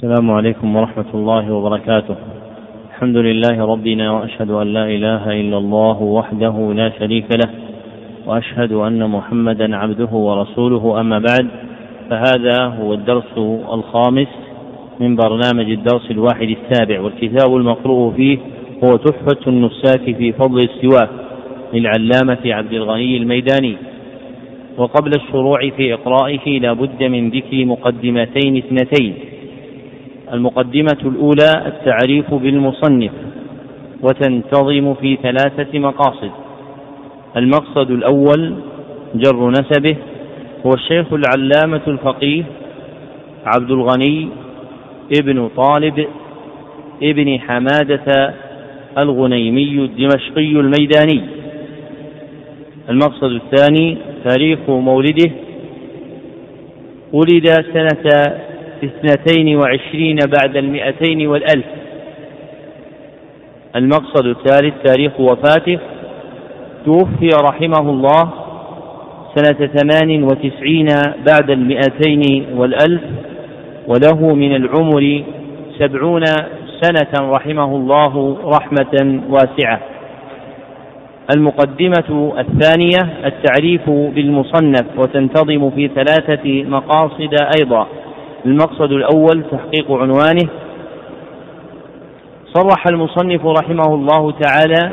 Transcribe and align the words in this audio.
السلام 0.00 0.30
عليكم 0.30 0.76
ورحمة 0.76 1.10
الله 1.14 1.52
وبركاته. 1.52 2.16
الحمد 2.88 3.16
لله 3.16 3.64
ربنا 3.64 4.12
وأشهد 4.12 4.50
أن 4.50 4.66
لا 4.66 4.84
إله 4.84 5.40
إلا 5.40 5.58
الله 5.58 6.02
وحده 6.02 6.72
لا 6.72 6.92
شريك 6.98 7.24
له 7.32 7.50
وأشهد 8.26 8.72
أن 8.72 9.10
محمدا 9.10 9.76
عبده 9.76 10.12
ورسوله. 10.12 11.00
أما 11.00 11.18
بعد 11.18 11.46
فهذا 12.10 12.64
هو 12.80 12.94
الدرس 12.94 13.38
الخامس 13.74 14.28
من 15.00 15.16
برنامج 15.16 15.70
الدرس 15.70 16.10
الواحد 16.10 16.56
السابع 16.56 17.00
والكتاب 17.00 17.56
المقروء 17.56 18.12
فيه 18.12 18.38
هو 18.84 18.96
تحفة 18.96 19.42
النساك 19.46 20.16
في 20.16 20.32
فضل 20.32 20.60
السواك 20.60 21.10
للعلامة 21.74 22.44
عبد 22.46 22.72
الغني 22.72 23.16
الميداني. 23.16 23.76
وقبل 24.78 25.10
الشروع 25.16 25.70
في 25.76 25.94
إقرائه 25.94 26.60
لا 26.60 26.72
بد 26.72 27.02
من 27.02 27.30
ذكر 27.30 27.64
مقدمتين 27.64 28.56
اثنتين. 28.56 29.14
المقدمة 30.32 30.98
الأولى 31.04 31.66
التعريف 31.66 32.34
بالمصنف 32.34 33.10
وتنتظم 34.02 34.94
في 34.94 35.18
ثلاثة 35.22 35.78
مقاصد. 35.78 36.30
المقصد 37.36 37.90
الأول 37.90 38.54
جر 39.14 39.50
نسبه 39.50 39.96
هو 40.66 40.70
الشيخ 40.74 41.06
العلامة 41.12 41.80
الفقيه 41.88 42.44
عبد 43.46 43.70
الغني 43.70 44.28
ابن 45.20 45.48
طالب 45.56 46.06
ابن 47.02 47.40
حمادة 47.40 48.34
الغنيمي 48.98 49.84
الدمشقي 49.84 50.52
الميداني. 50.52 51.22
المقصد 52.88 53.30
الثاني 53.30 53.98
تاريخ 54.24 54.58
مولده 54.68 55.30
ولد 57.12 57.46
سنة 57.48 58.40
اثنتين 58.84 59.56
وعشرين 59.56 60.16
بعد 60.16 60.56
المئتين 60.56 61.26
والألف. 61.26 61.66
المقصد 63.76 64.26
الثالث 64.26 64.74
تاريخ 64.84 65.20
وفاته. 65.20 65.78
توفي 66.84 67.28
رحمه 67.50 67.90
الله 67.90 68.30
سنة 69.34 69.66
ثمان 69.66 70.22
وتسعين 70.22 70.86
بعد 71.26 71.50
المئتين 71.50 72.46
والألف 72.54 73.02
وله 73.86 74.34
من 74.34 74.56
العمر 74.56 75.22
سبعون 75.78 76.24
سنة 76.80 77.30
رحمه 77.30 77.76
الله 77.76 78.36
رحمة 78.44 79.20
واسعة. 79.28 79.80
المقدمة 81.36 82.32
الثانية 82.38 82.98
التعريف 83.24 83.90
بالمصنف 83.90 84.86
وتنتظم 84.98 85.70
في 85.70 85.88
ثلاثة 85.88 86.62
مقاصد 86.62 87.34
أيضا. 87.58 87.86
المقصد 88.46 88.92
الأول 88.92 89.44
تحقيق 89.50 89.92
عنوانه. 89.92 90.48
صرح 92.54 92.86
المصنف 92.86 93.46
رحمه 93.46 93.94
الله 93.94 94.32
تعالى 94.32 94.92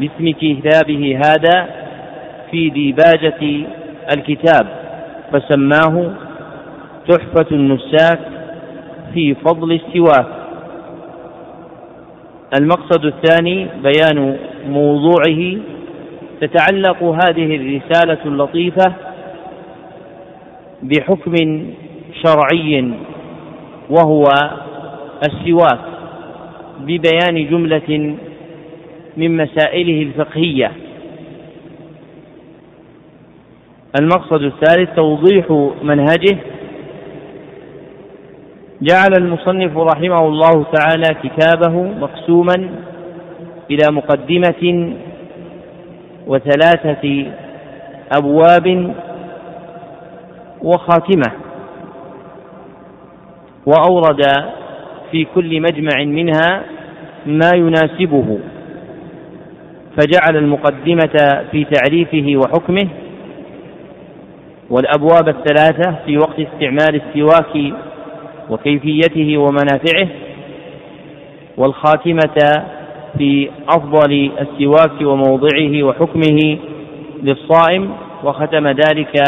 باسم 0.00 0.30
كتابه 0.40 1.20
هذا 1.26 1.68
في 2.50 2.70
ديباجة 2.70 3.66
الكتاب 4.16 4.66
فسماه 5.32 6.12
تحفة 7.08 7.46
النساك 7.52 8.20
في 9.14 9.34
فضل 9.34 9.72
السواك. 9.72 10.26
المقصد 12.60 13.04
الثاني 13.04 13.66
بيان 13.82 14.36
موضوعه 14.68 15.56
تتعلق 16.40 17.02
هذه 17.02 17.56
الرسالة 17.56 18.18
اللطيفة 18.24 18.92
بحكم 20.82 21.34
شرعي 22.24 22.92
وهو 23.90 24.24
السواك 25.26 25.78
ببيان 26.80 27.48
جملة 27.50 28.16
من 29.16 29.36
مسائله 29.36 30.02
الفقهية. 30.02 30.72
المقصد 34.00 34.42
الثالث 34.42 34.90
توضيح 34.96 35.70
منهجه. 35.82 36.36
جعل 38.82 39.12
المصنف 39.18 39.76
رحمه 39.76 40.20
الله 40.28 40.64
تعالى 40.72 41.14
كتابه 41.22 41.82
مقسوما 41.82 42.70
إلى 43.70 43.86
مقدمة 43.90 44.92
وثلاثة 46.26 47.26
أبواب 48.12 48.94
وخاتمة. 50.62 51.47
وأورد 53.68 54.22
في 55.10 55.26
كل 55.34 55.60
مجمع 55.60 56.04
منها 56.04 56.62
ما 57.26 57.50
يناسبه 57.54 58.38
فجعل 59.96 60.36
المقدمة 60.36 61.44
في 61.50 61.64
تعريفه 61.64 62.36
وحكمه 62.36 62.88
والأبواب 64.70 65.28
الثلاثة 65.28 65.96
في 66.06 66.18
وقت 66.18 66.40
استعمال 66.40 67.00
السواك 67.02 67.72
وكيفيته 68.50 69.36
ومنافعه 69.38 70.08
والخاتمة 71.56 72.64
في 73.18 73.50
أفضل 73.68 74.30
السواك 74.40 75.00
وموضعه 75.02 75.82
وحكمه 75.82 76.58
للصائم 77.22 77.90
وختم 78.24 78.66
ذلك 78.68 79.22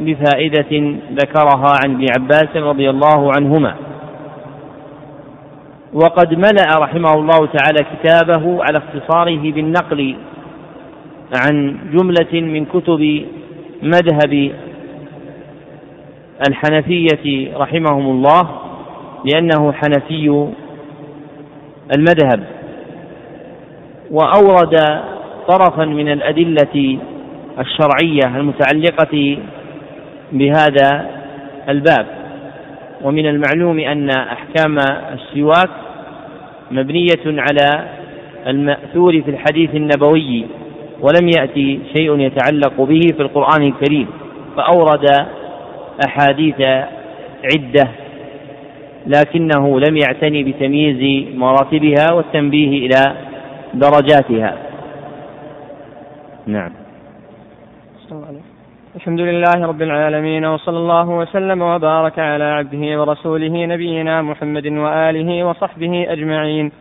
بفائدة 0.00 0.98
ذكرها 1.12 1.72
عن 1.84 1.94
ابن 1.94 2.06
عباس 2.18 2.56
رضي 2.56 2.90
الله 2.90 3.32
عنهما. 3.36 3.74
وقد 5.92 6.34
ملأ 6.34 6.78
رحمه 6.78 7.12
الله 7.14 7.46
تعالى 7.46 7.86
كتابه 7.94 8.64
على 8.64 8.78
اختصاره 8.78 9.52
بالنقل 9.52 10.16
عن 11.44 11.78
جملة 11.92 12.40
من 12.40 12.64
كتب 12.64 13.26
مذهب 13.82 14.52
الحنفية 16.48 17.56
رحمهم 17.56 18.06
الله 18.10 18.48
لأنه 19.24 19.72
حنفي 19.72 20.48
المذهب. 21.96 22.44
وأورد 24.10 25.00
طرفا 25.48 25.84
من 25.84 26.08
الأدلة 26.12 26.98
الشرعية 27.58 28.36
المتعلقة 28.36 29.38
بهذا 30.32 31.10
الباب. 31.68 32.06
ومن 33.02 33.26
المعلوم 33.26 33.78
أن 33.78 34.10
أحكام 34.10 34.78
السواك 35.12 35.70
مبنية 36.70 37.24
على 37.26 37.88
المأثور 38.46 39.22
في 39.22 39.30
الحديث 39.30 39.74
النبوي 39.74 40.46
ولم 41.00 41.28
يأتي 41.38 41.80
شيء 41.96 42.18
يتعلق 42.20 42.80
به 42.80 43.00
في 43.16 43.22
القرآن 43.22 43.62
الكريم 43.62 44.08
فأورد 44.56 45.26
أحاديث 46.06 46.60
عدة 47.54 47.88
لكنه 49.06 49.80
لم 49.80 49.96
يعتني 49.96 50.44
بتمييز 50.44 51.26
مراتبها 51.36 52.12
والتنبيه 52.12 52.86
إلى 52.86 53.16
درجاتها. 53.74 54.56
نعم. 56.46 56.85
الحمد 58.96 59.20
لله 59.20 59.66
رب 59.66 59.82
العالمين 59.82 60.44
وصلى 60.44 60.76
الله 60.76 61.08
وسلم 61.08 61.62
وبارك 61.62 62.18
على 62.18 62.44
عبده 62.44 63.00
ورسوله 63.00 63.66
نبينا 63.66 64.22
محمد 64.22 64.66
وآله 64.66 65.44
وصحبه 65.44 66.06
أجمعين. 66.08 66.72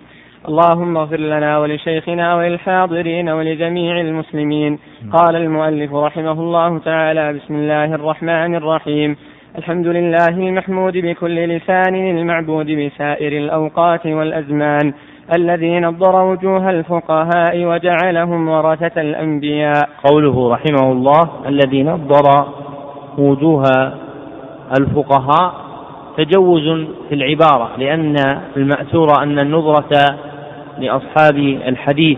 اللهم 0.47 0.97
اغفر 0.97 1.19
لنا 1.19 1.57
ولشيخنا 1.59 2.35
وللحاضرين 2.35 3.29
ولجميع 3.29 4.01
المسلمين. 4.01 4.79
قال 5.13 5.35
المؤلف 5.35 5.93
رحمه 5.93 6.31
الله 6.31 6.79
تعالى 6.79 7.33
بسم 7.33 7.55
الله 7.55 7.85
الرحمن 7.95 8.55
الرحيم. 8.55 9.15
الحمد 9.57 9.87
لله 9.87 10.27
المحمود 10.27 10.97
بكل 10.97 11.37
لسان 11.47 11.95
المعبود 11.95 12.65
بسائر 12.65 13.31
الأوقات 13.43 14.05
والأزمان. 14.05 14.93
الذي 15.33 15.79
نضر 15.79 16.23
وجوه 16.23 16.69
الفقهاء 16.69 17.65
وجعلهم 17.65 18.49
ورثة 18.49 19.01
الأنبياء. 19.01 19.89
قوله 20.03 20.49
رحمه 20.49 20.91
الله 20.91 21.29
الذي 21.47 21.83
نضر 21.83 22.45
وجوه 23.17 23.63
الفقهاء 24.79 25.53
تجوز 26.17 26.85
في 27.09 27.15
العبارة 27.15 27.69
لأن 27.77 28.15
المأثور 28.57 29.07
أن 29.23 29.39
النظرة 29.39 30.17
لأصحاب 30.79 31.37
الحديث 31.67 32.17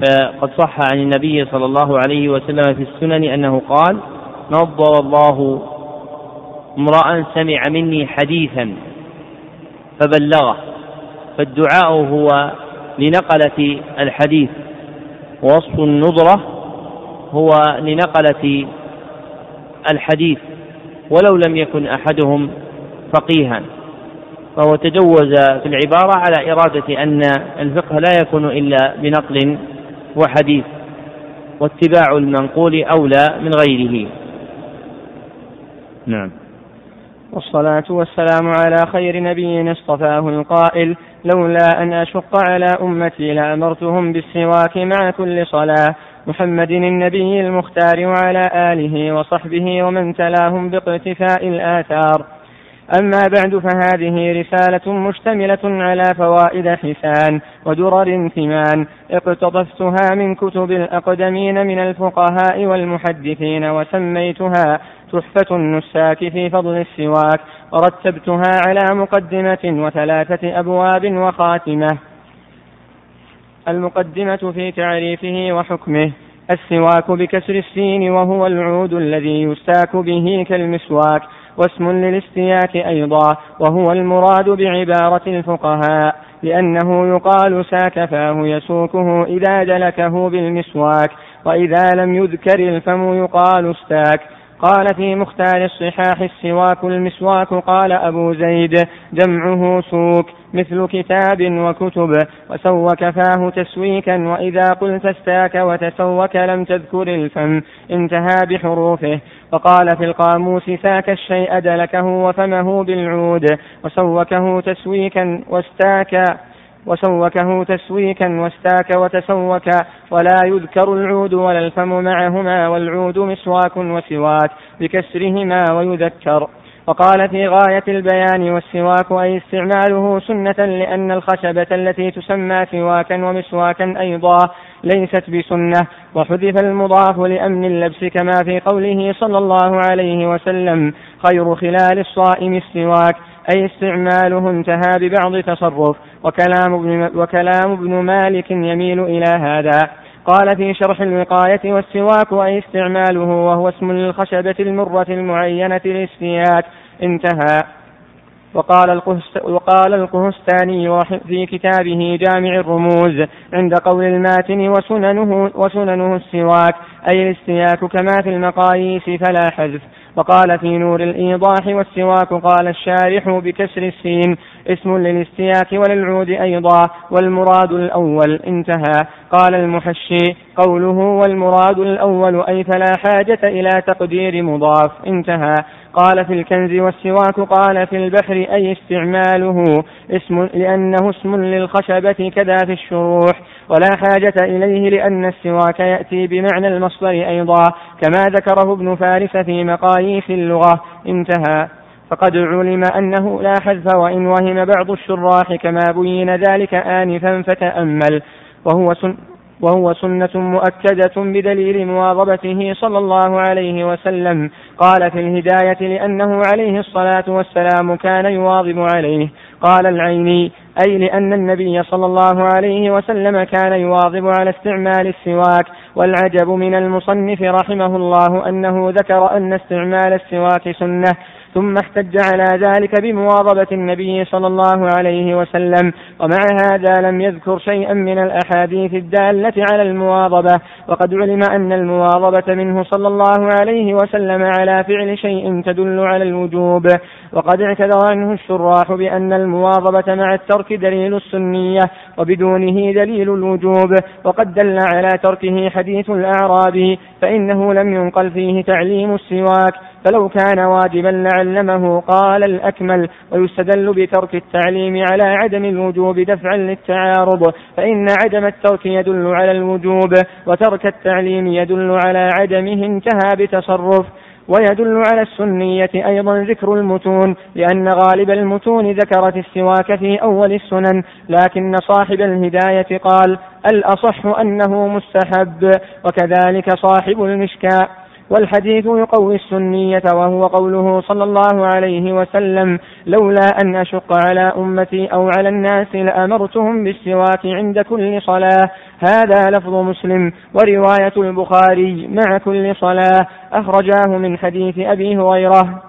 فقد 0.00 0.50
صح 0.58 0.78
عن 0.92 0.98
النبي 0.98 1.44
صلى 1.44 1.64
الله 1.64 1.98
عليه 1.98 2.28
وسلم 2.28 2.74
في 2.74 2.82
السنن 2.82 3.24
أنه 3.24 3.62
قال 3.68 3.96
نضر 4.50 5.00
الله 5.00 5.62
امرأ 6.78 7.24
سمع 7.34 7.62
مني 7.68 8.06
حديثا 8.06 8.74
فبلغه. 10.00 10.71
فالدعاء 11.38 11.92
هو 11.92 12.52
لنقلة 12.98 13.80
الحديث. 13.98 14.50
ووصف 15.42 15.78
النظرة 15.78 16.40
هو 17.30 17.50
لنقلة 17.78 18.66
الحديث. 19.92 20.38
ولو 21.10 21.36
لم 21.46 21.56
يكن 21.56 21.86
أحدهم 21.86 22.50
فقيها. 23.14 23.62
فهو 24.56 24.76
تجوز 24.76 25.34
في 25.62 25.66
العبارة 25.66 26.16
على 26.16 26.52
إرادة 26.52 27.02
أن 27.02 27.20
الفقه 27.58 27.98
لا 27.98 28.12
يكون 28.22 28.44
إلا 28.44 28.94
بنقل 28.96 29.58
وحديث. 30.16 30.64
واتباع 31.60 32.16
المنقول 32.16 32.84
أولى 32.84 33.26
من 33.42 33.50
غيره. 33.58 34.08
نعم. 36.06 36.30
والصلاة 37.32 37.84
والسلام 37.90 38.48
على 38.48 38.76
خير 38.92 39.22
نبي 39.22 39.72
اصطفاه 39.72 40.28
القائل 40.28 40.96
لولا 41.24 41.82
أن 41.82 41.92
أشق 41.92 42.50
على 42.50 42.66
أمتي 42.82 43.34
لأمرتهم 43.34 44.12
بالسواك 44.12 44.76
مع 44.76 45.10
كل 45.10 45.46
صلاة. 45.46 45.94
محمد 46.26 46.70
النبي 46.70 47.40
المختار 47.40 48.06
وعلى 48.06 48.42
آله 48.54 49.14
وصحبه 49.14 49.82
ومن 49.82 50.14
تلاهم 50.14 50.70
باقتفاء 50.70 51.48
الآثار. 51.48 52.26
أما 53.00 53.22
بعد 53.36 53.58
فهذه 53.58 54.40
رسالة 54.40 54.92
مشتملة 54.92 55.58
على 55.64 56.02
فوائد 56.18 56.68
حسان 56.68 57.40
ودرر 57.66 58.28
ثمان 58.28 58.86
اقتطفتها 59.10 60.14
من 60.14 60.34
كتب 60.34 60.70
الأقدمين 60.70 61.66
من 61.66 61.78
الفقهاء 61.78 62.64
والمحدثين 62.64 63.64
وسميتها 63.64 64.80
تحفة 65.12 65.56
النساك 65.56 66.18
في 66.18 66.50
فضل 66.50 66.76
السواك. 66.76 67.40
ورتبتها 67.72 68.60
على 68.66 68.94
مقدمة 68.94 69.84
وثلاثة 69.84 70.58
أبواب 70.58 71.12
وخاتمة. 71.12 71.98
المقدمة 73.68 74.52
في 74.54 74.72
تعريفه 74.72 75.48
وحكمه 75.52 76.12
السواك 76.50 77.10
بكسر 77.10 77.54
السين 77.54 78.10
وهو 78.10 78.46
العود 78.46 78.92
الذي 78.92 79.42
يستاك 79.42 79.96
به 79.96 80.44
كالمسواك 80.48 81.22
واسم 81.56 81.90
للاستياك 81.90 82.76
أيضا 82.76 83.36
وهو 83.60 83.92
المراد 83.92 84.48
بعبارة 84.48 85.22
الفقهاء 85.26 86.14
لأنه 86.42 87.06
يقال 87.16 87.64
ساك 87.70 88.04
فاه 88.04 88.46
يسوكه 88.46 89.24
إذا 89.24 89.64
دلكه 89.64 90.28
بالمسواك 90.30 91.10
وإذا 91.44 91.90
لم 91.94 92.14
يذكر 92.14 92.58
الفم 92.58 93.14
يقال 93.14 93.70
استاك. 93.70 94.20
قال 94.62 94.86
في 94.96 95.14
مختار 95.14 95.64
الصحاح 95.64 96.20
السواك 96.20 96.84
المسواك 96.84 97.48
قال 97.48 97.92
أبو 97.92 98.34
زيد 98.34 98.88
جمعه 99.12 99.80
سوك 99.90 100.26
مثل 100.54 100.86
كتاب 100.86 101.42
وكتب 101.42 102.12
وسوك 102.50 103.04
فاه 103.04 103.50
تسويكا 103.50 104.16
وإذا 104.28 104.68
قلت 104.80 105.06
استاك 105.06 105.54
وتسوك 105.54 106.36
لم 106.36 106.64
تذكر 106.64 107.02
الفم 107.02 107.60
انتهى 107.90 108.46
بحروفه 108.50 109.20
وقال 109.52 109.96
في 109.96 110.04
القاموس 110.04 110.70
ساك 110.82 111.10
الشيء 111.10 111.58
دلكه 111.58 112.04
وفمه 112.04 112.84
بالعود 112.84 113.46
وسوكه 113.84 114.60
تسويكا 114.60 115.44
واستاك 115.48 116.38
وسوكه 116.86 117.64
تسويكا 117.64 118.28
واستاك 118.40 118.96
وتسوك 118.96 119.68
ولا 120.10 120.36
يذكر 120.44 120.92
العود 120.92 121.34
ولا 121.34 121.58
الفم 121.58 122.04
معهما 122.04 122.68
والعود 122.68 123.18
مسواك 123.18 123.76
وسواك 123.76 124.50
بكسرهما 124.80 125.64
ويذكر. 125.72 126.48
وقال 126.86 127.28
في 127.28 127.48
غاية 127.48 127.82
البيان 127.88 128.52
والسواك 128.52 129.12
أي 129.12 129.36
استعماله 129.36 130.20
سنة 130.20 130.66
لأن 130.66 131.10
الخشبة 131.10 131.66
التي 131.72 132.10
تسمى 132.10 132.66
سواكا 132.70 133.14
ومسواكا 133.14 133.94
أيضا 134.00 134.38
ليست 134.84 135.30
بسنة. 135.30 135.86
وحذف 136.14 136.62
المضاف 136.62 137.18
لأمن 137.18 137.64
اللبس 137.64 138.04
كما 138.04 138.32
في 138.44 138.60
قوله 138.60 139.12
صلى 139.12 139.38
الله 139.38 139.76
عليه 139.90 140.30
وسلم 140.30 140.92
خير 141.26 141.54
خلال 141.54 141.98
الصائم 141.98 142.54
السواك. 142.54 143.16
أي 143.54 143.66
استعماله 143.66 144.50
انتهى 144.50 144.98
ببعض 145.00 145.40
تصرف. 145.40 145.96
وكلام 146.24 146.74
ابن, 146.74 147.18
وكلام 147.20 147.72
ابن 147.72 147.90
مالك 147.90 148.50
يميل 148.50 149.00
إلى 149.00 149.28
هذا. 149.28 149.90
قال 150.26 150.56
في 150.56 150.74
شرح 150.74 151.00
الوقاية 151.00 151.72
والسواك 151.72 152.32
أي 152.32 152.58
استعماله 152.58 153.20
وهو 153.20 153.68
اسم 153.68 153.92
للخشبة 153.92 154.54
المرة 154.60 155.06
المعينة 155.08 155.80
للاستياك. 155.84 156.64
انتهى. 157.02 157.62
وقال 158.54 159.02
وقال 159.44 159.94
القهستاني 159.94 161.00
في 161.26 161.46
كتابه 161.46 162.18
جامع 162.20 162.56
الرموز 162.56 163.28
عند 163.52 163.74
قول 163.74 164.04
الماتن 164.04 164.68
وسننه 164.68 165.50
وسننه 165.54 166.16
السواك. 166.16 166.74
أي 167.12 167.22
الاستياك 167.22 167.78
كما 167.78 168.22
في 168.22 168.30
المقاييس 168.30 169.02
فلا 169.02 169.50
حذف. 169.50 169.80
وقال 170.16 170.58
في 170.58 170.78
نور 170.78 171.02
الإيضاح 171.02 171.66
والسواك 171.66 172.28
قال 172.28 172.68
الشارح 172.68 173.28
بكسر 173.28 173.82
السين. 173.82 174.36
اسم 174.66 174.96
للاستياك 174.96 175.72
وللعود 175.72 176.30
أيضا 176.30 176.82
والمراد 177.10 177.72
الأول 177.72 178.40
انتهى. 178.46 179.00
قال 179.30 179.54
المحشي 179.54 180.36
قوله 180.56 180.98
والمراد 180.98 181.78
الأول 181.78 182.42
أي 182.42 182.64
فلا 182.64 182.92
حاجة 183.04 183.38
إلى 183.44 183.82
تقدير 183.86 184.42
مضاف 184.42 184.90
انتهى. 185.06 185.54
قال 185.94 186.24
في 186.24 186.32
الكنز 186.32 186.80
والسواك 186.80 187.40
قال 187.40 187.86
في 187.86 187.96
البحر 187.96 188.34
أي 188.34 188.72
استعماله؟ 188.72 189.84
اسم 190.10 190.48
لأنه 190.54 191.10
اسم 191.10 191.36
للخشبة 191.36 192.30
كذا 192.36 192.56
في 192.66 192.72
الشروح 192.72 193.32
ولا 193.68 193.88
حاجة 193.96 194.34
إليه 194.42 194.90
لأن 194.90 195.24
السواك 195.24 195.80
يأتي 195.80 196.26
بمعنى 196.26 196.68
المصدر 196.68 197.10
أيضا 197.10 197.72
كما 198.02 198.24
ذكره 198.24 198.72
ابن 198.72 198.94
فارس 198.94 199.36
في 199.36 199.64
مقاييس 199.64 200.30
اللغة. 200.30 200.82
انتهى. 201.08 201.68
فقد 202.10 202.36
علم 202.36 202.82
أنه 202.96 203.42
لا 203.42 203.54
حذف 203.60 203.96
وإن 203.96 204.26
وهم 204.26 204.64
بعض 204.64 204.90
الشراح 204.90 205.54
كما 205.62 205.84
بين 205.96 206.34
ذلك 206.34 206.74
آنفا 206.74 207.42
فتأمل 207.42 208.22
وهو 208.64 208.94
سن 208.94 209.16
وهو 209.62 209.94
سنة 209.94 210.30
مؤكدة 210.34 211.12
بدليل 211.16 211.86
مواظبته 211.86 212.74
صلى 212.74 212.98
الله 212.98 213.40
عليه 213.40 213.92
وسلم. 213.92 214.50
قال 214.78 215.10
في 215.10 215.20
الهداية 215.20 215.88
لأنه 215.88 216.42
عليه 216.52 216.80
الصلاة 216.80 217.24
والسلام 217.28 217.96
كان 217.96 218.26
يواظب 218.26 218.78
عليه. 218.78 219.28
قال 219.60 219.86
العيني 219.86 220.52
أي 220.86 220.98
لأن 220.98 221.32
النبي 221.32 221.82
صلى 221.82 222.06
الله 222.06 222.42
عليه 222.54 222.90
وسلم 222.90 223.42
كان 223.44 223.72
يواظب 223.72 224.26
على 224.38 224.50
استعمال 224.50 225.06
السواك. 225.06 225.66
والعجب 225.96 226.48
من 226.48 226.74
المصنف 226.74 227.42
رحمه 227.42 227.96
الله 227.96 228.48
أنه 228.48 228.90
ذكر 228.90 229.36
أن 229.36 229.52
استعمال 229.52 230.12
السواك 230.12 230.76
سنة. 230.78 231.12
ثم 231.54 231.74
احتج 231.76 232.16
على 232.32 232.66
ذلك 232.66 233.02
بمواظبة 233.02 233.66
النبي 233.72 234.24
صلى 234.24 234.46
الله 234.46 234.88
عليه 234.96 235.38
وسلم. 235.38 235.92
ومع 236.20 236.46
هذا 236.72 237.10
لم 237.10 237.20
يذكر 237.20 237.58
شيئا 237.58 237.92
من 237.92 238.18
الأحاديث 238.18 238.94
الدالة 238.94 239.52
على 239.72 239.82
المواظبة. 239.82 240.60
وقد 240.88 241.14
علم 241.14 241.42
أن 241.50 241.72
المواظبة 241.72 242.54
منه 242.54 242.82
صلى 242.82 243.08
الله 243.08 243.48
عليه 243.60 243.94
وسلم 243.94 244.42
على 244.58 244.84
فعل 244.84 245.18
شيء 245.18 245.62
تدل 245.62 246.00
على 246.00 246.24
الوجوب. 246.24 246.86
وقد 247.32 247.60
اعتذر 247.60 248.06
عنه 248.10 248.32
الشراح 248.32 248.92
بأن 248.92 249.32
المواظبة 249.32 250.14
مع 250.14 250.34
الترك 250.34 250.72
دليل 250.72 251.16
السنية 251.16 251.90
وبدونه 252.18 252.92
دليل 252.92 253.32
الوجوب. 253.32 253.94
وقد 254.24 254.54
دل 254.54 254.78
على 254.94 255.08
تركه 255.22 255.68
حديث 255.70 256.10
الأعرابي 256.10 256.98
فإنه 257.20 257.74
لم 257.74 257.94
ينقل 257.94 258.30
فيه 258.30 258.62
تعليم 258.62 259.14
السواك. 259.14 259.74
فلو 260.04 260.28
كان 260.28 260.58
واجبا 260.58 261.08
لعلمه 261.08 262.00
قال 262.00 262.44
الأكمل 262.44 263.08
ويستدل 263.32 263.92
بترك 263.92 264.34
التعليم 264.34 265.04
على 265.12 265.24
عدم 265.24 265.64
الوجوب 265.64 266.20
دفعا 266.20 266.56
للتعارض 266.56 267.52
فإن 267.76 268.06
عدم 268.24 268.46
الترك 268.46 268.86
يدل 268.86 269.26
على 269.26 269.50
الوجوب 269.50 270.14
وترك 270.46 270.86
التعليم 270.86 271.46
يدل 271.46 271.98
على 272.06 272.28
عدمه 272.40 272.86
انتهى 272.86 273.36
بتصرف 273.38 274.06
ويدل 274.48 275.02
على 275.12 275.22
السنية 275.22 275.90
أيضا 275.94 276.38
ذكر 276.38 276.74
المتون 276.74 277.36
لأن 277.54 277.88
غالب 277.88 278.30
المتون 278.30 278.90
ذكرت 278.90 279.36
السواك 279.36 279.98
في 279.98 280.16
أول 280.22 280.52
السنن 280.52 281.02
لكن 281.28 281.76
صاحب 281.76 282.20
الهداية 282.20 282.98
قال 282.98 283.38
الأصح 283.72 284.26
أنه 284.26 284.88
مستحب 284.88 285.70
وكذلك 286.04 286.70
صاحب 286.78 287.22
المشكاة 287.24 287.88
والحديث 288.32 288.86
يقوي 288.86 289.34
السنية 289.34 290.02
وهو 290.14 290.46
قوله 290.46 291.00
صلى 291.00 291.24
الله 291.24 291.66
عليه 291.74 292.12
وسلم 292.12 292.78
لولا 293.06 293.46
أن 293.64 293.76
أشق 293.76 294.12
على 294.28 294.52
أمتي 294.56 295.06
أو 295.06 295.30
على 295.38 295.48
الناس 295.48 295.94
لأمرتهم 295.94 296.84
بالسواك 296.84 297.46
عند 297.46 297.80
كل 297.80 298.22
صلاة. 298.22 298.70
هذا 298.98 299.50
لفظ 299.50 299.74
مسلم 299.74 300.32
ورواية 300.54 301.12
البخاري 301.16 302.08
مع 302.08 302.38
كل 302.38 302.74
صلاة. 302.76 303.26
أخرجاه 303.52 304.18
من 304.18 304.38
حديث 304.38 304.78
أبي 304.78 305.16
هريرة. 305.16 305.82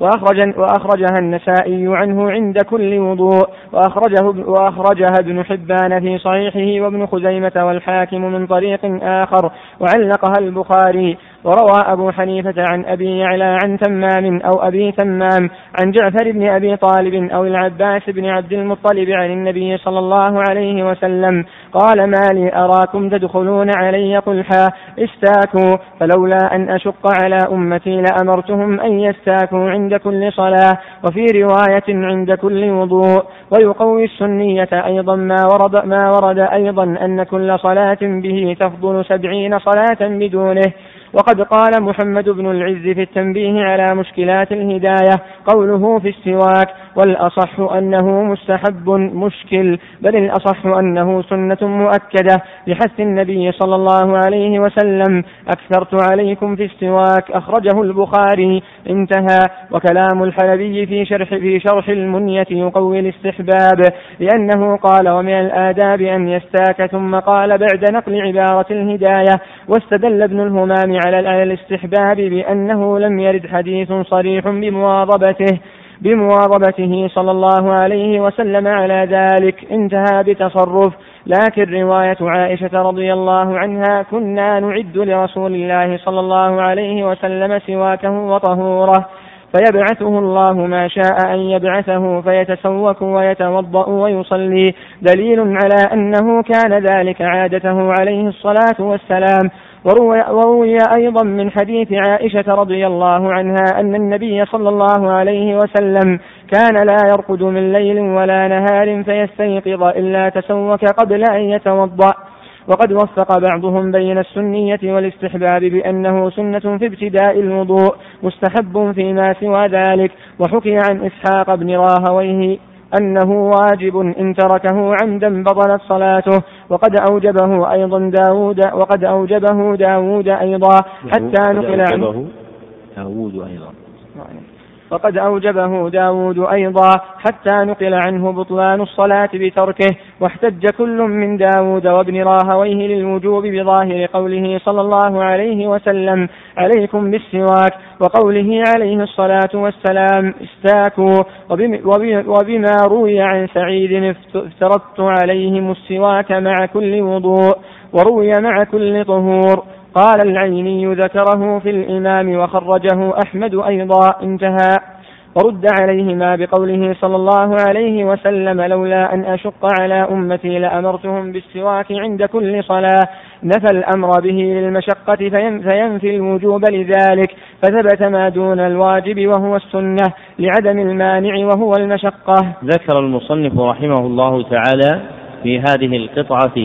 وأخرج 0.00 0.58
وأخرجها 0.58 1.18
النسائي 1.18 1.96
عنه 1.96 2.30
عند 2.30 2.58
كل 2.58 2.98
وضوء. 2.98 3.48
وأخرجه 3.72 4.24
وأخرجها 4.46 5.14
ابن 5.20 5.44
حبان 5.44 6.00
في 6.00 6.18
صحيحه 6.18 6.84
وابن 6.84 7.06
خزيمة 7.06 7.52
والحاكم 7.56 8.24
من 8.24 8.46
طريق 8.46 8.80
آخر. 9.02 9.50
وعلقها 9.80 10.34
البخاري. 10.38 11.18
وروى 11.44 11.80
أبو 11.86 12.10
حنيفة 12.10 12.54
عن 12.56 12.84
أبي 12.84 13.18
يعلى 13.18 13.58
عن 13.62 13.78
تمام 13.78 14.40
أو 14.40 14.62
أبي 14.62 14.92
تمام 14.92 15.50
عن 15.80 15.90
جعفر 15.90 16.32
بن 16.32 16.48
أبي 16.48 16.76
طالب 16.76 17.14
أو 17.14 17.44
العباس 17.44 18.02
بن 18.08 18.26
عبد 18.26 18.52
المطلب 18.52 19.10
عن 19.10 19.30
النبي 19.30 19.76
صلى 19.76 19.98
الله 19.98 20.42
عليه 20.48 20.90
وسلم 20.90 21.44
قال 21.72 22.10
ما 22.10 22.26
لي 22.32 22.54
أراكم 22.54 23.08
تدخلون 23.08 23.70
علي 23.76 24.18
قلحا 24.18 24.68
استاكوا 24.98 25.76
فلولا 26.00 26.54
أن 26.54 26.70
أشق 26.70 27.06
على 27.22 27.38
أمتي 27.52 28.02
لأمرتهم 28.02 28.80
أن 28.80 29.00
يستاكوا 29.00 29.70
عند 29.70 29.94
كل 29.94 30.32
صلاة 30.32 30.78
وفي 31.04 31.26
رواية 31.34 31.88
عند 31.88 32.32
كل 32.32 32.70
وضوء 32.70 33.24
ويقوي 33.50 34.04
السنية 34.04 34.68
أيضا 34.72 35.16
ما 35.16 35.46
ورد 35.52 35.86
ما 35.86 36.10
ورد 36.10 36.38
أيضا 36.38 36.84
أن 36.84 37.22
كل 37.22 37.58
صلاة 37.58 37.98
به 38.00 38.56
تفضل 38.60 39.04
سبعين 39.04 39.58
صلاة 39.58 39.98
بدونه 40.00 40.72
وقد 41.14 41.40
قال 41.40 41.82
محمد 41.82 42.28
بن 42.28 42.50
العز 42.50 42.82
في 42.94 43.02
التنبيه 43.02 43.62
على 43.62 43.94
مشكلات 43.94 44.52
الهداية 44.52 45.22
قوله 45.46 45.98
في 45.98 46.08
السواك 46.08 46.68
والأصح 46.96 47.60
أنه 47.60 48.22
مستحب 48.22 48.90
مشكل 48.90 49.78
بل 50.00 50.16
الأصح 50.16 50.66
أنه 50.66 51.22
سنة 51.22 51.58
مؤكدة. 51.62 52.36
لحث 52.66 53.00
النبي 53.00 53.52
صلى 53.52 53.74
الله 53.74 54.16
عليه 54.16 54.60
وسلم 54.60 55.24
أكثرت 55.48 56.12
عليكم 56.12 56.56
في 56.56 56.64
السواك 56.64 57.30
أخرجه 57.30 57.82
البخاري. 57.82 58.62
انتهى. 58.90 59.40
وكلام 59.70 60.22
الحلبي 60.22 60.86
في 60.86 61.04
شرح 61.04 61.28
في 61.28 61.60
شرح 61.60 61.88
المنية 61.88 62.46
يقوي 62.50 63.00
الاستحباب 63.00 63.92
لأنه 64.20 64.76
قال 64.76 65.08
ومن 65.08 65.40
الآداب 65.40 66.00
أن 66.00 66.28
يستاك. 66.28 66.86
ثم 66.90 67.18
قال 67.18 67.58
بعد 67.58 67.92
نقل 67.92 68.20
عبارة 68.20 68.66
الهداية. 68.70 69.40
واستدل 69.68 70.22
ابن 70.22 70.40
الهمام 70.40 70.98
على 71.06 71.42
الاستحباب 71.42 72.16
بأنه 72.16 72.98
لم 72.98 73.18
يرد 73.20 73.46
حديث 73.46 73.92
صريح 73.92 74.48
بمواظبته. 74.48 75.58
بمواظبته 76.00 77.08
صلى 77.08 77.30
الله 77.30 77.72
عليه 77.72 78.20
وسلم 78.20 78.68
على 78.68 79.08
ذلك. 79.10 79.72
انتهى 79.72 80.22
بتصرف. 80.22 80.92
لكن 81.26 81.82
رواية 81.82 82.16
عائشة 82.20 82.82
رضي 82.82 83.12
الله 83.12 83.58
عنها 83.58 84.02
كنا 84.02 84.60
نعد 84.60 84.98
لرسول 84.98 85.54
الله 85.54 85.96
صلى 85.96 86.20
الله 86.20 86.62
عليه 86.62 87.10
وسلم 87.10 87.58
سواكه 87.58 88.10
وطهوره 88.10 89.08
فيبعثه 89.54 90.18
الله 90.18 90.52
ما 90.52 90.88
شاء 90.88 91.34
أن 91.34 91.38
يبعثه 91.38 92.20
فيتسوك 92.20 93.02
ويتوضأ 93.02 93.88
ويصلي. 93.88 94.74
دليل 95.02 95.40
على 95.40 95.92
أنه 95.92 96.42
كان 96.42 96.72
ذلك 96.72 97.22
عادته 97.22 97.92
عليه 98.00 98.28
الصلاة 98.28 98.76
والسلام. 98.78 99.50
وروي, 99.84 100.24
وروي 100.30 100.78
أيضا 100.96 101.22
من 101.24 101.50
حديث 101.50 101.92
عائشة 101.92 102.54
رضي 102.54 102.86
الله 102.86 103.32
عنها 103.32 103.80
أن 103.80 103.94
النبي 103.94 104.44
صلى 104.44 104.68
الله 104.68 105.10
عليه 105.10 105.56
وسلم 105.56 106.18
كان 106.52 106.86
لا 106.86 106.96
يرقد 107.06 107.42
من 107.42 107.72
ليل 107.72 108.00
ولا 108.00 108.48
نهار 108.48 109.02
فيستيقظ 109.02 109.82
إلا 109.82 110.28
تسوك 110.28 110.84
قبل 110.84 111.24
أن 111.30 111.40
يتوضأ. 111.40 112.14
وقد 112.68 112.92
وفق 112.92 113.38
بعضهم 113.38 113.92
بين 113.92 114.18
السنية 114.18 114.80
والاستحباب 114.84 115.60
بأنه 115.60 116.30
سنة 116.30 116.78
في 116.78 116.86
ابتداء 116.86 117.40
الوضوء 117.40 117.94
مستحب 118.22 118.92
فيما 118.94 119.34
سوى 119.40 119.66
ذلك 119.66 120.10
وحكي 120.40 120.76
عن 120.76 121.10
إسحاق 121.10 121.54
بن 121.54 121.76
راهويه. 121.76 122.58
أنه 123.00 123.30
واجب 123.50 123.98
إن 124.00 124.34
تركه 124.34 124.94
عمدا 125.02 125.42
بطلت 125.42 125.82
صلاته. 125.88 126.42
وقد 126.70 126.96
أوجبه 127.10 127.72
أيضا 127.72 127.98
داود 127.98 128.60
وقد 128.74 129.04
أوجبه 129.04 129.76
داود 129.76 130.28
أيضا 130.28 130.76
حتى 131.12 131.42
نقل 131.52 131.80
عنه 131.92 132.26
داود 132.96 133.34
أيضا. 133.34 133.83
وقد 134.90 135.18
أوجبه 135.18 135.90
داود 135.90 136.38
أيضا 136.38 136.90
حتى 137.18 137.50
نقل 137.50 137.94
عنه 137.94 138.32
بطلان 138.32 138.80
الصلاة 138.80 139.28
بتركه 139.34 139.96
واحتج 140.20 140.66
كل 140.78 141.02
من 141.02 141.36
داود 141.36 141.86
وابن 141.86 142.22
راهويه 142.22 142.86
للوجوب 142.86 143.46
بظاهر 143.46 144.06
قوله 144.06 144.58
صلى 144.64 144.80
الله 144.80 145.22
عليه 145.22 145.66
وسلم 145.66 146.28
عليكم 146.56 147.10
بالسواك 147.10 147.72
وقوله 148.00 148.62
عليه 148.76 149.02
الصلاة 149.02 149.50
والسلام 149.54 150.34
استاكوا 150.42 151.22
وبما 152.26 152.76
روي 152.86 153.20
عن 153.20 153.46
سعيد 153.54 154.14
افترضت 154.34 155.00
عليهم 155.00 155.70
السواك 155.70 156.32
مع 156.32 156.66
كل 156.66 157.02
وضوء 157.02 157.54
وروي 157.92 158.32
مع 158.38 158.64
كل 158.64 159.04
طهور. 159.04 159.64
قال 159.94 160.28
العيني 160.28 160.94
ذكره 160.94 161.58
في 161.58 161.70
الإمام 161.70 162.38
وخرجه 162.38 163.12
أحمد 163.26 163.54
أيضا 163.54 164.14
انتهى. 164.22 164.76
ورد 165.36 165.66
عليهما 165.80 166.36
بقوله 166.36 166.94
صلى 167.00 167.16
الله 167.16 167.56
عليه 167.68 168.04
وسلم 168.04 168.60
لولا 168.60 169.14
أن 169.14 169.24
أشق 169.24 169.80
على 169.80 169.94
أمتي 169.94 170.58
لأمرتهم 170.58 171.32
بالسواك 171.32 171.92
عند 171.92 172.22
كل 172.24 172.64
صلاة. 172.64 173.08
نفى 173.42 173.70
الأمر 173.70 174.20
به 174.20 174.38
للمشقة 174.56 175.16
فينفي 175.62 176.16
الوجوب 176.16 176.70
لذلك. 176.70 177.34
فثبت 177.62 178.02
ما 178.02 178.28
دون 178.28 178.60
الواجب 178.60 179.26
وهو 179.26 179.56
السنة 179.56 180.12
لعدم 180.38 180.78
المانع 180.78 181.46
وهو 181.46 181.72
المشقة. 181.78 182.52
ذكر 182.64 182.98
المصنف 182.98 183.60
رحمه 183.60 184.06
الله 184.06 184.42
تعالى 184.42 185.00
في 185.42 185.60
هذه 185.60 185.96
القطعة 185.96 186.56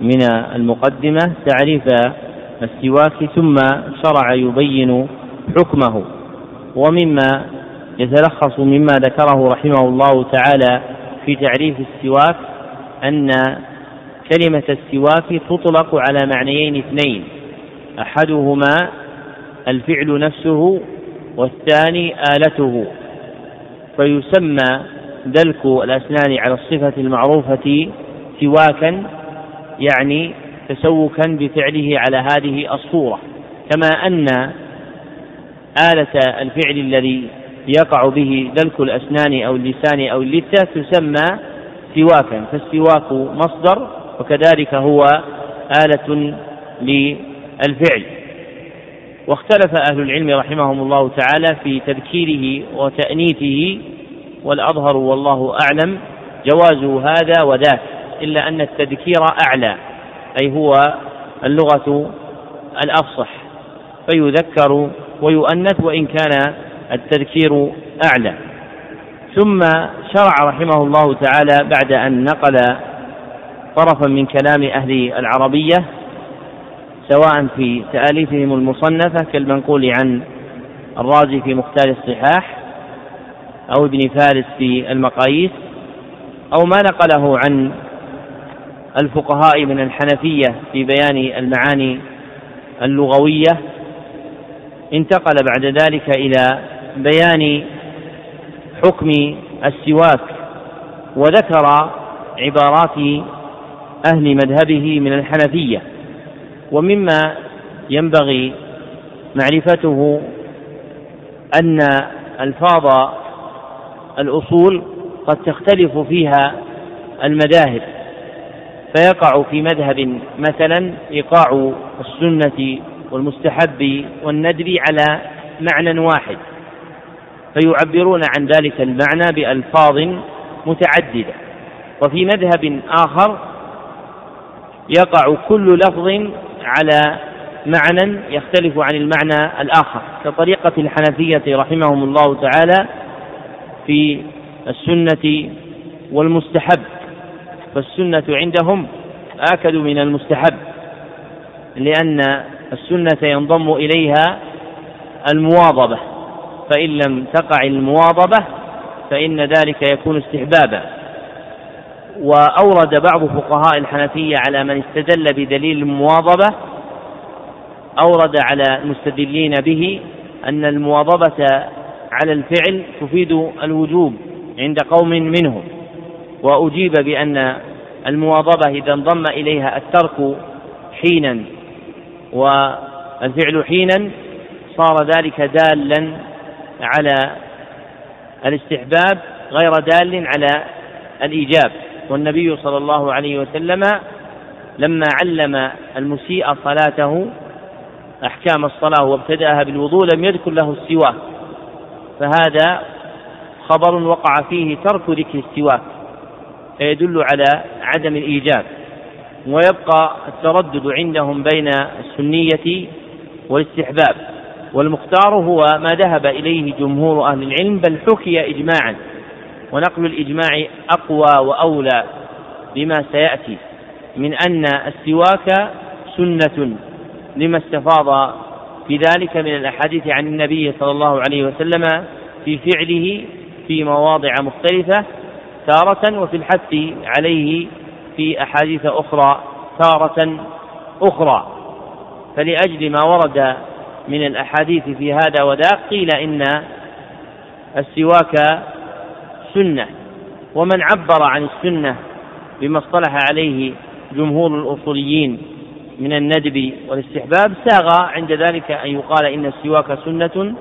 من 0.00 0.22
المقدمة 0.54 1.32
تعريف 1.46 1.82
السواك 2.64 3.30
ثم 3.34 3.54
شرع 4.04 4.34
يبين 4.34 5.06
حكمه 5.58 6.02
ومما 6.76 7.44
يتلخص 7.98 8.58
مما 8.58 8.92
ذكره 8.92 9.48
رحمه 9.48 9.88
الله 9.88 10.24
تعالى 10.32 10.80
في 11.26 11.36
تعريف 11.36 11.76
السواك 11.80 12.36
أن 13.04 13.30
كلمة 14.32 14.62
السواك 14.68 15.42
تطلق 15.48 15.94
على 15.94 16.18
معنيين 16.36 16.76
اثنين 16.76 17.24
أحدهما 18.00 18.88
الفعل 19.68 20.18
نفسه 20.18 20.80
والثاني 21.36 22.14
آلته 22.36 22.86
فيسمى 23.96 24.80
دلك 25.26 25.64
الأسنان 25.66 26.38
على 26.38 26.54
الصفة 26.54 26.92
المعروفة 26.98 27.88
سواكا 28.40 29.02
يعني 29.78 30.34
تسوكا 30.68 31.22
بفعله 31.28 31.98
على 31.98 32.16
هذه 32.16 32.74
الصورة 32.74 33.18
كما 33.70 33.88
أن 34.06 34.26
آلة 35.92 36.40
الفعل 36.40 36.78
الذي 36.78 37.28
يقع 37.78 38.08
به 38.08 38.50
دلك 38.56 38.80
الأسنان 38.80 39.42
أو 39.42 39.56
اللسان 39.56 40.08
أو 40.08 40.22
اللثة 40.22 40.68
تسمى 40.74 41.38
سواكا 41.94 42.44
فالسواك 42.52 43.12
مصدر 43.12 43.88
وكذلك 44.20 44.74
هو 44.74 45.04
آلة 45.84 46.34
للفعل. 46.82 48.02
واختلف 49.26 49.72
أهل 49.90 50.00
العلم 50.00 50.30
رحمهم 50.30 50.80
الله 50.80 51.08
تعالى 51.08 51.56
في 51.64 51.80
تذكيره 51.86 52.64
وتأنيثه 52.76 53.78
والأظهر 54.44 54.96
والله 54.96 55.56
أعلم 55.62 55.98
جواز 56.46 56.84
هذا 56.84 57.42
وذاك 57.44 57.80
إلا 58.22 58.48
أن 58.48 58.60
التذكير 58.60 59.20
أعلى. 59.46 59.74
أي 60.42 60.52
هو 60.52 60.94
اللغة 61.44 62.10
الأفصح 62.84 63.28
فيذكر 64.10 64.90
ويؤنث 65.22 65.80
وإن 65.80 66.06
كان 66.06 66.54
التذكير 66.92 67.72
أعلى. 68.04 68.34
ثم 69.34 69.60
شرع 70.16 70.34
رحمه 70.48 70.82
الله 70.82 71.14
تعالى 71.14 71.68
بعد 71.68 71.92
أن 71.92 72.24
نقل 72.24 72.56
طرفا 73.76 74.08
من 74.08 74.26
كلام 74.26 74.62
أهل 74.62 75.12
العربية 75.12 75.84
سواء 77.08 77.46
في 77.56 77.82
تآليفهم 77.92 78.52
المصنفة 78.52 79.24
كالمنقول 79.32 79.92
عن 79.98 80.20
الرازي 80.98 81.40
في 81.40 81.54
مختار 81.54 81.96
الصحاح 81.98 82.56
أو 83.76 83.84
ابن 83.84 83.98
فارس 84.08 84.44
في 84.58 84.92
المقاييس 84.92 85.50
أو 86.52 86.64
ما 86.64 86.82
نقله 86.82 87.38
عن 87.38 87.70
الفقهاء 89.02 89.64
من 89.64 89.80
الحنفية 89.80 90.54
في 90.72 90.84
بيان 90.84 91.16
المعاني 91.38 91.98
اللغوية 92.82 93.60
انتقل 94.92 95.34
بعد 95.50 95.64
ذلك 95.64 96.16
إلى 96.16 96.58
بيان 96.96 97.62
حكم 98.84 99.10
السواك 99.64 100.20
وذكر 101.16 101.90
عبارات 102.38 103.24
أهل 104.14 104.34
مذهبه 104.34 105.00
من 105.00 105.12
الحنفية 105.12 105.82
ومما 106.72 107.34
ينبغي 107.90 108.52
معرفته 109.34 110.20
أن 111.60 111.78
ألفاظ 112.40 113.10
الأصول 114.18 114.82
قد 115.26 115.36
تختلف 115.36 115.98
فيها 115.98 116.54
المذاهب. 117.24 117.82
فيقع 118.96 119.42
في 119.42 119.62
مذهب 119.62 120.18
مثلا 120.38 120.92
إيقاع 121.10 121.72
السنة 122.00 122.78
والمستحب 123.10 124.04
والندب 124.22 124.76
على 124.88 125.20
معنى 125.60 126.00
واحد 126.00 126.36
فيعبرون 127.54 128.20
عن 128.38 128.46
ذلك 128.46 128.80
المعنى 128.80 129.32
بألفاظ 129.32 129.98
متعددة. 130.66 131.34
وفي 132.06 132.24
مذهب 132.24 132.80
آخر 132.88 133.38
يقع 134.98 135.34
كل 135.48 135.78
لفظ 135.78 136.08
على 136.64 137.18
معنى 137.66 138.20
يختلف 138.30 138.78
عن 138.78 138.94
المعنى 138.94 139.60
الآخر. 139.60 140.00
كطريقة 140.24 140.72
الحنفية 140.78 141.56
رحمهم 141.56 142.02
الله 142.02 142.40
تعالى 142.40 142.86
في 143.86 144.22
السنة 144.68 145.50
والمستحب. 146.12 146.80
فالسنة 147.74 148.24
عندهم 148.28 148.86
آكد 149.52 149.74
من 149.74 149.98
المستحب 149.98 150.54
لأن 151.76 152.20
السنة 152.72 153.28
ينضم 153.28 153.72
إليها 153.72 154.38
المواظبة 155.32 155.98
فإن 156.70 156.98
لم 156.98 157.24
تقع 157.34 157.64
المواظبة 157.64 158.44
فإن 159.10 159.40
ذلك 159.40 159.92
يكون 159.92 160.16
استحبابا. 160.16 160.82
وأورد 162.20 162.90
بعض 162.94 163.24
فقهاء 163.26 163.78
الحنفية 163.78 164.36
على 164.48 164.64
من 164.64 164.82
استدل 164.82 165.24
بدليل 165.24 165.78
المواظبة 165.78 166.54
أورد 168.04 168.36
على 168.50 168.78
المستدلين 168.82 169.52
به 169.52 170.00
أن 170.48 170.64
المواظبة 170.64 171.46
على 172.12 172.32
الفعل 172.32 172.82
تفيد 173.00 173.50
الوجوب 173.62 174.14
عند 174.58 174.78
قوم 174.78 175.08
منهم. 175.08 175.62
وأجيب 176.44 176.92
بأن 176.92 177.56
المواظبة 178.06 178.70
إذا 178.70 178.92
انضم 178.92 179.22
إليها 179.30 179.76
الترك 179.76 180.36
حينا 181.02 181.40
والفعل 182.32 183.64
حينا 183.64 184.10
صار 184.76 184.96
ذلك 185.16 185.40
دالا 185.40 186.12
على 186.80 187.14
الاستحباب 188.46 189.18
غير 189.50 189.70
دال 189.70 190.26
على 190.26 190.64
الإيجاب. 191.22 191.72
والنبي 192.10 192.56
صلى 192.56 192.76
الله 192.76 193.12
عليه 193.12 193.38
وسلم 193.38 193.82
لما 194.78 195.06
علم 195.22 195.70
المسيء 195.96 196.54
صلاته 196.64 197.26
أحكام 198.26 198.64
الصلاة 198.64 199.04
وابتدأها 199.04 199.62
بالوضوء 199.62 200.04
لم 200.14 200.24
يذكر 200.24 200.50
له 200.50 200.76
السواك. 200.82 201.14
فهذا 202.20 202.82
خبر 203.68 203.94
وقع 203.94 204.42
فيه 204.50 204.76
ترك 204.76 205.10
ذكر 205.10 205.42
السواك. 205.50 205.93
فيدل 206.78 207.24
على 207.32 207.64
عدم 207.82 208.16
الإيجاب 208.16 208.64
ويبقى 209.46 210.16
التردد 210.28 210.86
عندهم 210.86 211.42
بين 211.42 211.68
السنية 212.00 212.86
والاستحباب. 213.48 214.16
والمختار 214.74 215.34
هو 215.34 215.60
ما 215.78 215.88
ذهب 216.04 216.26
إليه 216.26 216.74
جمهور 216.74 217.26
أهل 217.28 217.42
العلم 217.42 217.78
بل 217.78 217.98
حكي 218.08 218.50
إجماعا 218.50 218.96
ونقل 219.72 220.06
الإجماع 220.06 220.66
أقوى 220.90 221.46
وأولى 221.48 222.04
بما 222.74 223.04
سيأتي 223.12 223.56
من 224.16 224.34
أن 224.48 224.64
السواك 224.86 225.70
سنة 226.16 226.76
لما 227.36 227.58
استفاض 227.58 228.34
في 228.88 228.96
ذلك 228.96 229.36
من 229.36 229.56
الأحاديث 229.56 230.06
عن 230.06 230.26
النبي 230.26 230.72
صلى 230.80 230.90
الله 230.90 231.20
عليه 231.28 231.44
وسلم 231.44 232.04
في 232.44 232.58
فعله 232.58 233.24
في 233.68 233.84
مواضع 233.84 234.34
مختلفة. 234.42 235.04
تارة 235.66 236.18
وفي 236.18 236.36
الحث 236.36 236.74
عليه 237.04 237.66
في 238.16 238.42
أحاديث 238.42 238.86
أخرى 238.86 239.42
تارة 239.82 240.46
أخرى. 241.02 241.46
فلأجل 242.36 242.90
ما 242.90 243.04
ورد 243.06 243.56
من 244.08 244.26
الأحاديث 244.26 244.88
في 244.88 245.12
هذا 245.12 245.42
وذاك 245.42 245.80
قيل 245.90 246.08
إن 246.14 246.44
السواك 247.76 248.62
سنة. 249.54 249.86
ومن 250.54 250.82
عبر 250.82 251.22
عن 251.22 251.44
السنة 251.44 251.96
بما 252.60 252.78
اصطلح 252.78 253.18
عليه 253.30 253.72
جمهور 254.12 254.54
الأصوليين 254.60 255.42
من 255.98 256.12
الندب 256.12 256.72
والاستحباب 256.88 257.54
ساغ 257.68 257.88
عند 257.92 258.32
ذلك 258.32 258.70
أن 258.70 258.90
يقال 258.90 259.26
إن 259.26 259.46
السواك 259.46 259.98
سنة 260.04 260.54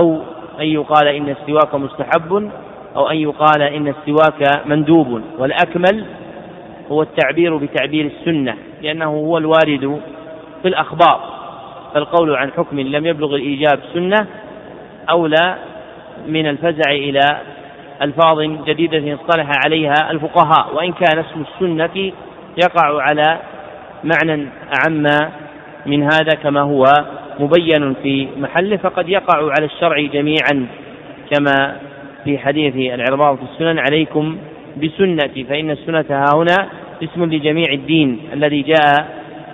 أو 0.00 0.20
أن 0.60 0.66
يقال 0.66 1.08
إن 1.08 1.28
السواك 1.28 1.74
مستحب. 1.74 2.50
أو 2.96 3.10
أن 3.10 3.16
يقال 3.16 3.62
إن 3.62 3.88
السواك 3.88 4.66
مندوب 4.66 5.22
والأكمل 5.38 6.04
هو 6.90 7.02
التعبير 7.02 7.56
بتعبير 7.56 8.06
السنة 8.06 8.54
لأنه 8.82 9.04
هو 9.06 9.38
الوارد 9.38 10.00
في 10.62 10.68
الأخبار. 10.68 11.34
فالقول 11.94 12.36
عن 12.36 12.50
حكم 12.56 12.80
لم 12.80 13.06
يبلغ 13.06 13.34
الإيجاب 13.34 13.80
سنة 13.94 14.26
أولى 15.10 15.56
من 16.26 16.46
الفزع 16.46 16.90
إلى 16.92 17.40
ألفاظ 18.02 18.40
جديدة 18.40 19.14
اصطلح 19.14 19.50
عليها 19.66 20.10
الفقهاء 20.10 20.74
وإن 20.74 20.92
كان 20.92 21.18
اسم 21.18 21.44
السنة 21.52 22.12
يقع 22.64 23.02
على 23.02 23.38
معنى 24.04 24.48
أعم 24.80 25.06
من 25.86 26.02
هذا 26.02 26.34
كما 26.42 26.60
هو 26.60 26.84
مبين 27.40 27.94
في 28.02 28.28
محله 28.36 28.76
فقد 28.76 29.08
يقع 29.08 29.38
على 29.38 29.64
الشرع 29.64 30.00
جميعا 30.00 30.66
كما 31.30 31.76
في 32.24 32.38
حديث 32.38 32.76
العرباض 32.76 33.36
في 33.36 33.42
السنن 33.52 33.78
عليكم 33.78 34.36
بسنتي 34.82 35.44
فإن 35.44 35.70
السنة 35.70 36.04
ها 36.10 36.30
هنا 36.34 36.68
اسم 37.02 37.24
لجميع 37.24 37.72
الدين 37.72 38.18
الذي 38.32 38.62
جاء 38.62 39.08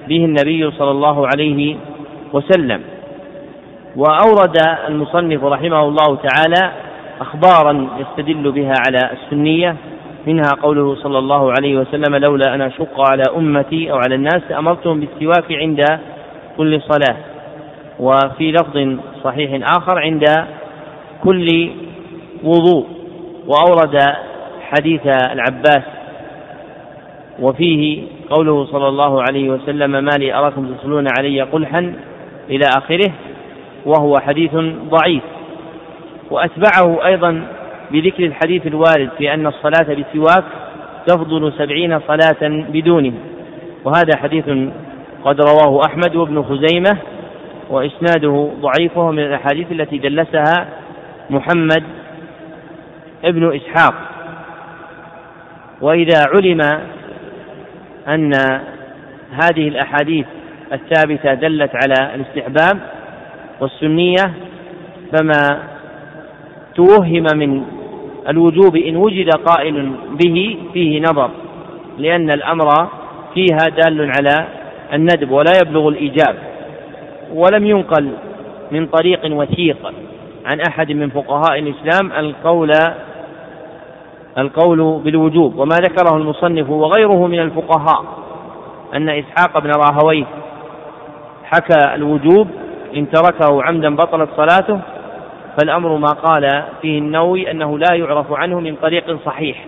به 0.09 0.25
النبي 0.25 0.71
صلى 0.71 0.91
الله 0.91 1.27
عليه 1.27 1.77
وسلم. 2.33 2.81
وأورد 3.97 4.57
المصنف 4.89 5.45
رحمه 5.45 5.83
الله 5.83 6.17
تعالى 6.17 6.73
أخبارا 7.21 7.89
يستدل 7.99 8.53
بها 8.53 8.75
على 8.87 9.11
السنية 9.13 9.77
منها 10.27 10.51
قوله 10.63 10.95
صلى 10.95 11.19
الله 11.19 11.53
عليه 11.59 11.77
وسلم 11.79 12.17
لولا 12.17 12.55
أن 12.55 12.61
أشق 12.61 13.01
على 13.01 13.23
أمتي 13.37 13.93
أو 13.93 13.97
على 13.97 14.15
الناس 14.15 14.43
أمرتهم 14.59 15.01
بالسواك 15.01 15.53
عند 15.53 15.85
كل 16.57 16.81
صلاة. 16.81 17.17
وفي 18.01 18.53
لفظ 18.53 18.99
صحيح 19.25 19.69
آخر 19.77 19.99
عند 19.99 20.25
كل 21.25 21.71
وضوء 22.45 22.87
وأورد 23.47 23.99
حديث 24.61 25.07
العباس 25.07 25.83
وفيه 27.41 28.03
قوله 28.31 28.67
صلى 28.67 28.89
الله 28.89 29.23
عليه 29.23 29.51
وسلم 29.51 29.91
ما 29.91 30.11
لي 30.19 30.35
أراكم 30.35 30.75
تصلون 30.75 31.07
علي 31.19 31.43
قلحا 31.43 31.95
إلى 32.51 32.65
آخره 32.77 33.13
وهو 33.87 34.19
حديث 34.19 34.55
ضعيف. 34.91 35.23
وأتبعه 36.31 37.07
أيضا 37.07 37.47
بذكر 37.91 38.25
الحديث 38.25 38.67
الوارد 38.67 39.11
في 39.19 39.35
أن 39.35 39.47
الصلاة 39.47 39.95
بسواك 39.95 40.45
تفضل 41.07 41.53
سبعين 41.59 42.01
صلاة 42.01 42.65
بدونه 42.73 43.13
وهذا 43.85 44.17
حديث 44.17 44.45
قد 45.25 45.41
رواه 45.41 45.81
أحمد 45.87 46.17
وابن 46.17 46.43
خزيمة 46.43 46.99
وإسناده 47.71 48.51
ضعيف 48.61 48.97
وهو 48.97 49.13
من 49.13 49.19
الأحاديث 49.19 49.73
التي 49.73 49.99
دلسها 49.99 50.69
محمد 51.31 51.85
ابن 53.25 53.57
إسحاق. 53.57 53.95
وإذا 55.81 56.25
علم 56.35 56.61
أن 58.09 58.33
هذه 59.33 59.69
الأحاديث 59.69 60.27
الثابتة 60.73 61.35
دلت 61.35 61.71
على 61.75 62.15
الاستحباب 62.15 62.81
والسنية 63.61 64.33
فما 65.13 65.63
توهم 66.75 67.27
من 67.35 67.63
الوجوب 68.29 68.77
إن 68.77 68.97
وجد 68.97 69.31
قائل 69.31 69.93
به 70.11 70.59
فيه 70.73 71.01
نظر 71.01 71.31
لأن 71.99 72.31
الأمر 72.31 72.89
فيها 73.35 73.69
دال 73.77 74.13
على 74.19 74.47
الندب 74.93 75.31
ولا 75.31 75.53
يبلغ 75.63 75.89
الإيجاب. 75.89 76.37
ولم 77.35 77.67
ينقل 77.67 78.11
من 78.71 78.87
طريق 78.87 79.21
وثيق 79.25 79.93
عن 80.47 80.61
أحد 80.61 80.93
من 80.93 81.11
فقهاء 81.11 81.59
الإسلام 81.59 82.13
القول 82.13 82.71
القول 84.39 85.01
بالوجوب 85.05 85.59
وما 85.59 85.77
ذكره 85.77 86.17
المصنف 86.17 86.71
وغيره 86.71 87.27
من 87.27 87.41
الفقهاء 87.41 88.05
أن 88.95 89.09
إسحاق 89.09 89.59
بن 89.59 89.71
راهويه 89.71 90.25
حكى 91.45 91.95
الوجوب 91.95 92.49
إن 92.97 93.11
تركه 93.11 93.63
عمدا 93.63 93.97
بطلت 93.97 94.29
صلاته 94.37 94.81
فالأمر 95.59 95.97
ما 95.97 96.09
قال 96.09 96.65
فيه 96.83 96.99
النووي 96.99 97.51
أنه 97.51 97.79
لا 97.79 97.95
يعرف 97.95 98.33
عنه 98.33 98.61
من 98.61 98.77
طريق 98.83 99.19
صحيح. 99.25 99.65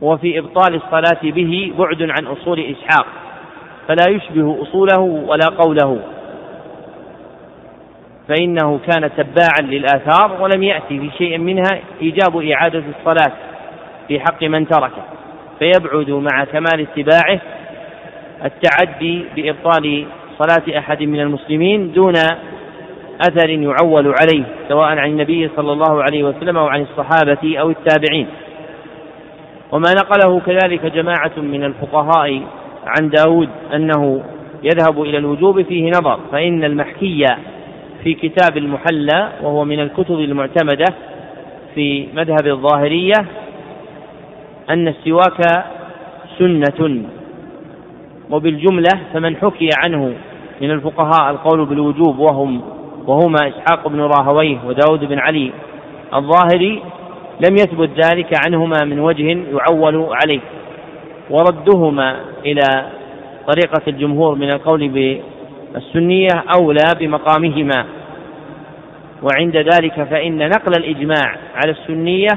وفي 0.00 0.38
إبطال 0.38 0.74
الصلاة 0.74 1.20
به 1.22 1.72
بعد 1.78 2.02
عن 2.02 2.26
أصول 2.26 2.60
إسحاق 2.60 3.06
فلا 3.88 4.10
يشبه 4.10 4.62
أصوله 4.62 5.00
ولا 5.00 5.48
قوله. 5.58 5.98
فإنه 8.28 8.78
كان 8.78 9.10
تباعا 9.16 9.60
للآثار 9.60 10.42
ولم 10.42 10.62
يأتي 10.62 10.98
في 10.98 11.10
شيء 11.18 11.38
منها 11.38 11.80
إيجاب 12.02 12.36
إعادة 12.36 12.82
الصلاة 12.98 13.32
في 14.08 14.20
حق 14.20 14.42
من 14.42 14.68
تركه 14.68 15.02
فيبعد 15.58 16.10
مع 16.10 16.44
كمال 16.44 16.80
اتباعه 16.80 17.40
التعدي 18.44 19.24
بإبطال 19.36 20.06
صلاة 20.38 20.78
أحد 20.78 21.02
من 21.02 21.20
المسلمين 21.20 21.92
دون 21.92 22.14
أثر 23.20 23.50
يعول 23.50 24.14
عليه 24.20 24.44
سواء 24.68 24.88
عن 24.88 25.10
النبي 25.10 25.50
صلى 25.56 25.72
الله 25.72 26.02
عليه 26.02 26.24
وسلم 26.24 26.56
أو 26.56 26.66
عن 26.66 26.82
الصحابة 26.82 27.58
أو 27.58 27.70
التابعين. 27.70 28.26
وما 29.72 29.94
نقله 29.94 30.40
كذلك 30.40 30.86
جماعة 30.86 31.32
من 31.36 31.64
الفقهاء 31.64 32.42
عن 32.86 33.08
داود 33.08 33.48
أنه 33.74 34.22
يذهب 34.62 35.02
إلى 35.02 35.18
الوجوب 35.18 35.62
فيه 35.62 35.90
نظر 35.90 36.18
فإن 36.32 36.64
المحكي 36.64 37.24
في 38.06 38.14
كتاب 38.14 38.56
المحلى 38.56 39.32
وهو 39.42 39.64
من 39.64 39.80
الكتب 39.80 40.20
المعتمدة 40.20 40.84
في 41.74 42.08
مذهب 42.14 42.46
الظاهرية 42.46 43.26
أن 44.70 44.88
السواك 44.88 45.64
سنة 46.38 47.02
وبالجملة 48.30 49.00
فمن 49.12 49.36
حكي 49.36 49.68
عنه 49.84 50.12
من 50.60 50.70
الفقهاء 50.70 51.30
القول 51.30 51.64
بالوجوب 51.64 52.18
وهم 52.18 52.62
وهما 53.06 53.48
إسحاق 53.48 53.88
بن 53.88 54.00
راهويه 54.00 54.58
وداود 54.66 55.04
بن 55.04 55.18
علي 55.18 55.52
الظاهري 56.14 56.82
لم 57.48 57.54
يثبت 57.54 57.90
ذلك 58.04 58.30
عنهما 58.46 58.84
من 58.84 59.00
وجه 59.00 59.38
يعول 59.52 60.08
عليه. 60.24 60.40
وردهما 61.30 62.16
إلى 62.44 62.86
طريقة 63.46 63.82
الجمهور 63.88 64.34
من 64.34 64.50
القول 64.50 64.88
بالسنية 65.74 66.44
أولى 66.58 66.84
بمقامهما. 67.00 67.86
وعند 69.22 69.56
ذلك 69.56 70.02
فإن 70.02 70.48
نقل 70.48 70.72
الإجماع 70.78 71.36
على 71.54 71.70
السنية 71.70 72.28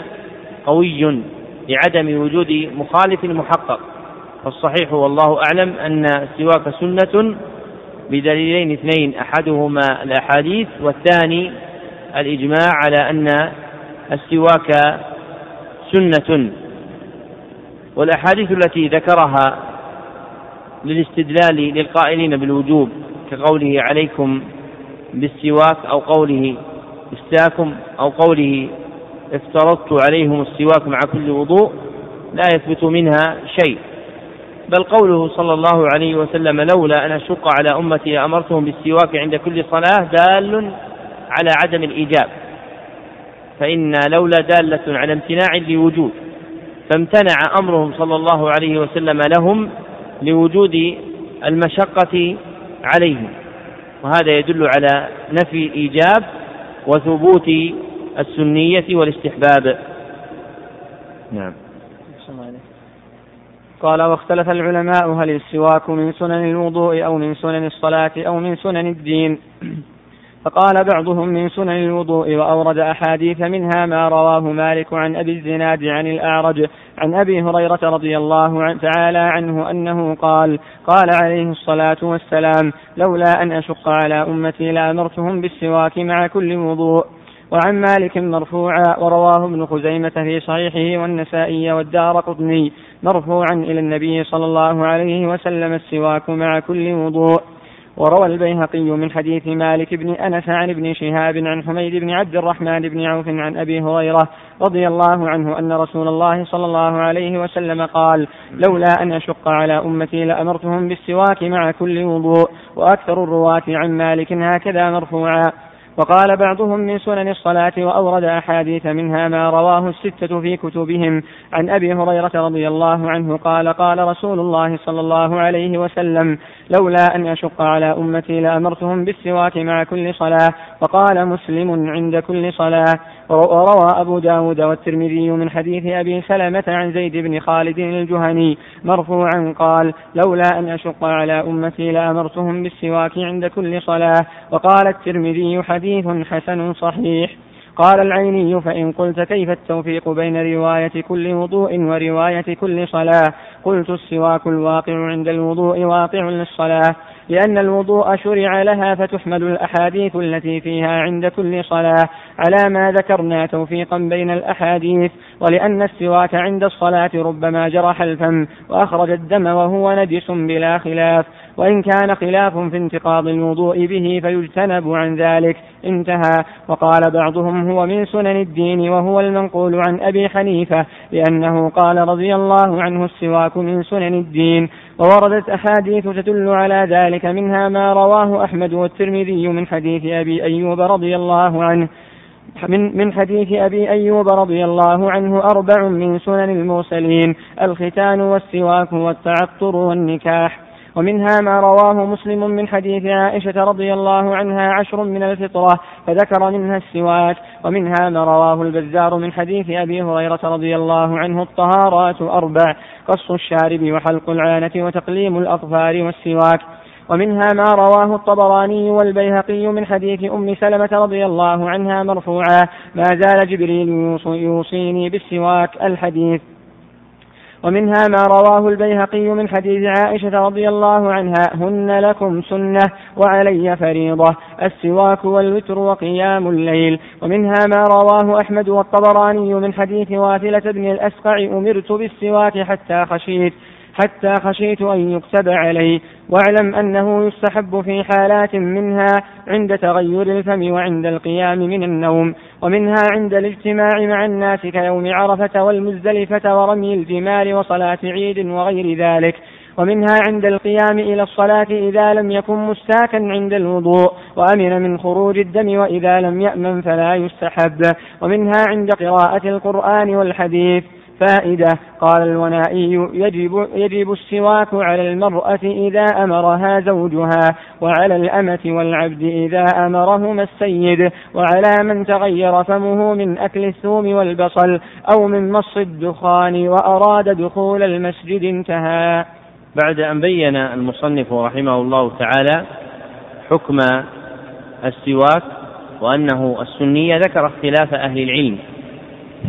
قوي 0.65 1.21
لعدم 1.69 2.21
وجود 2.21 2.69
مخالف 2.77 3.23
محقق. 3.23 3.79
فالصحيح 4.43 4.93
والله 4.93 5.41
أعلم 5.45 5.73
أن 5.73 6.05
السواك 6.05 6.73
سنة 6.79 7.35
بدليلين 8.09 8.71
اثنين 8.71 9.15
أحدهما 9.15 10.03
الأحاديث 10.03 10.67
والثاني 10.81 11.51
الإجماع 12.17 12.69
على 12.85 13.09
أن 13.09 13.27
السواك 14.11 14.71
سنة. 15.91 16.49
والأحاديث 17.95 18.51
التي 18.51 18.87
ذكرها 18.87 19.59
للاستدلال 20.85 21.55
للقائلين 21.55 22.37
بالوجوب 22.37 22.89
كقوله 23.31 23.81
عليكم 23.81 24.41
بالسواك 25.13 25.85
أو 25.85 25.99
قوله 25.99 26.55
استاكم 27.13 27.73
أو 27.99 28.09
قوله 28.09 28.67
افترضت 29.33 30.01
عليهم 30.03 30.41
السواك 30.41 30.87
مع 30.87 30.99
كل 31.13 31.29
وضوء 31.29 31.71
لا 32.33 32.43
يثبت 32.55 32.83
منها 32.83 33.37
شيء. 33.59 33.77
بل 34.69 34.83
قوله 34.83 35.27
صلى 35.27 35.53
الله 35.53 35.87
عليه 35.93 36.15
وسلم 36.15 36.61
لولا 36.61 37.05
أن 37.05 37.11
أشق 37.11 37.47
على 37.59 37.79
أمتي 37.79 38.11
لأمرتهم 38.11 38.65
بالسواك 38.65 39.15
عند 39.15 39.35
كل 39.35 39.63
صلاة 39.71 40.09
دال 40.17 40.71
على 41.39 41.49
عدم 41.63 41.83
الإيجاب. 41.83 42.29
فإن 43.59 43.93
لولا 44.11 44.37
دالة 44.37 44.97
على 44.97 45.13
امتناع 45.13 45.55
لوجود 45.67 46.11
فامتنع 46.89 47.35
أمرهم 47.59 47.93
صلى 47.97 48.15
الله 48.15 48.49
عليه 48.49 48.79
وسلم 48.79 49.21
لهم 49.37 49.69
لوجود 50.21 50.97
المشقة 51.45 52.35
عليهم. 52.83 53.29
وهذا 54.03 54.31
يدل 54.31 54.67
على 54.67 55.07
نفي 55.31 55.65
الإيجاب 55.65 56.23
وثبوت 56.87 57.49
السنية 58.19 58.95
والاستحباب. 58.95 59.79
نعم. 61.31 61.53
قال 63.81 64.01
واختلف 64.01 64.49
العلماء 64.49 65.09
هل 65.09 65.29
السواك 65.29 65.89
من 65.89 66.13
سنن 66.13 66.51
الوضوء 66.51 67.05
أو 67.05 67.17
من 67.17 67.35
سنن 67.35 67.65
الصلاة 67.65 68.11
أو 68.17 68.39
من 68.39 68.55
سنن 68.55 68.87
الدين. 68.87 69.39
فقال 70.45 70.83
بعضهم 70.93 71.27
من 71.27 71.49
سنن 71.49 71.69
الوضوء 71.69 72.35
وأورد 72.35 72.77
أحاديث 72.77 73.41
منها 73.41 73.85
ما 73.85 74.09
رواه 74.09 74.39
مالك 74.39 74.93
عن 74.93 75.15
أبي 75.15 75.31
الزناد 75.31 75.83
عن 75.83 76.07
الأعرج 76.07 76.67
عن 76.97 77.13
أبي 77.13 77.41
هريرة 77.41 77.79
رضي 77.83 78.17
الله 78.17 78.77
تعالى 78.77 79.17
عنه 79.17 79.71
أنه 79.71 80.15
قال 80.15 80.59
قال 80.87 81.09
عليه 81.23 81.51
الصلاة 81.51 81.97
والسلام 82.01 82.73
لولا 82.97 83.43
أن 83.43 83.51
أشق 83.51 83.89
على 83.89 84.15
أمتي 84.15 84.71
لأمرتهم 84.71 85.41
بالسواك 85.41 85.97
مع 85.97 86.27
كل 86.27 86.55
وضوء 86.55 87.05
وعن 87.51 87.81
مالك 87.81 88.17
مرفوعا 88.17 88.83
ورواه 88.97 89.45
ابن 89.45 89.65
خزيمة 89.65 90.09
في 90.09 90.39
صحيحه 90.39 91.01
والنسائي 91.01 91.71
والدار 91.71 92.19
قطني 92.19 92.71
مرفوعا 93.03 93.53
إلى 93.53 93.79
النبي 93.79 94.23
صلى 94.23 94.45
الله 94.45 94.85
عليه 94.85 95.27
وسلم 95.27 95.73
السواك 95.73 96.29
مع 96.29 96.59
كل 96.59 96.93
وضوء 96.93 97.41
وروى 97.99 98.25
البيهقي 98.25 98.79
من 98.79 99.11
حديث 99.11 99.47
مالك 99.47 99.93
بن 99.93 100.09
أنس 100.09 100.49
عن 100.49 100.69
ابن 100.69 100.93
شهاب 100.93 101.37
عن 101.37 101.63
حميد 101.63 101.95
بن 101.95 102.09
عبد 102.09 102.35
الرحمن 102.35 102.79
بن 102.79 103.05
عوف 103.05 103.27
عن 103.27 103.57
أبي 103.57 103.81
هريرة 103.81 104.29
رضي 104.61 104.87
الله 104.87 105.29
عنه 105.29 105.59
أن 105.59 105.71
رسول 105.71 106.07
الله 106.07 106.45
صلى 106.45 106.65
الله 106.65 106.97
عليه 106.97 107.39
وسلم 107.39 107.85
قال 107.85 108.27
لولا 108.51 109.01
أن 109.01 109.11
أشق 109.11 109.47
على 109.47 109.77
أمتي 109.77 110.25
لأمرتهم 110.25 110.87
بالسواك 110.87 111.43
مع 111.43 111.71
كل 111.71 112.03
وضوء 112.03 112.49
وأكثر 112.75 113.23
الرواة 113.23 113.63
عن 113.67 113.91
مالك 113.91 114.33
هكذا 114.33 114.91
مرفوعا. 114.91 115.51
وقال 115.99 116.37
بعضهم 116.37 116.79
من 116.79 116.99
سنن 116.99 117.27
الصلاة 117.27 117.73
وأورد 117.77 118.23
أحاديث 118.23 118.85
منها 118.85 119.27
ما 119.27 119.49
رواه 119.49 119.89
الستة 119.89 120.41
في 120.41 120.57
كتبهم. 120.57 121.23
عن 121.53 121.69
أبي 121.69 121.93
هريرة 121.93 122.31
رضي 122.35 122.67
الله 122.67 123.09
عنه 123.09 123.37
قال 123.37 123.67
قال 123.73 123.99
رسول 124.07 124.39
الله 124.39 124.77
صلى 124.77 124.99
الله 124.99 125.39
عليه 125.39 125.77
وسلم 125.77 126.37
لولا 126.69 127.15
أن 127.15 127.27
أشق 127.27 127.61
على 127.61 127.85
أمتي 127.85 128.39
لأمرتهم 128.39 129.05
بالسواك 129.05 129.57
مع 129.57 129.83
كل 129.83 130.13
صلاة 130.13 130.49
وقال 130.81 131.27
مسلم 131.27 131.89
عند 131.89 132.17
كل 132.17 132.53
صلاة. 132.53 132.99
وروى 133.29 133.91
أبو 134.01 134.19
داود 134.19 134.61
والترمذي 134.61 135.31
من 135.31 135.49
حديث 135.49 135.85
أبي 135.85 136.21
سلمة 136.21 136.63
عن 136.67 136.91
زيد 136.93 137.17
بن 137.17 137.39
خالد 137.39 137.79
الجهني 137.79 138.57
مرفوعا 138.83 139.53
قال 139.59 139.93
لولا 140.15 140.59
أن 140.59 140.69
أشق 140.69 141.03
على 141.03 141.41
أمتي 141.41 141.91
لأمرتهم 141.91 142.63
بالسواك 142.63 143.11
عند 143.17 143.45
كل 143.45 143.81
صلاة. 143.81 144.25
وقال 144.51 144.87
الترمذي 144.87 145.63
حديث 145.63 146.07
حسن 146.07 146.73
صحيح. 146.73 147.31
قال 147.75 147.99
العيني 147.99 148.61
فإن 148.61 148.91
قلت 148.91 149.19
كيف 149.19 149.49
التوفيق 149.49 150.09
بين 150.09 150.53
رواية 150.53 151.01
كل 151.01 151.33
وضوء 151.33 151.79
ورواية 151.79 152.55
كل 152.55 152.87
صلاة؟ 152.87 153.33
قلت 153.63 153.89
السواك 153.89 154.47
الواقع 154.47 154.93
عند 154.93 155.27
الوضوء 155.27 155.79
واقع 155.79 156.29
للصلاة. 156.29 156.95
لأن 157.29 157.57
الوضوء 157.57 158.15
شرع 158.15 158.61
لها 158.61 158.95
فتحمل 158.95 159.43
الأحاديث 159.43 160.15
التي 160.15 160.61
فيها 160.61 161.01
عند 161.01 161.27
كل 161.27 161.63
صلاة 161.63 162.09
على 162.39 162.69
ما 162.69 162.91
ذكرنا 162.91 163.45
توفيقا 163.45 163.97
بين 163.97 164.29
الأحاديث 164.29 165.11
ولأن 165.39 165.81
السواك 165.81 166.35
عند 166.35 166.63
الصلاة 166.63 167.11
ربما 167.15 167.69
جرح 167.69 168.01
الفم 168.01 168.47
وأخرج 168.69 169.09
الدم 169.11 169.45
وهو 169.45 169.95
نجس 169.95 170.31
بلا 170.31 170.77
خلاف. 170.77 171.25
وإن 171.59 171.81
كان 171.81 172.15
خلاف 172.15 172.57
في 172.57 172.77
انتقاض 172.77 173.27
الوضوء 173.27 173.85
به 173.85 174.19
فيجتنب 174.21 174.91
عن 174.91 175.15
ذلك. 175.15 175.57
انتهى. 175.85 176.43
وقال 176.67 177.11
بعضهم 177.11 177.71
هو 177.71 177.85
من 177.85 178.05
سنن 178.05 178.41
الدين 178.41 178.89
وهو 178.89 179.19
المنقول 179.19 179.75
عن 179.87 179.99
أبي 180.01 180.29
حنيفة 180.29 180.85
لأنه 181.11 181.69
قال 181.69 181.97
رضي 181.97 182.35
الله 182.35 182.83
عنه 182.83 183.05
السواك 183.05 183.57
من 183.57 183.83
سنن 183.83 184.13
الدين. 184.13 184.69
ووردت 184.99 185.49
أحاديث 185.49 186.03
تدل 186.03 186.49
على 186.49 186.87
ذلك 186.89 187.25
منها 187.25 187.69
ما 187.69 187.93
رواه 187.93 188.43
أحمد 188.43 188.73
والترمذي 188.73 189.47
من 189.47 189.67
حديث 189.67 190.05
أبي 190.05 190.43
أيوب 190.43 190.81
رضي 190.81 191.15
الله 191.15 191.63
عنه. 191.63 191.87
من 192.67 192.97
من 192.97 193.13
حديث 193.13 193.53
أبي 193.53 193.89
أيوب 193.89 194.27
رضي 194.29 194.65
الله 194.65 195.11
عنه 195.11 195.39
أربع 195.39 195.87
من 195.87 196.19
سنن 196.19 196.49
المرسلين 196.49 197.35
الختان 197.61 198.21
والسواك 198.21 198.93
والتعطر 198.93 199.75
والنكاح. 199.75 200.68
ومنها 200.99 201.41
ما 201.41 201.59
رواه 201.59 201.93
مسلم 201.93 202.49
من 202.49 202.67
حديث 202.67 203.05
عائشة 203.05 203.63
رضي 203.63 203.93
الله 203.93 204.35
عنها 204.35 204.73
عشر 204.73 205.03
من 205.03 205.23
الفطرة 205.23 205.79
فذكر 206.07 206.51
منها 206.51 206.77
السواك 206.77 207.37
ومنها 207.65 208.09
ما 208.09 208.23
رواه 208.23 208.61
البزار 208.61 209.15
من 209.15 209.31
حديث 209.31 209.69
أبي 209.69 210.01
هريرة 210.01 210.39
رضي 210.43 210.75
الله 210.75 211.19
عنه 211.19 211.43
الطهارات 211.43 212.21
أربع 212.21 212.75
قص 213.07 213.31
الشارب 213.31 213.91
وحلق 213.91 214.29
العانة 214.29 214.71
وتقليم 214.75 215.37
الأظفار 215.37 216.03
والسواك. 216.03 216.59
ومنها 217.09 217.47
ما 217.55 217.75
رواه 217.75 218.15
الطبراني 218.15 218.89
والبيهقي 218.89 219.67
من 219.67 219.85
حديث 219.85 220.31
أم 220.31 220.55
سلمة 220.55 220.89
رضي 220.91 221.25
الله 221.25 221.69
عنها 221.69 222.03
مرفوعا 222.03 222.67
ما 222.95 223.03
زال 223.03 223.49
جبريل 223.49 223.89
يوصيني 224.25 225.09
بالسواك 225.09 225.69
الحديث. 225.81 226.41
ومنها 227.63 228.07
ما 228.07 228.23
رواه 228.27 228.67
البيهقي 228.69 229.29
من 229.29 229.49
حديث 229.49 229.97
عائشة 229.97 230.29
رضي 230.29 230.69
الله 230.69 231.11
عنها 231.11 231.43
هن 231.53 231.99
لكم 231.99 232.41
سنة 232.41 232.91
وعلي 233.17 233.77
فريضة 233.77 234.35
السواك 234.61 235.25
والوتر 235.25 235.79
وقيام 235.79 236.47
الليل. 236.47 236.99
ومنها 237.21 237.67
ما 237.75 237.83
رواه 237.83 238.41
أحمد 238.41 238.69
والطبراني 238.69 239.53
من 239.53 239.73
حديث 239.73 240.11
واثلة 240.11 240.71
بن 240.71 240.91
الأسقع 240.91 241.37
أمرت 241.37 241.91
بالسواك 241.91 242.57
حتى 242.57 243.05
خشيت. 243.05 243.53
حتى 243.99 244.33
خشيت 244.43 244.81
أن 244.81 245.11
يكتب 245.11 245.49
علي 245.49 246.01
واعلم 246.29 246.75
أنه 246.75 247.27
يستحب 247.27 247.81
في 247.81 248.03
حالات 248.03 248.55
منها 248.55 249.07
عند 249.47 249.77
تغير 249.77 250.21
الفم 250.21 250.71
وعند 250.71 251.05
القيام 251.05 251.59
من 251.59 251.83
النوم 251.83 252.35
ومنها 252.61 253.03
عند 253.13 253.33
الاجتماع 253.33 253.99
مع 253.99 254.25
الناس 254.25 254.59
كيوم 254.59 255.13
عرفة 255.13 255.63
والمزدلفة 255.63 256.61
ورمي 256.61 256.93
الجمال 256.93 257.53
وصلاة 257.53 257.99
عيد 258.03 258.45
وغير 258.45 258.97
ذلك 258.97 259.35
ومنها 259.77 260.19
عند 260.27 260.45
القيام 260.45 260.99
إلى 260.99 261.23
الصلاة 261.23 261.67
إذا 261.71 262.13
لم 262.13 262.31
يكن 262.31 262.55
مستاكا 262.55 263.17
عند 263.17 263.53
الوضوء 263.53 264.13
وأمن 264.35 264.81
من 264.81 264.97
خروج 264.99 265.37
الدم 265.37 265.77
وإذا 265.77 266.21
لم 266.21 266.41
يأمن 266.41 266.81
فلا 266.81 267.15
يستحب 267.15 267.81
ومنها 268.21 268.63
عند 268.67 268.91
قراءة 268.91 269.49
القرآن 269.49 270.15
والحديث. 270.15 270.83
فائدة. 271.19 271.69
قال 272.01 272.21
الونائي 272.21 272.93
يجب, 273.13 273.67
يجب 273.75 274.11
السواك 274.11 274.67
على 274.73 275.11
المرأة 275.11 275.59
إذا 275.63 276.05
أمرها 276.23 276.79
زوجها 276.79 277.55
وعلى 277.81 278.15
الأمة 278.15 278.59
والعبد 278.65 279.21
إذا 279.21 279.65
أمرهما 279.85 280.43
السيد 280.43 281.11
وعلى 281.33 281.83
من 281.83 282.05
تغير 282.05 282.63
فمه 282.63 283.13
من 283.13 283.37
أكل 283.37 283.65
الثوم 283.65 284.13
والبصل 284.13 284.79
أو 285.13 285.27
من 285.27 285.51
مص 285.51 285.77
الدخان 285.77 286.67
وأراد 286.67 287.29
دخول 287.29 287.83
المسجد 287.83 288.43
انتهى. 288.43 289.25
بعد 289.83 289.99
أن 289.99 290.21
بين 290.21 290.55
المصنف 290.55 291.33
رحمه 291.33 291.75
الله 291.81 292.11
تعالى 292.19 292.65
حكم 293.49 293.77
السواك 294.85 295.43
وأنه 296.01 296.57
السنية 296.61 297.17
ذكر 297.17 297.45
اختلاف 297.45 297.93
أهل 297.93 298.19
العلم. 298.23 298.57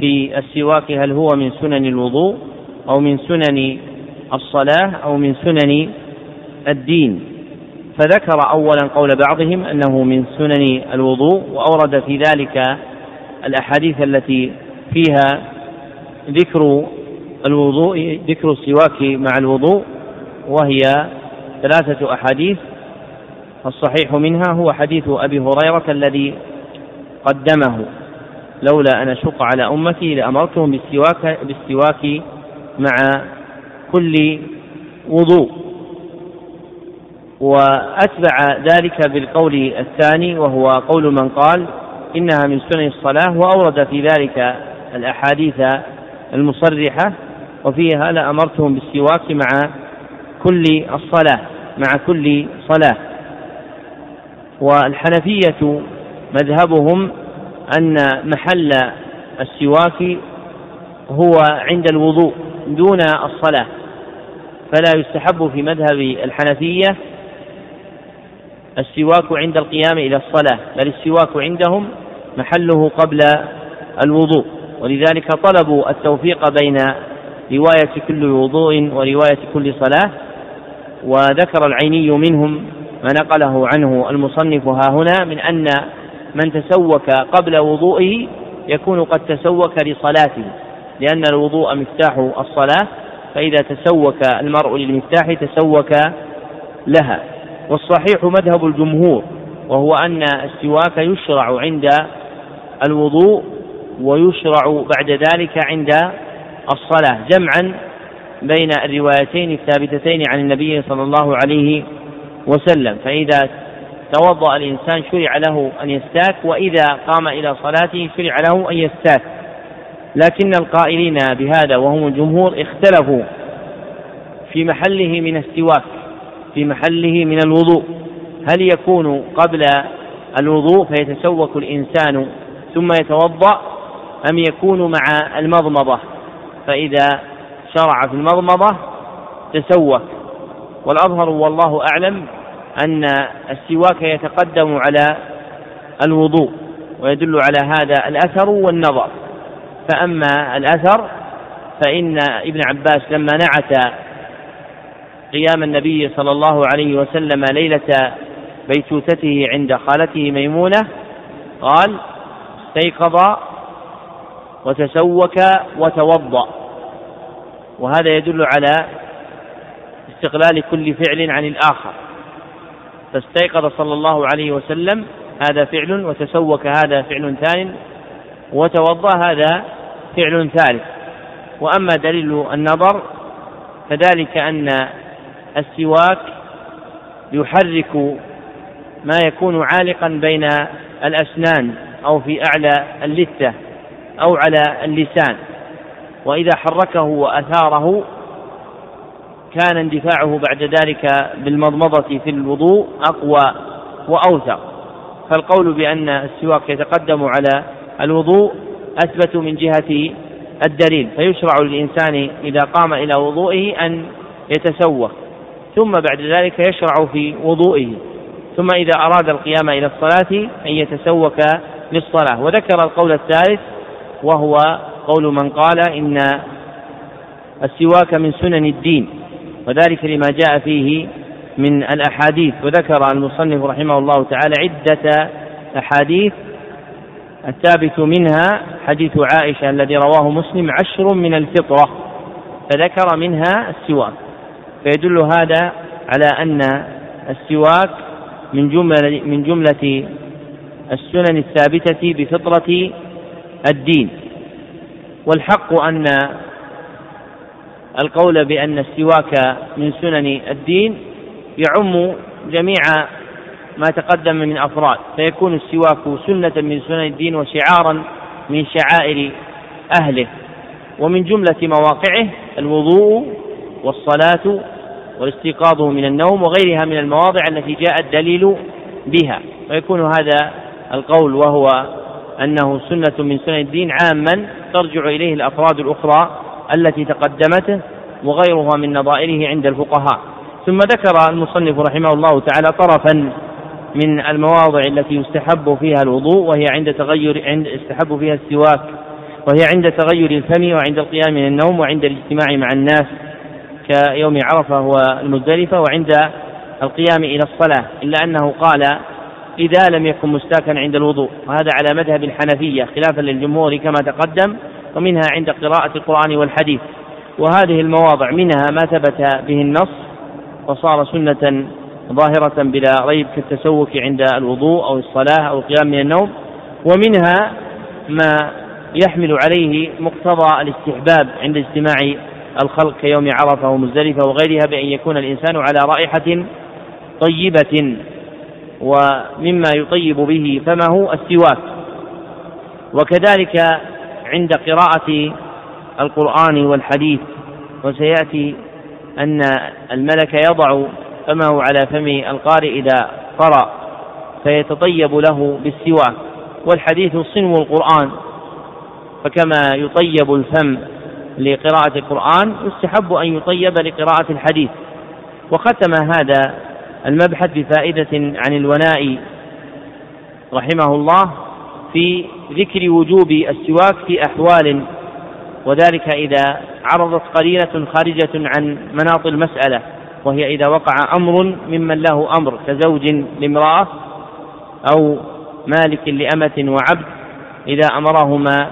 في 0.00 0.38
السواك 0.38 0.92
هل 0.92 1.12
هو 1.12 1.28
من 1.36 1.50
سنن 1.60 1.86
الوضوء 1.86 2.36
أو 2.88 3.00
من 3.00 3.18
سنن 3.18 3.78
الصلاة 4.32 4.90
أو 5.04 5.16
من 5.16 5.34
سنن 5.34 5.88
الدين؟ 6.68 7.20
فذكر 7.98 8.50
أولا 8.50 8.88
قول 8.94 9.08
بعضهم 9.28 9.64
أنه 9.64 10.02
من 10.02 10.24
سنن 10.38 10.82
الوضوء 10.92 11.42
وأورد 11.52 12.02
في 12.06 12.16
ذلك 12.16 12.78
الأحاديث 13.46 14.02
التي 14.02 14.52
فيها 14.92 15.42
ذكر 16.30 16.84
الوضوء 17.46 18.20
ذكر 18.28 18.52
السواك 18.52 19.02
مع 19.02 19.30
الوضوء 19.38 19.82
وهي 20.48 20.80
ثلاثة 21.62 22.14
أحاديث. 22.14 22.58
الصحيح 23.66 24.12
منها 24.12 24.52
هو 24.52 24.72
حديث 24.72 25.04
أبي 25.08 25.38
هريرة 25.38 25.84
الذي 25.88 26.34
قدمه. 27.24 27.84
لولا 28.62 29.02
أن 29.02 29.08
أشق 29.08 29.42
على 29.42 29.66
أمتي 29.66 30.14
لأمرتهم 30.14 30.70
بالسواك 30.70 31.38
بالسواك 31.42 32.22
مع 32.78 33.22
كل 33.92 34.38
وضوء. 35.08 35.50
وأتبع 37.40 38.56
ذلك 38.70 39.10
بالقول 39.10 39.54
الثاني 39.78 40.38
وهو 40.38 40.66
قول 40.66 41.12
من 41.12 41.28
قال 41.28 41.66
إنها 42.16 42.46
من 42.46 42.60
سنن 42.70 42.86
الصلاة 42.86 43.38
وأورد 43.38 43.86
في 43.86 44.00
ذلك 44.00 44.56
الأحاديث 44.94 45.60
المصرحة 46.34 47.12
وفيها 47.64 48.12
لأمرتهم 48.12 48.74
بالسواك 48.74 49.30
مع 49.30 49.70
كل 50.44 50.62
الصلاة 50.94 51.40
مع 51.78 51.96
كل 52.06 52.46
صلاة. 52.68 52.96
والحنفية 54.60 55.80
مذهبهم 56.32 57.10
أن 57.78 57.94
محل 58.24 58.70
السواك 59.40 60.18
هو 61.10 61.32
عند 61.48 61.86
الوضوء 61.92 62.32
دون 62.66 62.98
الصلاة 63.00 63.66
فلا 64.72 65.00
يستحب 65.00 65.50
في 65.54 65.62
مذهب 65.62 66.00
الحنفية 66.00 66.96
السواك 68.78 69.32
عند 69.32 69.56
القيام 69.56 69.98
إلى 69.98 70.16
الصلاة 70.16 70.58
بل 70.76 70.88
السواك 70.88 71.36
عندهم 71.36 71.88
محله 72.38 72.88
قبل 72.88 73.18
الوضوء 74.04 74.44
ولذلك 74.80 75.34
طلبوا 75.34 75.90
التوفيق 75.90 76.50
بين 76.60 76.76
رواية 77.52 78.00
كل 78.08 78.24
وضوء 78.24 78.90
ورواية 78.92 79.38
كل 79.54 79.74
صلاة 79.74 80.10
وذكر 81.04 81.66
العيني 81.66 82.10
منهم 82.10 82.64
ما 83.04 83.08
نقله 83.20 83.68
عنه 83.74 84.10
المصنف 84.10 84.68
ها 84.68 84.90
هنا 84.90 85.24
من 85.24 85.38
أن 85.38 85.64
من 86.34 86.52
تسوك 86.52 87.10
قبل 87.10 87.58
وضوئه 87.58 88.26
يكون 88.68 89.04
قد 89.04 89.20
تسوك 89.20 89.74
لصلاته 89.86 90.44
لأن 91.00 91.22
الوضوء 91.32 91.74
مفتاح 91.74 92.18
الصلاة 92.38 92.88
فإذا 93.34 93.56
تسوك 93.56 94.18
المرء 94.40 94.76
للمفتاح 94.76 95.32
تسوك 95.32 95.90
لها. 96.86 97.20
والصحيح 97.70 98.24
مذهب 98.24 98.64
الجمهور 98.64 99.22
وهو 99.68 99.94
أن 99.94 100.22
السواك 100.22 100.98
يشرع 100.98 101.60
عند 101.60 101.88
الوضوء 102.88 103.42
ويشرع 104.02 104.84
بعد 104.96 105.10
ذلك 105.10 105.66
عند 105.66 105.88
الصلاة 106.72 107.18
جمعا 107.32 107.74
بين 108.42 108.70
الروايتين 108.84 109.52
الثابتتين 109.52 110.22
عن 110.28 110.40
النبي 110.40 110.82
صلى 110.88 111.02
الله 111.02 111.36
عليه 111.44 111.82
وسلم. 112.46 112.96
فإذا 113.04 113.48
توضأ 114.12 114.56
الإنسان 114.56 115.02
شرع 115.12 115.36
له 115.36 115.72
أن 115.82 115.90
يستاك 115.90 116.36
وإذا 116.44 116.86
قام 116.86 117.28
إلى 117.28 117.56
صلاته 117.62 118.10
شرع 118.16 118.36
له 118.48 118.70
أن 118.70 118.76
يستاك. 118.76 119.22
لكن 120.16 120.50
القائلين 120.60 121.16
بهذا 121.32 121.76
وهم 121.76 122.06
الجمهور 122.06 122.54
اختلفوا 122.62 123.22
في 124.52 124.64
محله 124.64 125.20
من 125.20 125.36
السواك 125.36 125.82
في 126.54 126.64
محله 126.64 127.24
من 127.24 127.38
الوضوء. 127.46 127.84
هل 128.50 128.62
يكون 128.72 129.22
قبل 129.36 129.62
الوضوء 130.40 130.84
فيتسوك 130.84 131.56
الإنسان 131.56 132.26
ثم 132.74 132.88
يتوضأ 133.00 133.60
أم 134.30 134.38
يكون 134.38 134.90
مع 134.90 135.38
المضمضة؟ 135.38 135.98
فإذا 136.66 137.08
شرع 137.76 138.00
في 138.08 138.14
المضمضة 138.14 138.76
تسوك. 139.52 140.02
والأظهر 140.86 141.28
والله 141.28 141.82
أعلم 141.92 142.26
أن 142.84 143.04
السواك 143.50 144.02
يتقدم 144.02 144.76
على 144.76 145.16
الوضوء 146.06 146.52
ويدل 147.00 147.38
على 147.42 147.72
هذا 147.72 148.08
الأثر 148.08 148.50
والنظر. 148.50 149.08
فأما 149.92 150.56
الأثر 150.56 151.08
فإن 151.84 152.18
ابن 152.22 152.60
عباس 152.68 153.00
لما 153.10 153.32
نعت 153.32 153.94
قيام 155.32 155.62
النبي 155.62 156.08
صلى 156.16 156.30
الله 156.30 156.62
عليه 156.72 156.98
وسلم 156.98 157.44
ليلة 157.52 158.12
بيتوتته 158.68 159.46
عند 159.52 159.74
خالته 159.74 160.30
ميمونة 160.30 160.88
قال 161.60 161.96
استيقظ 162.66 163.36
وتسوك 164.64 165.34
وتوضأ. 165.78 166.48
وهذا 167.78 168.16
يدل 168.16 168.46
على 168.54 168.86
استقلال 170.14 170.62
كل 170.70 170.94
فعل 170.94 171.30
عن 171.30 171.44
الآخر. 171.44 171.92
فاستيقظ 173.12 173.72
صلى 173.78 173.92
الله 173.92 174.26
عليه 174.32 174.52
وسلم 174.52 175.04
هذا 175.50 175.64
فعل 175.64 176.04
وتسوك 176.04 176.66
هذا 176.66 177.02
فعل 177.02 177.36
ثان 177.42 177.74
وتوضأ 178.52 179.16
هذا 179.16 179.64
فعل 180.16 180.50
ثالث. 180.54 180.82
وأما 181.60 181.96
دليل 182.02 182.44
النظر 182.52 183.02
فذلك 183.90 184.36
أن 184.36 184.68
السواك 185.56 186.18
يحرك 187.32 187.96
ما 189.04 189.18
يكون 189.26 189.62
عالقا 189.62 190.08
بين 190.08 190.48
الأسنان 191.04 191.74
أو 192.04 192.20
في 192.20 192.40
أعلى 192.44 192.84
اللثة 193.02 193.54
أو 194.22 194.36
على 194.36 194.84
اللسان. 194.84 195.36
وإذا 196.24 196.56
حركه 196.56 197.02
وأثاره 197.02 198.04
كان 199.54 199.76
اندفاعه 199.76 200.40
بعد 200.48 200.62
ذلك 200.62 201.30
بالمضمضة 201.44 202.18
في 202.24 202.30
الوضوء 202.30 202.86
أقوى 203.00 203.54
وأوثق. 204.08 204.60
فالقول 205.30 205.72
بأن 205.72 206.08
السواك 206.08 206.68
يتقدم 206.68 207.24
على 207.24 207.64
الوضوء 208.00 208.52
أثبت 209.04 209.36
من 209.36 209.54
جهة 209.54 210.10
الدليل. 210.66 211.08
فيشرع 211.16 211.54
للإنسان 211.62 212.30
إذا 212.44 212.60
قام 212.60 212.94
إلى 212.94 213.14
وضوئه 213.16 213.86
أن 213.86 214.04
يتسوق. 214.48 215.10
ثم 215.76 215.92
بعد 215.92 216.20
ذلك 216.20 216.58
يشرع 216.68 217.06
في 217.12 217.34
وضوئه. 217.44 217.88
ثم 218.56 218.68
إذا 218.74 218.92
أراد 218.98 219.28
القيام 219.28 219.68
إلى 219.68 219.86
الصلاة 219.86 220.48
أن 220.66 220.70
يتسوك 220.70 221.38
للصلاة. 221.92 222.42
وذكر 222.42 222.84
القول 222.84 223.12
الثالث 223.12 223.60
وهو 224.22 224.56
قول 225.06 225.24
من 225.24 225.48
قال 225.48 225.78
إن 225.88 226.18
السواك 227.64 228.14
من 228.14 228.32
سنن 228.32 228.64
الدين. 228.64 229.19
وذلك 229.70 230.04
لما 230.04 230.26
جاء 230.30 230.58
فيه 230.58 231.06
من 231.58 231.82
الأحاديث. 231.82 232.54
وذكر 232.64 233.12
المصنف 233.12 233.64
رحمه 233.64 233.98
الله 233.98 234.26
تعالى 234.30 234.54
عدة 234.58 235.30
أحاديث 235.78 236.32
الثابت 237.48 237.98
منها 237.98 238.62
حديث 238.86 239.10
عائشة 239.34 239.70
الذي 239.70 239.96
رواه 239.96 240.30
مسلم 240.30 240.70
عشر 240.70 241.14
من 241.14 241.34
الفطرة 241.34 241.88
فذكر 242.70 243.16
منها 243.16 243.70
السواك. 243.70 244.12
فيدل 244.84 245.18
هذا 245.18 245.72
على 246.08 246.28
أن 246.38 246.84
السواك 247.30 247.90
من 248.52 248.68
جملة 248.70 249.20
من 249.24 249.42
جملة 249.42 250.08
السنن 250.92 251.36
الثابتة 251.36 252.14
بفطرة 252.14 252.90
الدين. 253.70 254.08
والحق 255.26 255.82
أن 255.82 256.04
القول 257.98 258.44
بأن 258.44 258.78
السواك 258.78 259.56
من 259.76 259.92
سنن 260.00 260.40
الدين 260.50 260.98
يعم 261.58 262.12
جميع 262.50 262.80
ما 263.78 263.86
تقدم 263.86 264.36
من 264.36 264.56
أفراد 264.56 264.98
فيكون 265.16 265.54
السواك 265.54 266.18
سنة 266.26 266.52
من 266.56 266.80
سنن 266.88 267.06
الدين 267.06 267.34
وشعارا 267.34 268.02
من 268.50 268.66
شعائر 268.66 269.30
أهله 270.00 270.26
ومن 270.98 271.24
جملة 271.24 271.56
مواقعه 271.62 272.26
الوضوء 272.58 273.26
والصلاة 273.84 274.60
والاستيقاظ 275.20 275.82
من 275.82 276.04
النوم 276.04 276.42
وغيرها 276.42 276.84
من 276.86 276.98
المواضع 276.98 277.40
التي 277.50 277.72
جاء 277.74 277.94
الدليل 278.00 278.56
بها 279.06 279.40
ويكون 279.70 280.00
هذا 280.00 280.52
القول 280.92 281.34
وهو 281.34 281.68
أنه 282.40 282.80
سنة 282.88 283.14
من 283.18 283.38
سنن 283.46 283.60
الدين 283.60 283.90
عاما 283.90 284.46
ترجع 284.72 285.08
إليه 285.08 285.34
الأفراد 285.34 285.80
الأخرى 285.80 286.39
التي 286.76 287.04
تقدمته 287.04 287.80
وغيرها 288.24 288.76
من 288.78 288.92
نظائره 288.92 289.48
عند 289.48 289.66
الفقهاء. 289.66 290.20
ثم 290.66 290.78
ذكر 290.78 291.14
المصنف 291.30 291.78
رحمه 291.78 292.12
الله 292.12 292.40
تعالى 292.40 292.68
طرفا 292.78 293.32
من 293.94 294.20
المواضع 294.20 294.80
التي 294.86 295.14
يستحب 295.14 295.76
فيها 295.80 296.02
الوضوء 296.02 296.36
وهي 296.36 296.64
عند 296.70 296.94
تغير 296.94 297.42
عند 297.46 297.66
يستحب 297.66 298.18
فيها 298.18 298.34
السواك 298.34 298.80
وهي 299.48 299.64
عند 299.74 299.92
تغير 299.92 300.30
الفم 300.30 300.72
وعند 300.72 300.98
القيام 300.98 301.34
من 301.34 301.46
النوم 301.46 301.80
وعند 301.80 302.04
الاجتماع 302.04 302.56
مع 302.56 302.68
الناس 302.72 303.04
كيوم 303.88 304.38
عرفة 304.44 304.80
والمزدلفة 304.80 305.80
وعند 305.80 306.12
القيام 306.82 307.24
إلى 307.24 307.40
الصلاة 307.42 307.86
إلا 308.02 308.18
أنه 308.24 308.54
قال 308.60 308.82
إذا 309.58 309.96
لم 309.96 310.06
يكن 310.06 310.28
مستاكا 310.28 310.78
عند 310.78 310.96
الوضوء 310.96 311.30
وهذا 311.46 311.70
على 311.74 312.02
مذهب 312.02 312.24
الحنفية 312.24 312.84
خلافا 312.84 313.20
للجمهور 313.20 313.76
كما 313.76 313.94
تقدم. 314.06 314.56
ومنها 314.96 315.22
عند 315.32 315.50
قراءة 315.50 315.96
القرآن 315.96 316.36
والحديث. 316.36 316.80
وهذه 317.38 317.80
المواضع 317.80 318.30
منها 318.30 318.66
ما 318.72 318.86
ثبت 318.90 319.18
به 319.48 319.60
النص 319.60 319.88
وصار 320.66 321.04
سنة 321.04 321.64
ظاهرة 322.12 322.62
بلا 322.62 322.94
ريب 323.06 323.26
كالتسوك 323.36 323.96
عند 323.96 324.22
الوضوء 324.36 324.84
أو 324.84 324.98
الصلاة 324.98 325.48
أو 325.48 325.58
القيام 325.58 325.86
من 325.86 326.00
النوم. 326.00 326.30
ومنها 326.84 327.52
ما 328.08 328.36
يحمل 329.06 329.38
عليه 329.44 329.90
مقتضى 330.00 330.62
الاستحباب 330.62 331.28
عند 331.42 331.56
اجتماع 331.56 332.14
الخلق 332.62 332.94
كيوم 333.00 333.28
عرفة 333.40 333.68
ومزدلفة 333.68 334.28
وغيرها 334.28 334.66
بأن 334.70 334.86
يكون 334.86 335.16
الإنسان 335.16 335.56
على 335.56 335.78
رائحة 335.96 336.44
طيبة 337.20 337.96
ومما 338.80 339.70
يطيب 339.76 340.16
به 340.16 340.60
فمه 340.66 341.12
السواك. 341.12 341.58
وكذلك 342.94 343.80
عند 344.32 344.52
قراءة 344.54 345.32
القرآن 346.00 346.66
والحديث 346.66 347.20
وسيأتي 347.84 348.54
أن 349.18 349.40
الملك 349.92 350.34
يضع 350.34 350.82
فمه 351.26 351.62
على 351.62 351.80
فم 351.90 352.06
القارئ 352.06 352.78
إذا 352.78 353.10
قرأ 353.38 353.70
فيتطيب 354.42 355.14
له 355.14 355.58
بالسواك 355.64 356.14
والحديث 356.66 357.16
صنو 357.16 357.54
القرآن 357.54 358.10
فكما 359.24 359.74
يطيب 359.74 360.34
الفم 360.34 360.78
لقراءة 361.38 361.98
القرآن 361.98 362.54
يستحب 362.64 363.12
أن 363.12 363.36
يطيب 363.36 363.78
لقراءة 363.78 364.32
الحديث. 364.32 364.70
وختم 365.50 366.04
هذا 366.04 366.54
المبحث 367.06 367.50
بفائدة 367.54 368.08
عن 368.12 368.56
الوناء 368.56 369.18
رحمه 370.52 370.94
الله 370.94 371.30
في 371.92 372.24
ذكر 372.52 372.90
وجوب 372.90 373.30
السواك 373.30 373.96
في 374.06 374.26
أحوال 374.26 374.82
وذلك 375.66 376.14
إذا 376.14 376.60
عرضت 376.84 377.22
قرينة 377.34 377.86
خارجة 377.94 378.30
عن 378.34 378.76
مناط 378.92 379.26
المسألة 379.26 379.82
وهي 380.24 380.54
إذا 380.54 380.68
وقع 380.68 380.94
أمر 381.16 381.56
ممن 381.68 382.02
له 382.02 382.28
أمر 382.38 382.58
كزوج 382.66 383.14
لامرأة 383.40 383.86
أو 384.92 385.16
مالك 385.66 386.08
لأمة 386.08 386.52
وعبد 386.58 387.06
إذا 387.68 387.88
أمرهما 387.96 388.70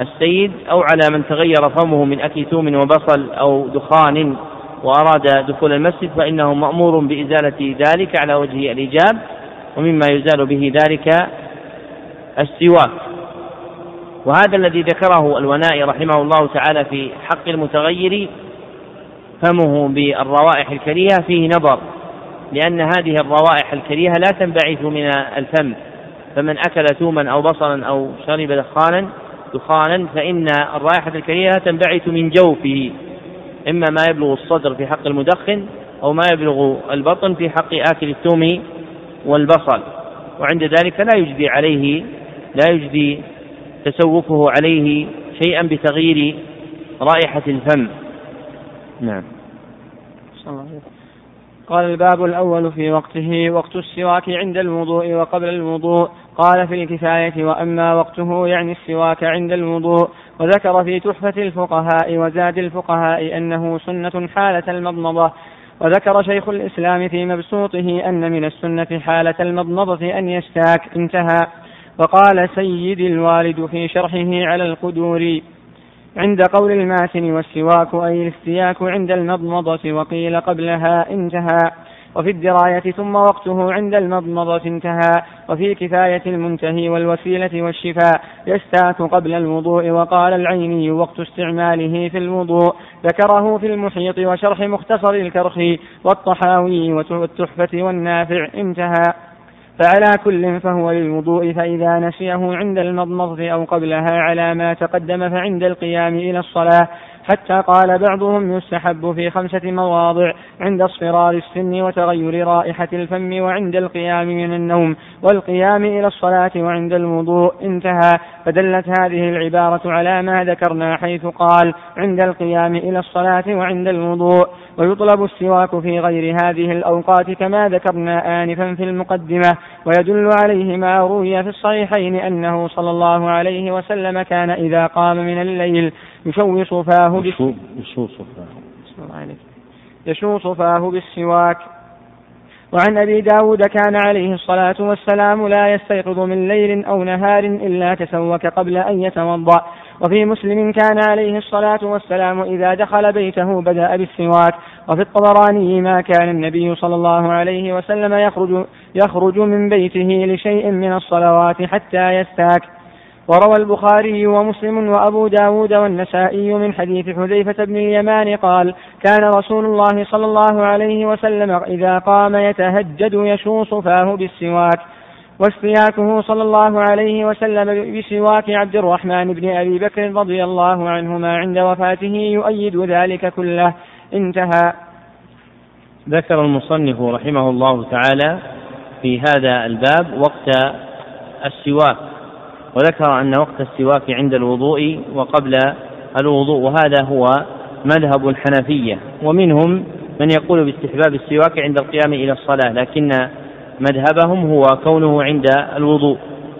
السيد 0.00 0.52
أو 0.70 0.82
على 0.82 1.10
من 1.16 1.22
تغير 1.28 1.68
فمه 1.68 2.04
من 2.04 2.20
أكل 2.20 2.46
ثوم 2.50 2.74
وبصل 2.74 3.30
أو 3.32 3.68
دخان 3.68 4.36
وأراد 4.84 5.46
دخول 5.46 5.72
المسجد 5.72 6.10
فإنه 6.16 6.54
مأمور 6.54 6.98
بإزالة 6.98 7.74
ذلك 7.86 8.20
على 8.20 8.34
وجه 8.34 8.72
الإيجاب 8.72 9.18
ومما 9.76 10.06
يزال 10.06 10.46
به 10.46 10.72
ذلك 10.82 11.28
السواك. 12.40 12.90
وهذا 14.26 14.56
الذي 14.56 14.82
ذكره 14.82 15.38
الونائي 15.38 15.82
رحمه 15.82 16.22
الله 16.22 16.46
تعالى 16.54 16.84
في 16.84 17.10
حق 17.28 17.48
المتغير 17.48 18.28
فمه 19.42 19.88
بالروائح 19.88 20.70
الكريهة 20.70 21.22
فيه 21.26 21.48
نظر 21.48 21.78
لأن 22.52 22.80
هذه 22.80 23.14
الروائح 23.20 23.72
الكريهة 23.72 24.12
لا 24.12 24.30
تنبعث 24.38 24.82
من 24.82 25.10
الفم. 25.36 25.74
فمن 26.36 26.58
أكل 26.58 26.84
ثوما 26.98 27.30
أو 27.30 27.42
بصلا 27.42 27.86
أو 27.86 28.10
شرب 28.26 28.52
دخانا 28.52 29.08
دخانا 29.54 30.06
فإن 30.14 30.46
الرائحة 30.76 31.12
الكريهة 31.14 31.58
تنبعث 31.64 32.08
من 32.08 32.30
جوفه. 32.30 32.90
إما 33.68 33.86
ما 33.90 34.04
يبلغ 34.10 34.32
الصدر 34.32 34.74
في 34.74 34.86
حق 34.86 35.06
المدخن 35.06 35.66
أو 36.02 36.12
ما 36.12 36.22
يبلغ 36.32 36.74
البطن 36.90 37.34
في 37.34 37.50
حق 37.50 37.74
آكل 37.74 38.08
الثوم 38.10 38.62
والبصل. 39.26 39.80
وعند 40.40 40.64
ذلك 40.64 41.00
لا 41.00 41.18
يجدي 41.18 41.48
عليه 41.48 42.02
لا 42.54 42.70
يجدي 42.70 43.20
تسوفه 43.84 44.50
عليه 44.50 45.06
شيئا 45.42 45.62
بتغيير 45.62 46.36
رائحة 47.00 47.42
الفم. 47.46 47.88
نعم. 49.00 49.22
قال 51.66 51.84
الباب 51.84 52.24
الأول 52.24 52.72
في 52.72 52.92
وقته 52.92 53.50
وقت 53.50 53.76
السواك 53.76 54.28
عند 54.28 54.56
الوضوء 54.56 55.12
وقبل 55.12 55.48
الوضوء. 55.48 56.08
قال 56.36 56.68
في 56.68 56.74
الكفاية 56.74 57.44
وأما 57.44 57.94
وقته 57.94 58.46
يعني 58.46 58.72
السواك 58.72 59.24
عند 59.24 59.52
الوضوء. 59.52 60.08
وذكر 60.40 60.84
في 60.84 61.00
تحفة 61.00 61.42
الفقهاء 61.42 62.16
وزاد 62.16 62.58
الفقهاء 62.58 63.36
أنه 63.36 63.78
سنة 63.78 64.28
حالة 64.34 64.62
المضمضة. 64.68 65.32
وذكر 65.80 66.22
شيخ 66.22 66.48
الإسلام 66.48 67.08
في 67.08 67.24
مبسوطه 67.24 68.08
أن 68.08 68.32
من 68.32 68.44
السنة 68.44 68.98
حالة 68.98 69.34
المضمضة 69.40 70.18
أن 70.18 70.28
يستاك 70.28 70.96
انتهى. 70.96 71.46
وقال 72.00 72.48
سيد 72.54 73.00
الوالد 73.00 73.66
في 73.66 73.88
شرحه 73.88 74.50
على 74.50 74.64
القدور 74.64 75.40
عند 76.16 76.42
قول 76.42 76.72
الماتن 76.72 77.30
والسواك 77.30 77.94
أي 77.94 78.22
الاستياك 78.22 78.82
عند 78.82 79.10
المضمضة 79.10 79.92
وقيل 79.92 80.40
قبلها 80.40 81.10
انتهى. 81.10 81.70
وفي 82.14 82.30
الدراية 82.30 82.80
ثم 82.80 83.14
وقته 83.14 83.72
عند 83.72 83.94
المضمضة 83.94 84.60
انتهى. 84.66 85.22
وفي 85.48 85.74
كفاية 85.74 86.22
المنتهي 86.26 86.88
والوسيلة 86.88 87.62
والشفاء 87.62 88.20
يستاك 88.46 89.02
قبل 89.02 89.32
الوضوء 89.32 89.90
وقال 89.90 90.32
العيني 90.32 90.90
وقت 90.90 91.20
استعماله 91.20 92.08
في 92.08 92.18
الوضوء. 92.18 92.74
ذكره 93.04 93.58
في 93.58 93.66
المحيط 93.66 94.18
وشرح 94.18 94.60
مختصر 94.60 95.14
الكرخي 95.14 95.78
والطحاوي 96.04 96.92
والتحفة 96.92 97.82
والنافع 97.82 98.48
انتهى. 98.54 99.29
فعلى 99.78 100.18
كل 100.24 100.60
فهو 100.60 100.90
للوضوء 100.90 101.52
فإذا 101.52 101.98
نسيه 101.98 102.56
عند 102.56 102.78
المضمضة 102.78 103.50
أو 103.50 103.64
قبلها 103.64 104.12
على 104.12 104.54
ما 104.54 104.74
تقدم 104.74 105.30
فعند 105.30 105.62
القيام 105.62 106.16
إلى 106.16 106.38
الصلاة. 106.38 106.88
حتى 107.24 107.62
قال 107.66 107.98
بعضهم 107.98 108.56
يستحب 108.56 109.12
في 109.12 109.30
خمسة 109.30 109.70
مواضع 109.70 110.32
عند 110.60 110.82
اصفرار 110.82 111.30
السن 111.30 111.80
وتغير 111.82 112.46
رائحة 112.46 112.88
الفم 112.92 113.40
وعند 113.40 113.76
القيام 113.76 114.26
من 114.26 114.52
النوم 114.54 114.96
والقيام 115.22 115.84
إلى 115.84 116.06
الصلاة 116.06 116.50
وعند 116.56 116.92
الوضوء. 116.92 117.52
انتهى. 117.62 118.18
فدلت 118.44 118.88
هذه 119.00 119.28
العبارة 119.28 119.80
على 119.84 120.22
ما 120.22 120.44
ذكرنا 120.44 120.96
حيث 120.96 121.26
قال 121.26 121.74
عند 121.96 122.20
القيام 122.20 122.76
إلى 122.76 122.98
الصلاة 122.98 123.44
وعند 123.48 123.88
الوضوء. 123.88 124.48
ويطلب 124.78 125.24
السواك 125.24 125.80
في 125.80 126.00
غير 126.00 126.36
هذه 126.44 126.72
الأوقات 126.72 127.30
كما 127.30 127.68
ذكرنا 127.68 128.42
آنفا 128.42 128.74
في 128.74 128.84
المقدمة. 128.84 129.56
ويدل 129.86 130.30
عليه 130.42 130.76
ما 130.76 130.98
روي 130.98 131.42
في 131.42 131.48
الصحيحين 131.48 132.16
أنه 132.16 132.68
صلى 132.68 132.90
الله 132.90 133.30
عليه 133.30 133.72
وسلم 133.72 134.22
كان 134.22 134.50
إذا 134.50 134.86
قام 134.86 135.16
من 135.16 135.40
الليل 135.42 135.92
يشوص 136.26 136.86
فاه 136.86 137.22
يشوص 137.24 138.12
فاه 138.36 139.26
يشوص 140.06 140.46
فاه 140.46 140.90
بالسواك. 140.90 141.56
وعن 142.72 142.98
أبي 142.98 143.20
داود 143.20 143.62
كان 143.62 143.96
عليه 144.06 144.34
الصلاة 144.34 144.74
والسلام 144.80 145.48
لا 145.48 145.74
يستيقظ 145.74 146.18
من 146.18 146.48
ليل 146.48 146.84
أو 146.84 147.04
نهار 147.04 147.44
إلا 147.44 147.94
تسوك 147.94 148.46
قبل 148.46 148.76
أن 148.76 149.02
يتوضأ. 149.02 149.60
وفي 150.00 150.24
مسلم 150.24 150.72
كان 150.72 150.98
عليه 151.08 151.38
الصلاة 151.38 151.78
والسلام 151.82 152.40
إذا 152.40 152.74
دخل 152.74 153.12
بيته 153.12 153.62
بدأ 153.62 153.96
بالسواك. 153.96 154.54
وفي 154.88 155.02
الطبراني 155.02 155.80
ما 155.80 156.00
كان 156.00 156.28
النبي 156.28 156.74
صلى 156.74 156.94
الله 156.94 157.32
عليه 157.32 157.76
وسلم 157.76 158.14
يخرج, 158.14 158.66
يخرج 158.94 159.38
من 159.38 159.68
بيته 159.68 160.24
لشيء 160.26 160.70
من 160.70 160.92
الصلوات 160.92 161.62
حتى 161.62 162.10
يستاك. 162.14 162.79
وروى 163.30 163.56
البخاري 163.58 164.26
ومسلم 164.26 164.88
وأبو 164.88 165.28
داود 165.28 165.74
والنسائي 165.74 166.54
من 166.54 166.74
حديث 166.74 167.08
حذيفة 167.16 167.64
بن 167.64 167.76
اليمان 167.76 168.36
قال 168.36 168.74
كان 169.04 169.24
رسول 169.24 169.64
الله 169.64 170.04
صلى 170.04 170.24
الله 170.24 170.62
عليه 170.62 171.06
وسلم 171.06 171.50
إذا 171.50 171.98
قام 171.98 172.36
يتهجد 172.36 173.14
يشوص 173.14 173.74
فاه 173.74 174.16
بالسواك 174.16 174.80
واستياكه 175.40 176.20
صلى 176.20 176.42
الله 176.42 176.80
عليه 176.80 177.24
وسلم 177.24 177.98
بسواك 177.98 178.50
عبد 178.50 178.76
الرحمن 178.76 179.32
بن 179.32 179.48
أبي 179.48 179.78
بكر 179.78 180.12
رضي 180.12 180.44
الله 180.44 180.88
عنهما 180.88 181.36
عند 181.36 181.58
وفاته 181.58 182.14
يؤيد 182.14 182.76
ذلك 182.76 183.32
كله. 183.34 183.74
انتهى. 184.14 184.72
ذكر 186.08 186.40
المصنف 186.40 187.00
رحمه 187.00 187.50
الله 187.50 187.84
تعالى 187.90 188.38
في 189.02 189.20
هذا 189.20 189.66
الباب 189.66 190.20
وقت 190.20 190.48
السواك. 191.44 191.96
وذكر 192.74 193.20
أن 193.20 193.32
وقت 193.38 193.60
السواك 193.60 194.10
عند 194.10 194.34
الوضوء 194.34 195.00
وقبل 195.14 195.58
الوضوء 196.20 196.60
وهذا 196.60 197.04
هو 197.04 197.26
مذهب 197.84 198.28
الحنفية. 198.28 198.98
ومنهم 199.22 199.84
من 200.20 200.30
يقول 200.30 200.64
باستحباب 200.64 201.14
السواك 201.14 201.58
عند 201.58 201.78
القيام 201.80 202.12
إلى 202.12 202.32
الصلاة 202.32 202.72
لكن 202.72 203.08
مذهبهم 203.80 204.50
هو 204.50 204.62
كونه 204.84 205.22
عند 205.22 205.44
الوضوء. 205.76 206.16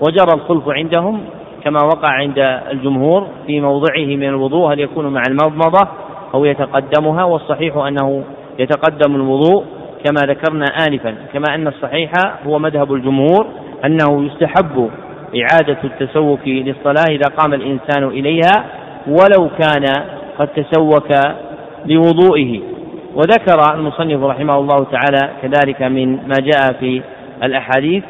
وجرى 0.06 0.34
الخلف 0.34 0.68
عندهم 0.68 1.20
كما 1.64 1.78
وقع 1.84 2.08
عند 2.08 2.38
الجمهور 2.70 3.26
في 3.46 3.60
موضعه 3.60 4.06
من 4.06 4.28
الوضوء 4.28 4.72
هل 4.72 4.80
يكون 4.80 5.06
مع 5.06 5.22
المضمضة 5.28 5.88
أو 6.34 6.44
يتقدمها 6.44 7.24
والصحيح 7.24 7.76
أنه 7.76 8.22
يتقدم 8.58 9.14
الوضوء 9.14 9.64
كما 10.04 10.20
ذكرنا 10.20 10.64
آنفا. 10.88 11.14
كما 11.32 11.54
أن 11.54 11.66
الصحيح 11.66 12.12
هو 12.46 12.58
مذهب 12.58 12.92
الجمهور 12.92 13.46
أنه 13.84 14.24
يستحب 14.24 14.90
إعادة 15.36 15.78
التسوك 15.84 16.40
للصلاة 16.46 17.04
إذا 17.10 17.28
قام 17.36 17.54
الإنسان 17.54 18.04
إليها 18.04 18.64
ولو 19.06 19.50
كان 19.58 19.84
قد 20.38 20.48
تسوك 20.48 21.08
لوضوئه. 21.86 22.60
وذكر 23.14 23.74
المصنف 23.74 24.24
رحمه 24.24 24.58
الله 24.58 24.86
تعالى 24.92 25.30
كذلك 25.42 25.82
من 25.82 26.12
ما 26.12 26.34
جاء 26.40 26.72
في 26.80 27.02
الأحاديث 27.42 28.04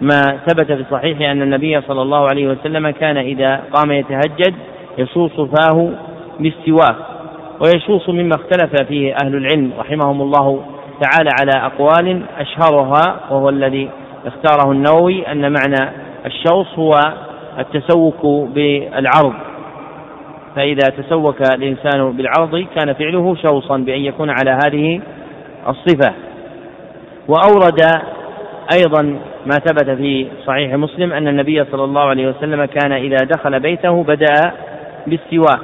ما 0.00 0.20
ثبت 0.46 0.72
في 0.72 0.80
الصحيح 0.80 1.30
أن 1.30 1.42
النبي 1.42 1.80
صلى 1.80 2.02
الله 2.02 2.28
عليه 2.28 2.48
وسلم 2.48 2.90
كان 2.90 3.16
إذا 3.16 3.60
قام 3.72 3.92
يتهجد 3.92 4.54
يصوص 4.98 5.40
فاه 5.40 5.90
بالسواك 6.40 6.96
ويشوص 7.60 8.08
مما 8.08 8.34
اختلف 8.34 8.82
فيه 8.88 9.14
أهل 9.24 9.34
العلم 9.34 9.72
رحمهم 9.78 10.22
الله 10.22 10.60
تعالى 11.00 11.30
على 11.40 11.66
أقوال 11.66 12.22
أشهرها 12.38 13.20
وهو 13.30 13.48
الذي 13.48 13.90
اختاره 14.26 14.72
النووي 14.72 15.32
أن 15.32 15.52
معنى 15.52 15.90
الشوص 16.26 16.78
هو 16.78 16.90
التسوك 17.58 18.26
بالعرض. 18.54 19.34
فإذا 20.56 20.88
تسوك 20.88 21.40
الإنسان 21.54 22.12
بالعرض 22.12 22.66
كان 22.76 22.92
فعله 22.92 23.34
شوصا 23.34 23.76
بأن 23.76 24.00
يكون 24.00 24.30
على 24.30 24.50
هذه 24.64 25.00
الصفة. 25.68 26.14
وأورد 27.28 27.80
أيضا 28.74 29.02
ما 29.46 29.58
ثبت 29.58 29.90
في 29.90 30.26
صحيح 30.46 30.74
مسلم 30.74 31.12
أن 31.12 31.28
النبي 31.28 31.64
صلى 31.64 31.84
الله 31.84 32.02
عليه 32.02 32.28
وسلم 32.28 32.64
كان 32.64 32.92
إذا 32.92 33.16
دخل 33.16 33.60
بيته 33.60 34.02
بدأ 34.04 34.52
بالسواك. 35.06 35.60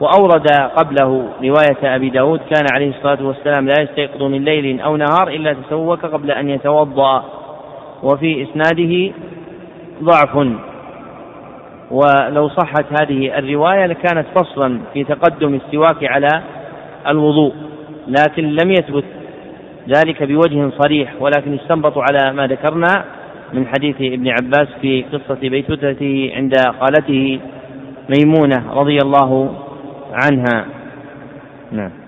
وأورد 0.00 0.46
قبله 0.76 1.28
رواية 1.42 1.96
أبي 1.96 2.10
داود 2.10 2.40
كان 2.50 2.64
عليه 2.74 2.90
الصلاة 2.90 3.26
والسلام 3.26 3.66
لا 3.68 3.82
يستيقظ 3.82 4.22
من 4.22 4.44
ليل 4.44 4.80
أو 4.80 4.96
نهار 4.96 5.28
إلا 5.28 5.52
تسوك 5.52 6.06
قبل 6.06 6.30
أن 6.30 6.48
يتوضأ. 6.48 7.24
وفي 8.02 8.42
إسناده 8.42 9.12
ضعف. 10.02 10.36
ولو 11.92 12.48
صحت 12.48 12.84
هذه 13.00 13.38
الرواية 13.38 13.86
لكانت 13.86 14.26
فصلا 14.34 14.80
في 14.92 15.04
تقدم 15.04 15.54
السواك 15.54 16.04
على 16.04 16.42
الوضوء 17.08 17.54
لكن 18.08 18.42
لم 18.42 18.70
يثبت 18.70 19.04
ذلك 19.88 20.22
بوجه 20.22 20.70
صريح 20.78 21.14
ولكن 21.20 21.54
استنبطوا 21.54 22.02
على 22.02 22.32
ما 22.32 22.46
ذكرنا 22.46 23.04
من 23.52 23.66
حديث 23.66 23.96
ابن 24.00 24.28
عباس 24.28 24.68
في 24.80 25.04
قصة 25.12 25.48
بيتوتته 25.48 26.32
عند 26.36 26.54
خالته 26.80 27.40
ميمونة 28.08 28.72
رضي 28.72 28.98
الله 29.04 29.54
عنها. 30.12 30.66
نعم. 31.72 32.01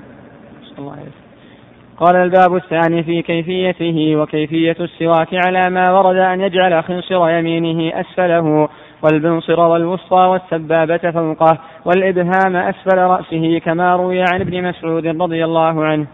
قال 1.98 2.16
الباب 2.16 2.56
الثاني 2.56 3.02
في 3.02 3.22
كيفيته 3.22 4.16
وكيفية 4.16 4.76
السواك 4.80 5.28
على 5.34 5.70
ما 5.70 5.90
ورد 5.90 6.16
أن 6.16 6.40
يجعل 6.40 6.84
خنصر 6.84 7.30
يمينه 7.30 8.00
أسفله 8.00 8.68
والبنصر 9.02 9.60
والوسطى 9.60 10.16
والسبابة 10.16 11.10
فوقه 11.10 11.58
والإبهام 11.84 12.56
أسفل 12.56 12.98
رأسه 12.98 13.58
كما 13.58 13.96
روي 13.96 14.20
عن 14.20 14.40
ابن 14.40 14.62
مسعود 14.62 15.06
رضي 15.06 15.44
الله 15.44 15.84
عنه. 15.84 16.06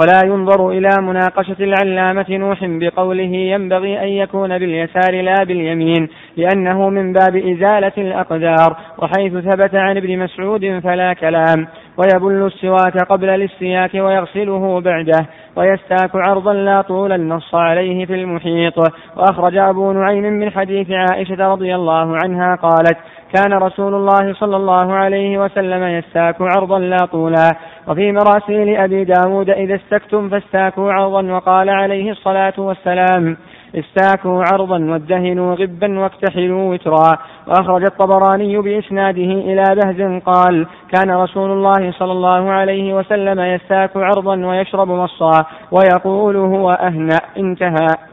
ولا 0.00 0.20
ينظر 0.24 0.70
إلى 0.70 0.90
مناقشة 1.00 1.56
العلامة 1.60 2.26
نوح 2.30 2.58
بقوله 2.62 3.36
ينبغي 3.36 4.00
أن 4.02 4.08
يكون 4.08 4.58
باليسار 4.58 5.22
لا 5.22 5.44
باليمين 5.44 6.08
لأنه 6.36 6.88
من 6.88 7.12
باب 7.12 7.36
إزالة 7.36 7.92
الأقذار 7.98 8.76
وحيث 8.98 9.32
ثبت 9.32 9.74
عن 9.74 9.96
ابن 9.96 10.18
مسعود 10.18 10.80
فلا 10.84 11.12
كلام 11.12 11.66
ويبل 11.96 12.46
السواك 12.46 12.98
قبل 13.08 13.28
الاستياك 13.28 13.94
ويغسله 13.94 14.80
بعده 14.80 15.26
ويستاك 15.56 16.10
عرضا 16.14 16.52
لا 16.52 16.82
طولا 16.82 17.16
نص 17.16 17.54
عليه 17.54 18.06
في 18.06 18.14
المحيط 18.14 18.78
وأخرج 19.16 19.56
أبو 19.56 19.92
نعيم 19.92 20.24
من 20.24 20.50
حديث 20.50 20.90
عائشة 20.90 21.52
رضي 21.52 21.74
الله 21.74 22.16
عنها 22.24 22.54
قالت 22.54 22.98
كان 23.34 23.52
رسول 23.52 23.94
الله 23.94 24.34
صلى 24.34 24.56
الله 24.56 24.92
عليه 24.92 25.38
وسلم 25.38 25.82
يستاك 25.84 26.36
عرضا 26.40 26.78
لا 26.78 26.96
طولا. 27.12 27.50
وفي 27.88 28.12
مراسيل 28.12 28.76
أبي 28.76 29.04
داود 29.04 29.50
إذا 29.50 29.74
استكتم 29.74 30.28
فاستاكوا 30.28 30.92
عرضا 30.92 31.32
وقال 31.32 31.70
عليه 31.70 32.10
الصلاة 32.10 32.52
والسلام 32.58 33.36
استاكوا 33.74 34.44
عرضا 34.52 34.78
وادهنوا 34.90 35.54
غبا 35.54 35.98
واكتحلوا 35.98 36.72
وترا. 36.72 37.18
وأخرج 37.46 37.84
الطبراني 37.84 38.58
بإسناده 38.58 39.22
إلى 39.22 39.64
بهز 39.74 40.22
قال 40.22 40.66
كان 40.94 41.10
رسول 41.10 41.50
الله 41.50 41.92
صلى 41.92 42.12
الله 42.12 42.50
عليه 42.50 42.94
وسلم 42.94 43.40
يستاك 43.40 43.90
عرضا 43.96 44.46
ويشرب 44.46 44.88
مصا 44.88 45.44
ويقول 45.72 46.36
هو 46.36 46.70
أهنأ. 46.70 47.18
انتهى. 47.38 48.09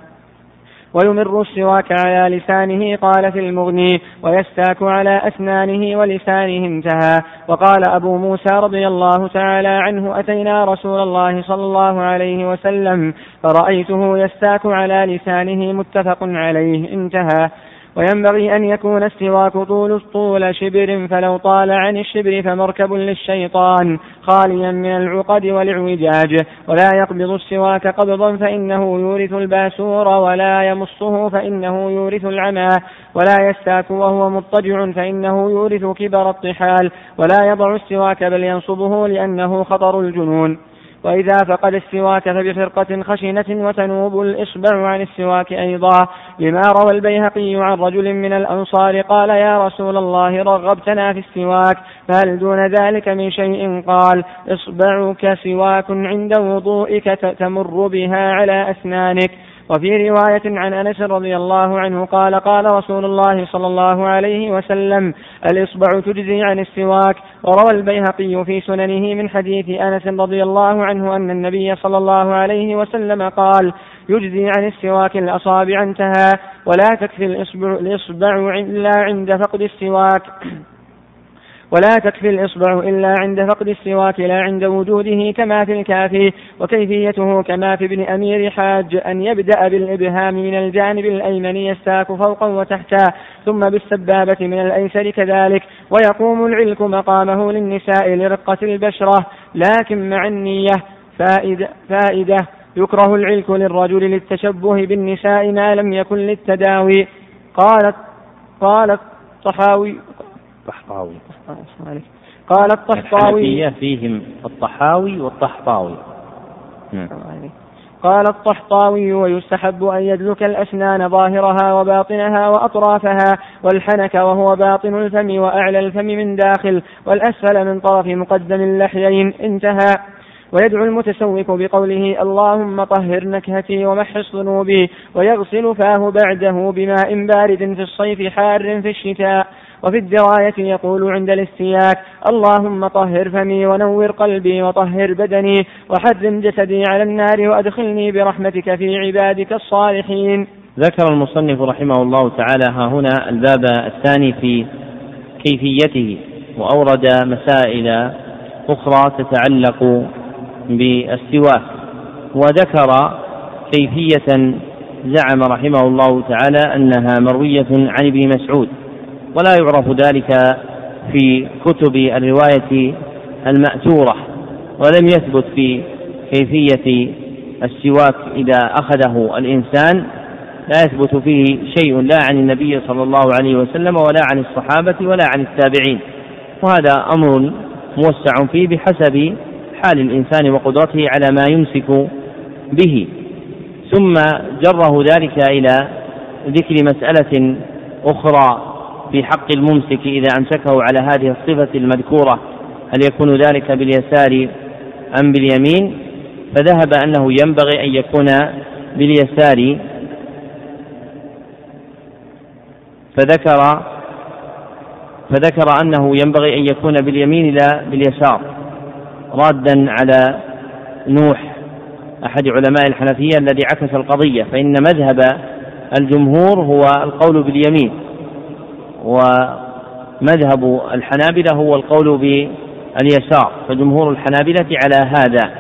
ويمر 0.94 1.42
السواك 1.42 1.92
على 1.92 2.38
لسانه 2.38 2.96
قال 2.96 3.32
في 3.32 3.40
المغني 3.40 4.02
ويستاك 4.24 4.82
على 4.82 5.22
أسنانه 5.28 6.00
ولسانه 6.00 6.66
انتهى. 6.66 7.22
وقال 7.48 7.90
أبو 7.90 8.18
موسى 8.18 8.54
رضي 8.54 8.88
الله 8.88 9.28
تعالى 9.28 9.68
عنه 9.68 10.20
أتينا 10.20 10.66
رسول 10.66 11.00
الله 11.00 11.42
صلى 11.42 11.64
الله 11.64 12.02
عليه 12.02 12.50
وسلم 12.52 13.14
فرأيته 13.44 14.18
يستاك 14.18 14.66
على 14.66 15.06
لسانه 15.16 15.74
متفق 15.74 16.18
عليه 16.22 16.94
انتهى. 16.94 17.50
وينبغي 17.98 18.56
أن 18.56 18.64
يكون 18.64 19.04
السواك 19.04 19.54
طول 19.54 20.02
طول 20.14 20.56
شبر 20.56 21.08
فلو 21.08 21.38
طال 21.38 21.72
عن 21.72 21.98
الشبر 21.98 22.42
فمركب 22.42 22.94
للشيطان 22.94 24.00
خاليا 24.22 24.72
من 24.72 24.96
العقد 24.96 25.46
والإعوجاج. 25.46 26.46
ولا 26.68 26.90
يقبض 26.96 27.30
السواك 27.30 27.88
قبضا 27.88 28.36
فإنه 28.36 29.00
يورث 29.00 29.34
الباسور 29.34 30.08
ولا 30.08 30.64
يمصه 30.64 31.30
فإنه 31.30 31.92
يورث 31.92 32.26
العمى. 32.26 32.70
ولا 33.16 33.50
يستاك 33.50 33.92
وهو 33.92 34.30
مضطجع 34.30 34.92
فإنه 34.92 35.50
يورث 35.50 35.86
كبر 35.86 36.30
الطحال. 36.30 36.92
ولا 37.18 37.48
يضع 37.48 37.76
السواك 37.76 38.24
بل 38.24 38.44
ينصبه 38.44 39.08
لأنه 39.08 39.64
خطر 39.64 40.00
الجنون. 40.00 40.58
وإذا 41.04 41.38
فقد 41.48 41.74
السواك 41.74 42.24
فبفرقة 42.24 43.04
خشنة 43.04 43.46
وتنوب 43.50 44.22
الإصبع 44.22 44.88
عن 44.88 45.02
السواك 45.02 45.54
أيضا. 45.54 46.08
لما 46.40 46.62
روى 46.82 46.92
البيهقي 46.92 47.56
عن 47.56 47.80
رجل 47.80 48.14
من 48.14 48.34
الأنصار 48.34 49.02
قال 49.02 49.30
يا 49.30 49.66
رسول 49.66 49.98
الله 49.98 50.44
رغبتنا 50.44 51.14
في 51.14 51.20
السواك 51.20 51.78
فهل 52.08 52.40
دون 52.40 52.68
ذلك 52.68 53.08
من 53.08 53.32
شيء؟ 53.32 53.84
قال 53.88 54.24
إصبعك 54.48 55.38
سواك 55.44 55.86
عند 55.90 56.40
وضوئك 56.40 57.04
تمر 57.40 57.88
بها 57.88 58.32
على 58.32 58.72
أسنانك. 58.72 59.32
وفي 59.70 60.10
رواية 60.10 60.42
عن 60.46 60.74
أنس 60.74 61.02
رضي 61.02 61.36
الله 61.36 61.80
عنه 61.80 62.06
قال 62.06 62.36
قال 62.36 62.66
رسول 62.66 63.06
الله 63.06 63.46
صلى 63.46 63.68
الله 63.68 64.08
عليه 64.08 64.52
وسلم 64.52 65.14
الإصبع 65.52 66.00
تجزي 66.00 66.44
عن 66.44 66.60
السواك. 66.60 67.16
وروى 67.44 67.72
البيهقي 67.72 68.46
في 68.46 68.62
سننه 68.62 69.14
من 69.14 69.30
حديث 69.30 69.70
أنس 69.70 70.08
رضي 70.08 70.44
الله 70.44 70.86
عنه 70.86 71.16
أن 71.16 71.30
النبي 71.30 71.76
صلى 71.76 71.98
الله 71.98 72.34
عليه 72.34 72.76
وسلم 72.76 73.30
قال 73.30 73.74
يجزي 74.10 74.52
عن 74.58 74.68
السواك 74.68 75.18
الأصابع 75.18 75.84
انتهى. 75.84 76.32
ولا 76.66 76.96
تكفي 77.02 77.26
الإصبع, 77.26 77.74
الإصبع 77.74 78.60
إلا 78.60 78.92
عند 78.96 79.36
فقد 79.36 79.62
السواك. 79.62 80.24
ولا 81.72 81.96
تكفي 82.04 82.30
الإصبع 82.30 82.80
إلا 82.80 83.16
عند 83.20 83.52
فقد 83.52 83.68
السواك 83.68 84.20
لا 84.20 84.42
عند 84.42 84.64
وجوده 84.64 85.32
كما 85.32 85.66
في 85.66 85.80
الكافي 85.80 86.34
وكيفيته 86.60 87.44
كما 87.44 87.76
في 87.76 87.86
ابن 87.86 88.02
أمير 88.02 88.50
حاج 88.50 89.02
أن 89.06 89.22
يبدأ 89.22 89.68
بالإبهام 89.68 90.34
من 90.34 90.56
الجانب 90.58 91.06
الأيمن 91.06 91.56
يستاك 91.56 92.08
فوقا 92.08 92.48
وتحتا 92.48 93.14
ثم 93.46 93.70
بالسبابة 93.70 94.38
من 94.42 94.60
الأيسر 94.60 95.10
كذلك 95.12 95.64
ويقوم 95.92 96.46
العلك 96.46 96.82
مقامه 96.82 97.52
للنساء 97.52 98.10
لرقة 98.10 98.58
البشرة 98.64 99.26
لكن 99.56 100.10
مع 100.10 100.28
النية 100.28 100.76
فائدة, 101.20 101.70
فائدة 101.90 102.38
يكره 102.78 103.16
العلك 103.16 103.50
للرجل 103.50 104.04
للتشبه 104.04 104.86
بالنساء 104.86 105.52
ما 105.52 105.76
لم 105.76 105.94
يكن 105.94 106.16
للتداوي 106.16 107.08
قالت 107.56 107.96
قالت 108.62 109.00
طحاوي 109.46 109.96
الطحطاوي. 110.68 111.16
قال 112.50 112.72
الطحطاوي. 112.72 113.72
فيهم 113.72 114.22
الطحاوي 114.46 115.20
والطحطاوي. 115.22 115.96
نعم. 116.94 117.10
قال 118.04 118.26
الطحطاوي 118.30 119.14
ويستحب 119.14 119.84
أن 119.84 120.02
يدلك 120.02 120.44
الأسنان 120.44 121.10
ظاهرها 121.10 121.74
وباطنها 121.74 122.48
وأطرافها 122.48 123.38
والحنك 123.64 124.16
وهو 124.16 124.56
باطن 124.56 124.96
الفم 124.96 125.40
وأعلى 125.40 125.80
الفم 125.80 126.06
من 126.06 126.36
داخل 126.36 126.82
والأسفل 127.06 127.66
من 127.66 127.80
طرف 127.80 128.06
مقدم 128.06 128.62
اللحيين. 128.62 129.34
انتهى. 129.42 129.96
ويدعو 130.52 130.86
المتسوق 130.86 131.52
بقوله 131.52 132.22
اللهم 132.22 132.84
طهر 132.84 133.28
نكهتي 133.28 133.86
ومحص 133.86 134.36
ذنوبي 134.36 134.90
ويغسل 135.16 135.76
فاه 135.76 136.12
بعده 136.12 136.72
بماء 136.76 137.26
بارد 137.26 137.58
في 137.58 137.82
الصيف 137.82 138.34
حار 138.34 138.82
في 138.82 138.90
الشتاء. 138.90 139.48
وفي 139.88 139.98
الدراية 139.98 140.54
يقول 140.58 141.12
عند 141.12 141.30
الاستياك 141.30 141.98
اللهم 142.30 142.88
طهر 142.88 143.30
فمي 143.30 143.66
ونور 143.66 144.12
قلبي 144.12 144.62
وطهر 144.62 145.14
بدني 145.14 145.66
وحرم 145.90 146.40
جسدي 146.40 146.84
على 146.90 147.04
النار 147.04 147.50
وأدخلني 147.50 148.12
برحمتك 148.12 148.76
في 148.76 148.98
عبادك 148.98 149.54
الصالحين. 149.54 150.48
ذكر 150.80 151.14
المصنف 151.14 151.62
رحمه 151.62 152.02
الله 152.02 152.30
تعالى 152.30 152.66
ها 152.72 152.88
هنا 152.88 153.30
الباب 153.30 153.64
الثاني 153.86 154.34
في 154.34 154.66
كيفيته 155.46 156.18
وأورد 156.58 157.06
مسائل 157.26 158.12
أخرى 158.70 159.12
تتعلق 159.18 160.08
بالسواك 160.70 161.62
وذكر 162.36 163.12
كيفية 163.72 164.54
زعم 165.06 165.42
رحمه 165.52 165.80
الله 165.80 166.22
تعالى 166.22 166.76
أنها 166.76 167.16
مروية 167.20 167.68
عن 167.72 168.06
ابن 168.06 168.28
مسعود. 168.28 168.70
ولا 169.38 169.56
يعرف 169.56 169.88
ذلك 170.06 170.58
في 171.12 171.48
كتب 171.66 171.96
الرواية 171.96 172.94
المأثورة 173.48 174.16
ولم 174.80 175.08
يثبت 175.08 175.46
في 175.56 175.82
كيفية 176.34 177.14
السواك 177.64 178.16
إذا 178.36 178.72
أخذه 178.80 179.38
الإنسان. 179.38 180.04
لا 180.74 180.84
يثبت 180.84 181.16
فيه 181.16 181.46
شيء 181.78 182.02
لا 182.02 182.20
عن 182.30 182.38
النبي 182.38 182.82
صلى 182.88 183.04
الله 183.04 183.26
عليه 183.40 183.56
وسلم 183.56 183.96
ولا 183.96 184.22
عن 184.32 184.40
الصحابة 184.40 184.96
ولا 185.02 185.26
عن 185.36 185.42
التابعين. 185.42 186.00
وهذا 186.64 187.06
أمر 187.16 187.52
موسع 187.98 188.46
فيه 188.52 188.68
بحسب 188.68 189.36
حال 189.84 190.00
الإنسان 190.00 190.50
وقدرته 190.50 191.06
على 191.16 191.28
ما 191.32 191.46
يمسك 191.50 192.08
به. 192.72 193.08
ثم 193.92 194.14
جره 194.64 195.04
ذلك 195.14 195.50
إلى 195.50 195.88
ذكر 196.48 196.76
مسألة 196.84 197.56
أخرى. 198.06 198.77
في 199.12 199.24
حق 199.24 199.52
الممسك 199.56 200.00
إذا 200.06 200.28
أمسكه 200.38 200.84
على 200.84 201.00
هذه 201.00 201.36
الصفة 201.40 201.70
المذكورة 201.76 202.40
هل 202.94 203.04
يكون 203.06 203.36
ذلك 203.36 203.72
باليسار 203.72 204.48
أم 205.20 205.32
باليمين؟ 205.32 205.98
فذهب 206.56 206.94
أنه 207.04 207.32
ينبغي 207.32 207.84
أن 207.84 207.96
يكون 207.96 208.26
باليسار. 208.96 209.78
فذكر 213.18 213.82
فذكر 215.30 215.82
أنه 215.82 216.16
ينبغي 216.26 216.58
أن 216.58 216.66
يكون 216.66 216.94
باليمين 216.94 217.56
لا 217.56 217.84
باليسار. 217.92 218.42
رادا 219.32 219.86
على 219.90 220.42
نوح 221.08 221.56
أحد 222.26 222.48
علماء 222.48 222.88
الحنفية 222.88 223.38
الذي 223.38 223.62
عكس 223.72 223.94
القضية 223.94 224.44
فإن 224.44 224.74
مذهب 224.82 225.20
الجمهور 226.00 226.60
هو 226.60 226.82
القول 227.04 227.44
باليمين. 227.44 228.07
ومذهب 229.04 230.82
الحنابلة 230.94 231.54
هو 231.54 231.76
القول 231.76 232.18
باليسار 232.18 233.52
فجمهور 233.68 234.10
الحنابلة 234.10 234.68
على 234.84 235.10
هذا. 235.18 235.52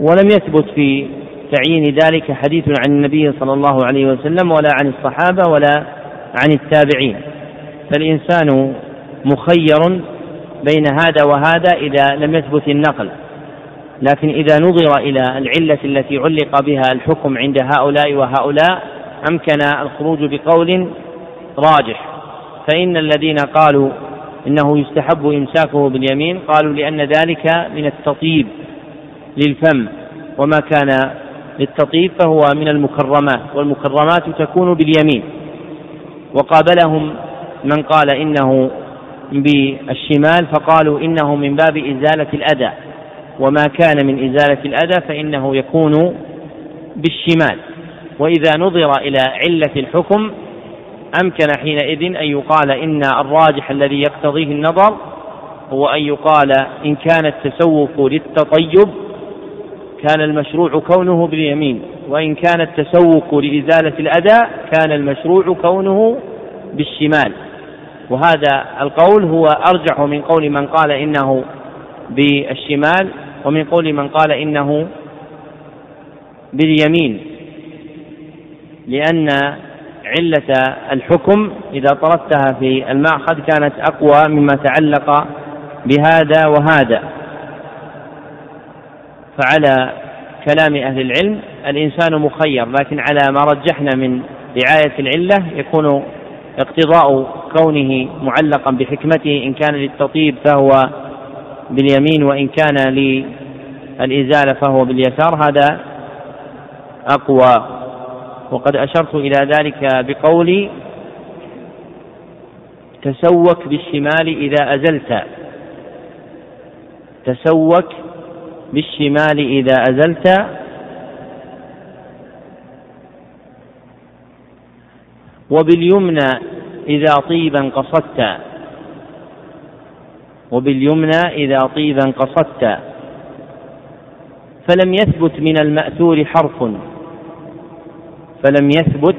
ولم 0.00 0.26
يثبت 0.26 0.64
في 0.74 1.06
تعيين 1.52 1.84
ذلك 1.84 2.32
حديث 2.32 2.64
عن 2.68 2.92
النبي 2.92 3.32
صلى 3.40 3.52
الله 3.52 3.86
عليه 3.86 4.06
وسلم 4.06 4.50
ولا 4.50 4.70
عن 4.80 4.88
الصحابة 4.88 5.50
ولا 5.50 5.84
عن 6.42 6.52
التابعين. 6.52 7.16
فالإنسان 7.92 8.74
مخير 9.24 10.02
بين 10.64 10.84
هذا 11.00 11.24
وهذا 11.24 11.72
إذا 11.76 12.16
لم 12.16 12.34
يثبت 12.34 12.68
النقل. 12.68 13.10
لكن 14.02 14.28
إذا 14.28 14.58
نظر 14.62 14.98
إلى 14.98 15.20
العلة 15.20 15.78
التي 15.84 16.18
علق 16.18 16.62
بها 16.62 16.82
الحكم 16.92 17.38
عند 17.38 17.56
هؤلاء 17.76 18.14
وهؤلاء 18.14 18.82
أمكن 19.30 19.58
الخروج 19.82 20.18
بقول 20.34 20.88
راجح. 21.58 22.08
فإن 22.68 22.96
الذين 22.96 23.36
قالوا 23.36 23.90
إنه 24.46 24.78
يستحب 24.78 25.26
إمساكه 25.26 25.88
باليمين 25.88 26.38
قالوا 26.38 26.72
لأن 26.72 27.00
ذلك 27.00 27.66
من 27.74 27.86
التطيب 27.86 28.46
للفم 29.36 29.86
وما 30.38 30.58
كان 30.70 31.10
للتطيب 31.58 32.10
فهو 32.22 32.40
من 32.56 32.68
المكرمات 32.68 33.40
والمكرمات 33.54 34.22
تكون 34.38 34.74
باليمين. 34.74 35.22
وقابلهم 36.34 37.14
من 37.64 37.82
قال 37.82 38.16
إنه 38.16 38.70
بالشمال 39.32 40.46
فقالوا 40.52 41.00
إنه 41.00 41.34
من 41.34 41.56
باب 41.56 41.76
إزالة 41.76 42.28
الأذى 42.34 42.70
وما 43.40 43.64
كان 43.78 44.06
من 44.06 44.30
إزالة 44.30 44.58
الأذى 44.64 45.00
فإنه 45.08 45.56
يكون 45.56 46.14
بالشمال. 46.96 47.58
وإذا 48.18 48.58
نظر 48.58 48.90
إلى 49.00 49.18
علة 49.20 49.72
الحكم 49.76 50.30
أمكن 51.20 51.46
حينئذ 51.58 52.16
أن 52.16 52.26
يقال 52.26 52.70
إن 52.70 53.02
الراجح 53.04 53.70
الذي 53.70 54.00
يقتضيه 54.00 54.44
النظر 54.52 54.96
هو 55.70 55.86
أن 55.86 56.02
يقال 56.02 56.52
إن 56.84 56.94
كان 56.94 57.26
التسوق 57.26 58.06
للتطيب 58.06 58.88
كان 60.08 60.20
المشروع 60.20 60.80
كونه 60.80 61.26
باليمين 61.26 61.82
وإن 62.08 62.34
كان 62.34 62.60
التسوق 62.60 63.34
لإزالة 63.34 63.98
الأذى 63.98 64.48
كان 64.72 64.92
المشروع 64.92 65.54
كونه 65.62 66.18
بالشمال. 66.74 67.32
وهذا 68.10 68.64
القول 68.80 69.24
هو 69.24 69.46
أرجح 69.46 70.00
من 70.00 70.22
قول 70.22 70.50
من 70.50 70.66
قال 70.66 70.90
إنه 70.90 71.44
بالشمال 72.10 73.08
ومن 73.44 73.64
قول 73.64 73.92
من 73.92 74.08
قال 74.08 74.32
إنه 74.32 74.86
باليمين. 76.52 77.20
لأن 78.88 79.28
علة 80.04 80.76
الحكم 80.92 81.52
إذا 81.72 81.88
طردتها 81.88 82.58
في 82.60 82.90
المأخذ 82.90 83.34
كانت 83.34 83.72
أقوى 83.78 84.28
مما 84.28 84.58
تعلق 84.64 85.26
بهذا 85.86 86.46
وهذا. 86.46 87.02
فعلى 89.38 89.92
كلام 90.48 90.76
أهل 90.76 91.00
العلم 91.00 91.40
الإنسان 91.66 92.20
مخير 92.20 92.68
لكن 92.68 92.98
على 92.98 93.32
ما 93.32 93.40
رجحنا 93.40 93.90
من 93.96 94.22
رعاية 94.64 94.92
العلة 94.98 95.46
يكون 95.54 96.02
اقتضاء 96.58 97.26
كونه 97.56 98.08
معلقا 98.22 98.70
بحكمته 98.70 99.42
إن 99.46 99.54
كان 99.54 99.74
للتطيب 99.74 100.34
فهو 100.44 100.70
باليمين 101.70 102.22
وإن 102.22 102.48
كان 102.48 102.92
للإزالة 102.94 104.52
فهو 104.52 104.84
باليسار. 104.84 105.34
هذا 105.34 105.80
أقوى 107.10 107.81
وقد 108.52 108.76
أشرت 108.76 109.14
إلى 109.14 109.48
ذلك 109.56 110.06
بقولي 110.06 110.70
تسوك 113.02 113.68
بالشمال 113.68 114.26
إذا 114.28 114.74
أزلت. 114.74 115.24
تسوك 117.24 117.88
بالشمال 118.72 119.38
إذا 119.38 119.74
أزلت. 119.82 120.46
وباليمنى 125.50 126.30
إذا 126.88 127.14
طيبا 127.28 127.68
قصدت. 127.68 128.36
وباليمنى 130.50 131.20
إذا 131.34 131.58
طيبا 131.58 132.10
قصدت. 132.10 132.78
فلم 134.68 134.94
يثبت 134.94 135.40
من 135.40 135.54
المأثور 135.60 136.24
حرف. 136.24 136.91
فلم 138.42 138.68
يثبت 138.70 139.16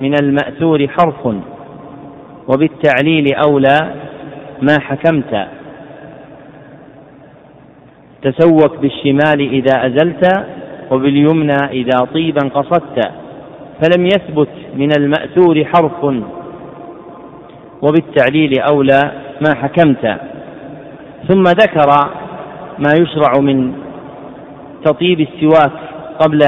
من 0.00 0.14
المأثور 0.22 0.88
حرف 0.88 1.34
وبالتعليل 2.48 3.34
أولى 3.48 3.94
ما 4.62 4.80
حكمت. 4.80 5.48
تسوك 8.22 8.78
بالشمال 8.78 9.40
إذا 9.40 9.86
أزلت 9.86 10.46
وباليمنى 10.90 11.66
إذا 11.70 11.98
طيبا 12.14 12.48
قصدت. 12.48 13.10
فلم 13.82 14.06
يثبت 14.06 14.48
من 14.76 14.88
المأثور 14.98 15.64
حرف 15.64 16.04
وبالتعليل 17.82 18.60
أولى 18.60 19.00
ما 19.46 19.54
حكمت. 19.54 20.20
ثم 21.28 21.42
ذكر 21.42 21.90
ما 22.78 22.92
يشرع 22.98 23.40
من 23.40 23.72
تطيب 24.84 25.20
السواك 25.20 25.72
قبل 26.18 26.38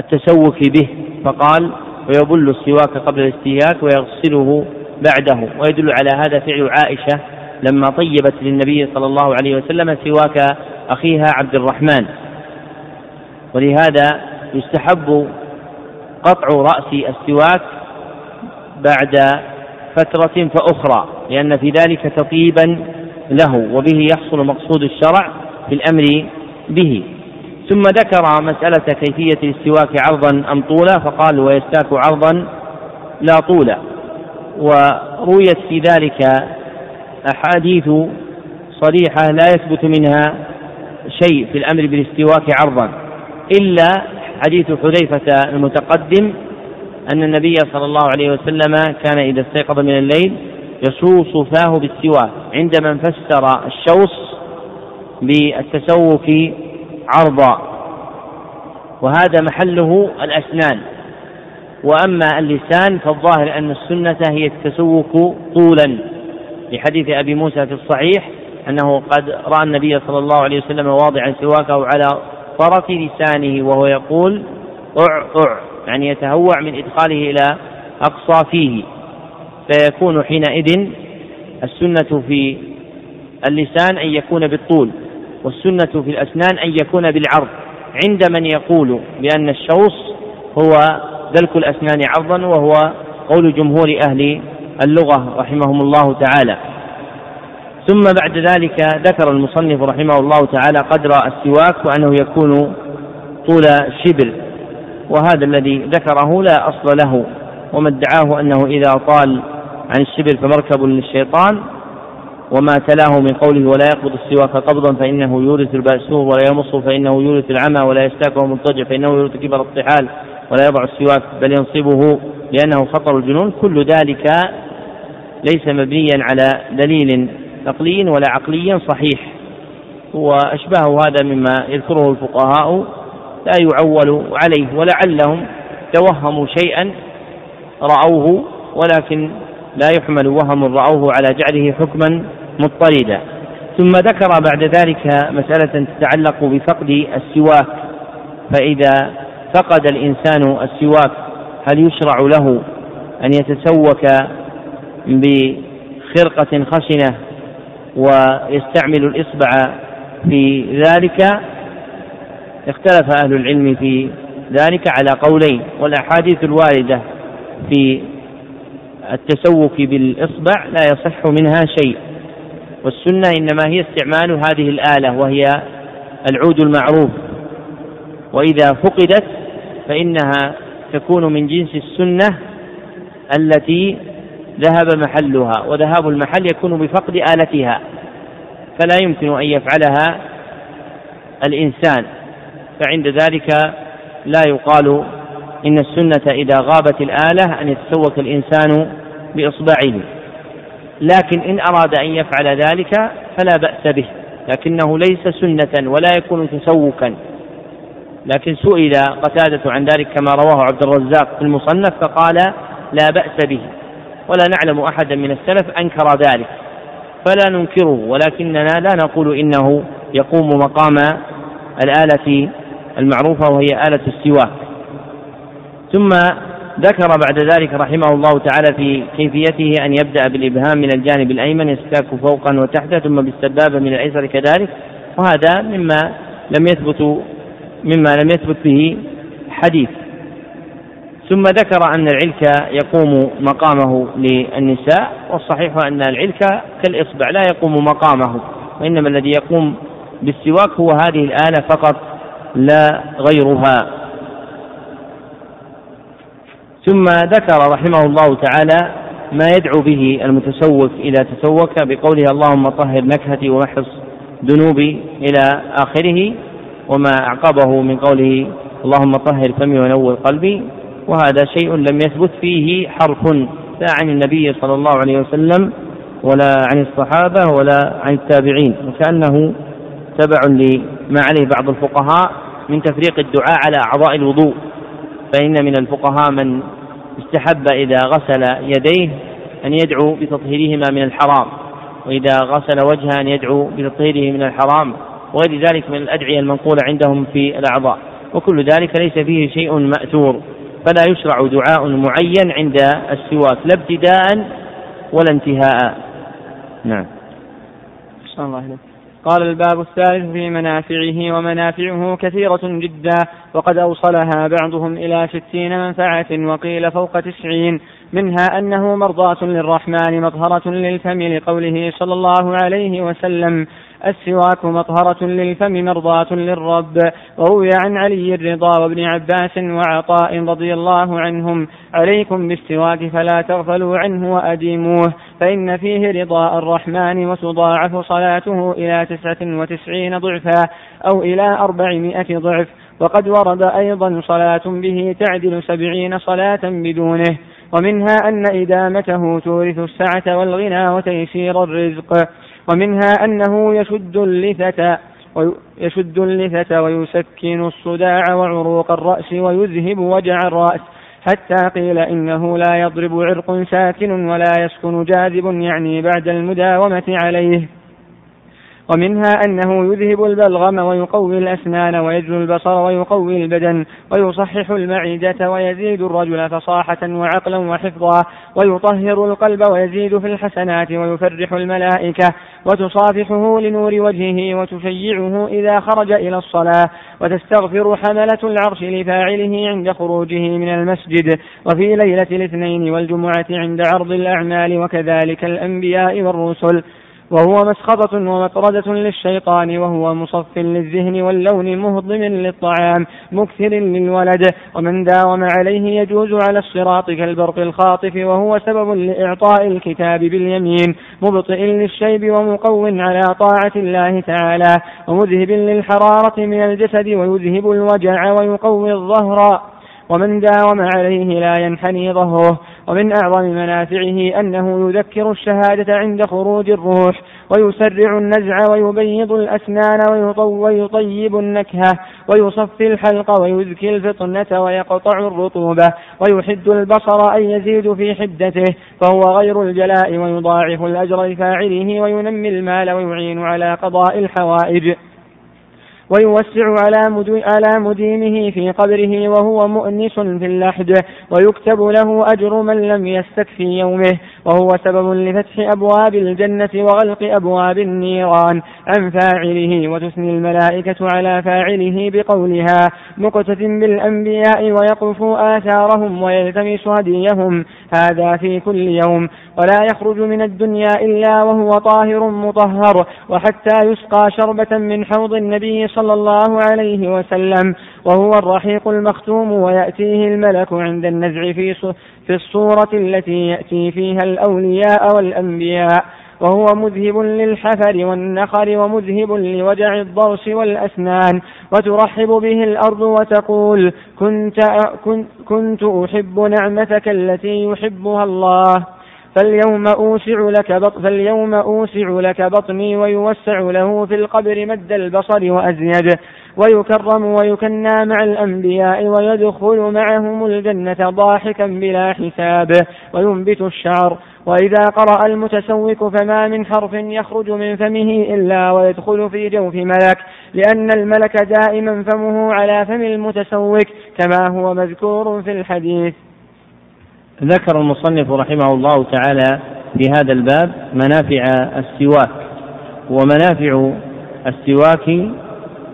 التسوك 0.00 0.58
به 0.68 0.88
فقال 1.24 1.70
ويبل 2.08 2.48
السواك 2.48 2.98
قبل 3.06 3.20
الاستهلاك 3.20 3.82
ويغسله 3.82 4.64
بعده. 5.04 5.48
ويدل 5.60 5.90
على 5.98 6.10
هذا 6.16 6.38
فعل 6.38 6.70
عائشة 6.78 7.20
لما 7.62 7.86
طيبت 7.86 8.34
للنبي 8.42 8.88
صلى 8.94 9.06
الله 9.06 9.34
عليه 9.34 9.56
وسلم 9.56 9.96
سواك 10.04 10.56
أخيها 10.88 11.26
عبد 11.38 11.54
الرحمن. 11.54 12.06
ولهذا 13.54 14.20
يستحب 14.54 15.28
قطع 16.22 16.48
رأس 16.48 16.92
السواك 16.92 17.62
بعد 18.80 19.16
فترة 19.96 20.48
فأخرى 20.48 21.08
لأن 21.30 21.56
في 21.56 21.72
ذلك 21.78 22.12
تطيبا 22.16 22.84
له 23.30 23.56
وبه 23.72 24.06
يحصل 24.12 24.46
مقصود 24.46 24.82
الشرع 24.82 25.30
في 25.68 25.74
الأمر 25.74 26.26
به. 26.68 27.02
ثم 27.70 27.82
ذكر 27.82 28.22
مسألة 28.42 28.94
كيفية 28.94 29.38
الاستواك 29.42 30.00
عرضا 30.00 30.52
أم 30.52 30.62
طولا 30.62 30.98
فقال 30.98 31.40
ويستاك 31.40 31.86
عرضا 31.92 32.46
لا 33.20 33.40
طولا. 33.48 33.78
ورويت 34.58 35.58
في 35.68 35.78
ذلك 35.78 36.18
أحاديث 37.34 37.84
صريحة 38.80 39.32
لا 39.32 39.44
يثبت 39.48 39.84
منها 39.84 40.34
شيء 41.22 41.46
في 41.52 41.58
الأمر 41.58 41.86
بالاستواك 41.86 42.60
عرضا 42.60 42.90
إلا 43.60 43.88
حديث 44.46 44.66
حذيفة 44.66 45.50
المتقدم 45.50 46.32
أن 47.14 47.22
النبي 47.22 47.54
صلى 47.72 47.84
الله 47.84 48.08
عليه 48.16 48.30
وسلم 48.32 48.74
كان 49.04 49.18
إذا 49.18 49.40
استيقظ 49.40 49.78
من 49.78 49.98
الليل 49.98 50.32
يصوص 50.88 51.46
فاه 51.46 51.78
بالسواك 51.78 52.30
عندما 52.54 52.98
فسر 52.98 53.66
الشوص 53.66 54.30
بالتسوك 55.22 56.52
عرضا 57.14 57.62
وهذا 59.02 59.40
محله 59.42 60.10
الأسنان. 60.22 60.80
وأما 61.84 62.38
اللسان 62.38 62.98
فالظاهر 62.98 63.58
أن 63.58 63.70
السنة 63.70 64.18
هي 64.30 64.46
التسوك 64.46 65.12
طولا. 65.54 65.98
لحديث 66.72 67.08
أبي 67.08 67.34
موسى 67.34 67.66
في 67.66 67.74
الصحيح 67.74 68.28
أنه 68.68 69.00
قد 69.10 69.30
رأى 69.30 69.62
النبي 69.62 70.00
صلى 70.06 70.18
الله 70.18 70.36
عليه 70.42 70.60
وسلم 70.60 70.86
واضعا 70.86 71.34
سواكه 71.40 71.86
على 71.86 72.18
طرف 72.58 72.90
لسانه 72.90 73.68
وهو 73.68 73.86
يقول 73.86 74.42
أع 74.98 75.26
أع 75.46 75.60
يعني 75.86 76.08
يتهوع 76.08 76.60
من 76.60 76.74
إدخاله 76.74 77.30
إلى 77.30 77.56
أقصى 78.00 78.50
فيه. 78.50 78.82
فيكون 79.72 80.22
حينئذ 80.22 80.88
السنة 81.64 82.22
في 82.28 82.56
اللسان 83.48 83.98
أن 83.98 84.08
يكون 84.08 84.46
بالطول. 84.46 84.90
والسنة 85.44 86.02
في 86.02 86.10
الأسنان 86.10 86.58
أن 86.58 86.70
يكون 86.82 87.10
بالعرض 87.10 87.48
عند 88.04 88.30
من 88.30 88.46
يقول 88.46 89.00
بأن 89.20 89.48
الشوص 89.48 89.94
هو 90.58 90.70
دلك 91.36 91.56
الأسنان 91.56 92.00
عرضا 92.16 92.46
وهو 92.46 92.92
قول 93.28 93.54
جمهور 93.54 93.98
أهل 94.08 94.40
اللغة 94.86 95.34
رحمهم 95.36 95.80
الله 95.80 96.12
تعالى. 96.12 96.56
ثم 97.88 98.00
بعد 98.22 98.38
ذلك 98.38 98.76
ذكر 99.06 99.30
المصنف 99.30 99.82
رحمه 99.82 100.18
الله 100.18 100.38
تعالى 100.52 100.78
قدر 100.78 101.10
السواك 101.10 101.76
وأنه 101.86 102.14
يكون 102.20 102.74
طول 103.48 103.62
شبر 104.04 104.32
وهذا 105.10 105.44
الذي 105.44 105.78
ذكره 105.78 106.42
لا 106.42 106.68
أصل 106.68 106.96
له 107.04 107.24
وما 107.72 107.88
ادعاه 107.88 108.40
أنه 108.40 108.66
إذا 108.66 108.92
طال 108.92 109.42
عن 109.88 110.00
الشبر 110.00 110.36
فمركب 110.36 110.84
للشيطان 110.84 111.60
وما 112.50 112.72
تلاه 112.88 113.20
من 113.20 113.28
قوله 113.28 113.68
ولا 113.68 113.86
يقبض 113.86 114.12
السواك 114.12 114.50
قبضا 114.50 114.94
فإنه 114.94 115.42
يورث 115.42 115.74
البأسور 115.74 116.20
ولا 116.20 116.42
يمص 116.50 116.76
فإنه 116.76 117.22
يورث 117.22 117.50
العمى 117.50 117.88
ولا 117.88 118.04
يستاك 118.04 118.36
وهو 118.36 118.46
مضطجع 118.46 118.84
فإنه 118.84 119.08
يورث 119.08 119.36
كبر 119.36 119.60
الطحال 119.60 120.08
ولا 120.50 120.66
يضع 120.66 120.84
السواك 120.84 121.22
بل 121.40 121.50
ينصبه 121.50 122.18
لأنه 122.52 122.84
خطر 122.84 123.18
الجنون. 123.18 123.52
كل 123.60 123.84
ذلك 123.84 124.24
ليس 125.44 125.66
مبنيا 125.68 126.18
على 126.30 126.60
دليل 126.72 127.28
نقلي 127.66 128.10
ولا 128.10 128.26
عقلي 128.30 128.80
صحيح. 128.88 129.20
وأشباه 130.14 130.96
هذا 131.06 131.24
مما 131.34 131.54
يذكره 131.68 132.10
الفقهاء. 132.10 132.84
لا 133.46 133.52
يعول 133.60 134.22
عليه 134.42 134.66
ولعلهم 134.74 135.46
توهموا 135.92 136.46
شيئا 136.58 136.90
رأوه 137.82 138.44
ولكن 138.74 139.30
لا 139.76 139.90
يحمل 139.90 140.28
وهم 140.28 140.64
رأوه 140.64 141.12
على 141.12 141.34
جعله 141.34 141.72
حكما 141.72 142.22
مضطردا. 142.60 143.20
ثم 143.78 143.88
ذكر 143.88 144.28
بعد 144.28 144.62
ذلك 144.62 145.06
مسألة 145.30 145.86
تتعلق 145.98 146.44
بفقد 146.44 146.90
السواك. 146.90 147.66
فإذا 148.54 149.10
فقد 149.54 149.86
الإنسان 149.92 150.58
السواك 150.62 151.10
هل 151.70 151.86
يشرع 151.86 152.20
له 152.20 152.62
أن 153.24 153.30
يتسوك 153.34 154.06
بخرقة 155.06 156.64
خشنة 156.64 157.16
ويستعمل 157.96 159.04
الإصبع 159.04 159.50
في 160.28 160.64
ذلك؟ 160.86 161.40
اختلف 162.68 163.24
أهل 163.24 163.34
العلم 163.34 163.74
في 163.74 164.08
ذلك 164.52 164.88
على 164.98 165.20
قولين 165.22 165.60
والأحاديث 165.80 166.44
الواردة 166.44 167.00
في 167.72 168.00
التسوك 169.12 169.76
بالإصبع 169.80 170.64
لا 170.64 170.84
يصح 170.84 171.26
منها 171.26 171.64
شيء. 171.80 171.96
والسنة 172.84 173.32
إنما 173.38 173.62
هي 173.66 173.80
استعمال 173.80 174.30
هذه 174.30 174.68
الآلة 174.68 175.18
وهي 175.18 175.44
العود 176.30 176.64
المعروف. 176.64 177.10
وإذا 178.32 178.72
فقدت 178.72 179.24
فإنها 179.88 180.54
تكون 180.92 181.32
من 181.32 181.46
جنس 181.46 181.74
السنة 181.74 182.38
التي 183.38 183.96
ذهب 184.60 184.98
محلها 184.98 185.64
وذهاب 185.66 186.08
المحل 186.08 186.46
يكون 186.52 186.78
بفقد 186.78 187.16
آلتها 187.16 187.80
فلا 188.80 188.96
يمكن 189.02 189.28
أن 189.28 189.44
يفعلها 189.44 190.20
الإنسان. 191.46 192.04
فعند 192.84 193.06
ذلك 193.06 193.74
لا 194.26 194.42
يقال 194.48 195.04
إن 195.66 195.78
السنة 195.78 196.34
إذا 196.34 196.60
غابت 196.60 197.00
الآلة 197.00 197.60
أن 197.60 197.68
يتسوك 197.68 198.18
الإنسان 198.18 198.92
بإصبعه. 199.34 200.00
لكن 201.00 201.40
إن 201.40 201.60
أراد 201.60 201.98
أن 201.98 202.06
يفعل 202.06 202.46
ذلك 202.46 202.94
فلا 203.38 203.56
بأس 203.56 203.94
به 203.94 204.06
لكنه 204.48 204.98
ليس 204.98 205.34
سنة 205.40 205.90
ولا 205.90 206.16
يكون 206.16 206.48
تسوكا 206.50 207.14
لكن 208.26 208.54
سئل 208.54 208.92
قتادة 209.22 209.60
عن 209.66 209.84
ذلك 209.84 210.08
كما 210.18 210.34
رواه 210.34 210.62
عبد 210.62 210.82
الرزاق 210.82 211.36
في 211.38 211.42
المصنف 211.42 211.90
فقال 212.00 212.36
لا 212.92 213.10
بأس 213.10 213.46
به 213.46 213.60
ولا 214.28 214.44
نعلم 214.48 214.80
أحدا 214.80 215.16
من 215.16 215.30
السلف 215.30 215.70
أنكر 215.78 216.06
ذلك. 216.26 216.46
فلا 217.26 217.50
ننكره 217.58 218.04
ولكننا 218.08 218.80
لا 218.80 218.94
نقول 219.04 219.38
إنه 219.38 219.84
يقوم 220.14 220.48
مقام 220.48 220.96
الآلة 221.84 222.48
المعروفة 222.98 223.52
وهي 223.52 223.82
آلة 223.88 224.00
السواك. 224.06 224.50
ثم 225.92 226.08
ذكر 226.80 227.08
بعد 227.08 227.38
ذلك 227.52 227.74
رحمه 227.74 228.06
الله 228.12 228.38
تعالى 228.38 228.74
في 228.76 229.02
كيفيته 229.16 229.84
أن 229.84 229.92
يبدأ 229.92 230.28
بالإبهام 230.28 230.78
من 230.78 230.88
الجانب 230.94 231.30
الأيمن 231.30 231.68
يستاك 231.68 232.06
فوقا 232.22 232.60
وتحتا 232.60 232.98
ثم 232.98 233.20
بالسبابة 233.20 233.78
من 233.78 233.94
الأيسر 233.94 234.26
كذلك. 234.26 234.68
وهذا 235.18 235.62
مما 235.62 236.12
لم 236.58 236.66
يثبت 236.66 237.22
مما 237.84 238.16
لم 238.22 238.28
يثبت 238.28 238.56
به 238.64 238.96
حديث. 239.50 239.88
ثم 241.28 241.42
ذكر 241.42 241.94
أن 241.94 242.08
العلك 242.08 242.42
يقوم 242.70 243.30
مقامه 243.40 244.06
للنساء 244.16 245.12
والصحيح 245.30 245.76
أن 245.86 246.02
العلك 246.08 246.62
كالإصبع 246.82 247.30
لا 247.30 247.42
يقوم 247.50 247.74
مقامه 247.74 248.40
وإنما 248.80 249.08
الذي 249.08 249.30
يقوم 249.30 249.74
بالسواك 250.22 250.70
هو 250.70 250.90
هذه 250.90 251.24
الآلة 251.24 251.68
فقط 251.68 251.96
لا 252.54 253.00
غيرها. 253.18 253.99
ثم 256.86 257.04
ذكر 257.04 257.58
رحمه 257.72 258.00
الله 258.06 258.34
تعالى 258.34 258.94
ما 259.32 259.50
يدعو 259.56 259.82
به 259.82 260.20
المتسوك 260.24 260.90
إذا 261.00 261.24
تسوك 261.24 261.82
بقوله 261.82 262.24
اللهم 262.30 262.68
طهر 262.68 263.00
نكهتي 263.00 263.50
ومحص 263.50 263.86
ذنوبي 264.44 265.00
إلى 265.20 265.62
آخره 265.76 266.34
وما 266.88 267.10
أعقبه 267.20 267.80
من 267.80 267.96
قوله 267.96 268.46
اللهم 268.84 269.12
طهر 269.12 269.52
فمي 269.60 269.78
ونور 269.78 270.14
قلبي 270.14 270.62
وهذا 271.08 271.44
شيء 271.58 271.74
لم 271.74 271.96
يثبت 272.06 272.30
فيه 272.40 272.88
حرف 272.88 273.32
لا 273.80 273.86
عن 274.00 274.08
النبي 274.08 274.52
صلى 274.60 274.74
الله 274.74 274.92
عليه 274.96 275.20
وسلم 275.20 275.72
ولا 276.22 276.54
عن 276.72 276.86
الصحابة 276.86 277.56
ولا 277.58 278.00
عن 278.02 278.14
التابعين 278.14 278.74
وكأنه 278.88 279.52
تبع 280.18 280.40
لما 280.46 281.20
عليه 281.28 281.48
بعض 281.56 281.68
الفقهاء 281.68 282.32
من 282.68 282.82
تفريق 282.82 283.18
الدعاء 283.18 283.56
على 283.64 283.76
أعضاء 283.86 284.14
الوضوء. 284.14 284.54
فإن 285.32 285.64
من 285.64 285.78
الفقهاء 285.78 286.30
من 286.30 286.60
استحب 287.18 287.68
إذا 287.72 287.96
غسل 287.96 288.42
يديه 288.62 289.08
أن 289.64 289.72
يدعو 289.72 290.14
بتطهيرهما 290.14 290.90
من 290.92 291.02
الحرام 291.02 291.46
وإذا 292.06 292.36
غسل 292.42 292.86
وجهه 292.86 293.20
أن 293.20 293.28
يدعو 293.28 293.70
بتطهيره 293.78 294.32
من 294.32 294.42
الحرام 294.42 294.94
وغير 295.34 295.60
ذلك 295.60 295.90
من 295.90 295.96
الأدعية 295.96 296.40
المنقولة 296.40 296.78
عندهم 296.84 297.26
في 297.32 297.58
الأعضاء. 297.58 297.98
وكل 298.34 298.64
ذلك 298.64 299.00
ليس 299.00 299.12
فيه 299.12 299.50
شيء 299.50 299.72
مأثور 299.72 300.40
فلا 300.86 301.04
يشرع 301.10 301.46
دعاء 301.46 301.86
معين 301.86 302.50
عند 302.50 302.76
السواك 303.10 303.58
لا 303.64 303.74
ابتداء 303.74 304.48
ولا 305.12 305.30
انتهاء. 305.30 305.98
نعم. 306.84 307.06
الله 308.38 308.89
قال 309.24 309.42
الباب 309.42 309.80
الثالث 309.80 310.32
في 310.32 310.50
منافعه 310.50 311.38
ومنافعه 311.38 312.16
كثيرة 312.16 312.60
جدا 312.62 313.26
وقد 313.54 313.78
أوصلها 313.78 314.48
بعضهم 314.60 314.96
إلى 314.96 315.28
ستين 315.28 315.78
منفعة 315.78 316.26
وقيل 316.32 316.90
فوق 316.90 317.20
تسعين 317.20 317.80
منها 318.12 318.58
أنه 318.58 318.96
مرضاة 318.96 319.44
للرحمن 319.44 320.20
مطهرة 320.20 320.70
للفم 320.70 321.22
لقوله 321.22 321.92
صلى 321.98 322.12
الله 322.12 322.56
عليه 322.62 323.02
وسلم 323.02 323.66
السواك 324.06 324.64
مطهرة 324.64 325.24
للفم 325.24 325.84
مرضاة 325.84 326.34
للرب. 326.34 326.96
وروي 327.38 327.68
عن 327.84 327.96
علي 327.96 328.34
الرضا 328.34 328.80
وابن 328.80 329.04
عباس 329.04 329.58
وعطاء 329.58 330.44
رضي 330.44 330.74
الله 330.74 331.20
عنهم. 331.20 331.68
عليكم 331.94 332.48
بالسواك 332.48 333.08
فلا 333.08 333.42
تغفلوا 333.42 333.98
عنه 333.98 334.34
وأديموه 334.34 335.12
فإن 335.40 335.76
فيه 335.76 336.22
رضاء 336.22 336.58
الرحمن 336.58 337.26
وتضاعف 337.26 337.96
صلاته 337.96 338.72
إلى 338.72 339.06
تسعة 339.06 339.60
وتسعين 339.60 340.18
ضعفا 340.18 340.68
أو 341.10 341.22
إلى 341.22 341.58
أربعمائة 341.58 342.38
ضعف. 342.38 342.68
وقد 343.00 343.28
ورد 343.28 343.62
أيضا 343.62 344.20
صلاة 344.26 344.62
به 344.66 345.16
تعدل 345.20 345.62
سبعين 345.62 346.18
صلاة 346.18 346.60
بدونه. 346.64 347.38
ومنها 347.72 348.16
أن 348.28 348.44
إدامته 348.54 349.38
تورث 349.38 349.78
السعة 349.78 350.38
والغنى 350.38 350.88
وتيسير 350.88 351.64
الرزق. 351.64 352.28
ومنها 352.68 353.12
أنه 353.24 353.74
يشد 353.74 354.16
اللثة 354.16 354.98
ويشد 355.34 356.18
اللثة 356.18 356.82
ويسكن 356.82 357.64
الصداع 357.64 358.22
وعروق 358.34 358.90
الرأس 358.90 359.32
ويذهب 359.32 359.98
وجع 359.98 360.38
الرأس 360.46 360.80
حتى 361.28 361.68
قيل 361.68 361.98
إنه 361.98 362.58
لا 362.58 362.76
يضرب 362.80 363.20
عرق 363.20 363.62
ساكن 363.70 364.28
ولا 364.28 364.52
يسكن 364.58 365.04
جاذب 365.04 365.60
يعني 365.60 366.02
بعد 366.02 366.28
المداومة 366.28 367.02
عليه. 367.08 367.79
ومنها 368.94 369.40
أنه 369.46 369.92
يذهب 369.92 370.24
البلغم 370.24 370.78
ويقوي 370.78 371.38
الأسنان 371.38 371.94
ويجلو 371.94 372.36
البصر 372.40 372.74
ويقوي 372.74 373.44
البدن 373.44 373.84
ويصحح 374.12 374.70
المعدة 374.70 375.50
ويزيد 375.50 376.02
الرجل 376.02 376.50
فصاحة 376.50 376.98
وعقلا 377.02 377.58
وحفظا 377.58 378.24
ويطهر 378.56 379.24
القلب 379.24 379.60
ويزيد 379.70 380.18
في 380.18 380.26
الحسنات 380.26 380.92
ويفرح 380.92 381.52
الملائكة 381.52 382.28
وتصافحه 382.66 383.60
لنور 383.60 383.94
وجهه 383.94 384.54
وتشيعه 384.54 385.46
إذا 385.46 385.80
خرج 385.80 386.12
إلى 386.12 386.38
الصلاة 386.38 386.90
وتستغفر 387.20 387.96
حملة 387.96 388.38
العرش 388.44 388.82
لفاعله 388.82 389.68
عند 389.68 389.92
خروجه 389.92 390.48
من 390.58 390.68
المسجد 390.68 391.38
وفي 391.66 391.96
ليلة 391.96 392.26
الاثنين 392.30 392.90
والجمعة 392.90 393.46
عند 393.50 393.80
عرض 393.94 394.12
الأعمال 394.12 394.78
وكذلك 394.78 395.44
الأنبياء 395.44 396.22
والرسل 396.22 396.82
وهو 397.30 397.64
مسخطة 397.64 398.16
ومطردة 398.16 398.92
للشيطان 398.92 399.78
وهو 399.78 400.14
مصف 400.14 400.58
للذهن 400.58 401.22
واللون 401.22 401.76
مهضم 401.76 402.22
للطعام 402.22 403.06
مكثر 403.32 403.68
للولد. 403.68 404.42
ومن 404.74 405.04
داوم 405.04 405.44
عليه 405.58 406.00
يجوز 406.00 406.32
على 406.48 406.58
الصراط 406.58 407.10
كالبرق 407.10 407.58
الخاطف 407.58 408.16
وهو 408.16 408.58
سبب 408.58 408.90
لإعطاء 408.90 409.66
الكتاب 409.66 410.20
باليمين. 410.20 410.94
مبطئ 411.22 411.62
للشيب 411.64 412.30
ومقو 412.30 412.86
على 412.86 413.20
طاعة 413.40 413.72
الله 413.76 414.20
تعالى. 414.20 414.76
ومذهب 415.08 415.50
للحرارة 415.50 416.40
من 416.40 416.62
الجسد 416.62 417.08
ويذهب 417.08 417.70
الوجع 417.70 418.32
ويقوي 418.32 418.92
الظهر. 418.92 419.60
ومن 420.08 420.40
داوم 420.40 420.80
عليه 420.96 421.40
لا 421.40 421.54
ينحني 421.60 422.12
ظهره. 422.12 422.58
ومن 422.88 423.12
أعظم 423.12 423.42
منافعه 423.42 424.40
أنه 424.40 424.88
يذكر 424.88 425.30
الشهادة 425.30 425.94
عند 425.94 426.26
خروج 426.26 426.70
الروح 426.70 427.20
ويسرع 427.50 428.18
النزع 428.18 428.56
ويبيض 428.70 429.32
الأسنان 429.32 429.98
ويطيب 430.38 431.36
النكهة 431.36 431.98
ويصفي 432.28 432.86
الحلق 432.86 433.40
ويزكي 433.40 433.96
الفطنة 433.96 434.60
ويقطع 434.60 435.18
الرطوبة 435.18 435.92
ويحد 436.20 436.68
البصر 436.68 437.34
أن 437.34 437.50
يزيد 437.50 437.92
في 437.92 438.14
حدته 438.14 438.74
فهو 439.00 439.20
غير 439.20 439.62
الجلاء 439.62 440.16
ويضاعف 440.16 440.82
الأجر 440.82 441.24
لفاعله 441.24 442.00
وينمي 442.00 442.48
المال 442.48 442.90
ويعين 442.90 443.38
على 443.38 443.74
قضاء 443.74 444.18
الحوائج. 444.18 444.94
ويوسع 446.10 446.84
على 446.84 447.24
على 447.44 447.80
مدينه 447.80 448.50
في 448.50 448.70
قبره 448.70 449.28
وهو 449.28 449.68
مؤنس 449.68 450.12
في 450.12 450.46
اللحد 450.46 450.94
ويكتب 451.30 451.82
له 451.82 452.32
أجر 452.32 452.62
من 452.62 452.82
لم 452.82 453.06
يستكفي 453.06 453.62
يومه. 453.62 454.18
وهو 454.44 454.68
سبب 454.84 455.12
لفتح 455.12 455.58
أبواب 455.58 456.14
الجنة 456.14 456.70
وغلق 456.74 457.22
أبواب 457.22 457.78
النيران 457.78 458.62
عن 458.86 459.10
فاعله 459.10 459.88
وتثني 459.88 460.30
الملائكة 460.30 460.96
على 461.14 461.42
فاعله 461.42 462.10
بقولها 462.10 462.88
مقتت 463.18 463.58
بالأنبياء 463.58 464.62
ويقف 464.62 465.22
آثارهم 465.22 466.22
ويلتمس 466.22 466.88
هديهم. 466.88 467.64
هذا 467.94 468.36
في 468.36 468.60
كل 468.60 469.00
يوم. 469.04 469.28
ولا 469.58 469.86
يخرج 469.92 470.20
من 470.20 470.42
الدنيا 470.42 470.94
إلا 471.00 471.42
وهو 471.42 471.70
طاهر 471.70 472.30
مطهر 472.30 473.06
وحتى 473.28 473.86
يسقى 473.86 474.30
شربة 474.30 474.78
من 474.78 475.04
حوض 475.04 475.34
النبي 475.34 475.88
صلى 475.88 476.12
الله 476.12 476.60
عليه 476.70 477.14
وسلم 477.14 477.74
وهو 478.04 478.30
الرحيق 478.30 478.88
المختوم 478.88 479.52
ويأتيه 479.52 480.28
الملك 480.28 480.72
عند 480.72 481.04
النزع 481.04 481.52
في 482.26 482.34
الصورة 482.36 482.88
التي 482.94 483.46
يأتي 483.46 483.90
فيها 483.90 484.22
الأولياء 484.30 485.16
والأنبياء 485.16 486.04
وهو 486.40 486.66
مذهب 486.74 487.18
للحفر 487.18 488.06
والنخر 488.06 488.78
ومذهب 488.78 489.32
لوجع 489.32 490.00
الضرس 490.00 490.48
والأسنان 490.48 491.40
وترحب 491.72 492.28
به 492.28 492.64
الأرض 492.64 493.00
وتقول 493.00 493.92
كنت, 494.18 494.60
كنت 495.44 495.82
أحب 495.82 496.40
نعمتك 496.40 497.08
التي 497.08 497.64
يحبها 497.64 498.24
الله 498.24 498.86
فاليوم 499.36 499.86
أوسع 499.88 500.48
لك 500.58 500.72
بط 500.72 500.98
فاليوم 500.98 501.54
أوسع 501.54 502.20
لك 502.20 502.42
بطني 502.42 502.96
ويوسع 502.96 503.58
له 503.60 504.06
في 504.06 504.14
القبر 504.14 504.66
مد 504.66 504.92
البصر 504.92 505.52
وأزيد 505.52 506.18
ويكرم 506.60 507.24
ويكنى 507.24 508.04
مع 508.04 508.16
الأنبياء 508.22 509.06
ويدخل 509.06 509.78
معهم 509.78 510.46
الجنة 510.46 511.10
ضاحكا 511.10 511.66
بلا 511.66 512.12
حساب 512.12 512.70
وينبت 513.14 513.60
الشعر. 513.60 514.18
وإذا 514.46 514.82
قرأ 514.96 515.26
المتسوق 515.26 516.08
فما 516.08 516.48
من 516.48 516.66
حرف 516.66 516.92
يخرج 516.92 517.50
من 517.50 517.76
فمه 517.76 518.34
إلا 518.34 518.70
ويدخل 518.70 519.30
في 519.30 519.48
جوف 519.48 519.74
ملك 519.74 520.18
لأن 520.54 520.88
الملك 520.96 521.36
دائما 521.42 522.04
فمه 522.12 522.52
على 522.52 522.86
فم 522.86 523.02
المتسوق 523.02 523.86
كما 524.18 524.48
هو 524.48 524.74
مذكور 524.74 525.42
في 525.42 525.52
الحديث. 525.52 526.14
ذكر 527.42 527.80
المصنف 527.80 528.30
رحمه 528.30 528.74
الله 528.74 529.04
تعالى 529.04 529.60
في 529.98 530.10
هذا 530.10 530.32
الباب 530.32 530.70
منافع 530.94 531.44
السواك 531.78 532.30
ومنافع 533.10 533.90
السواك 534.46 535.30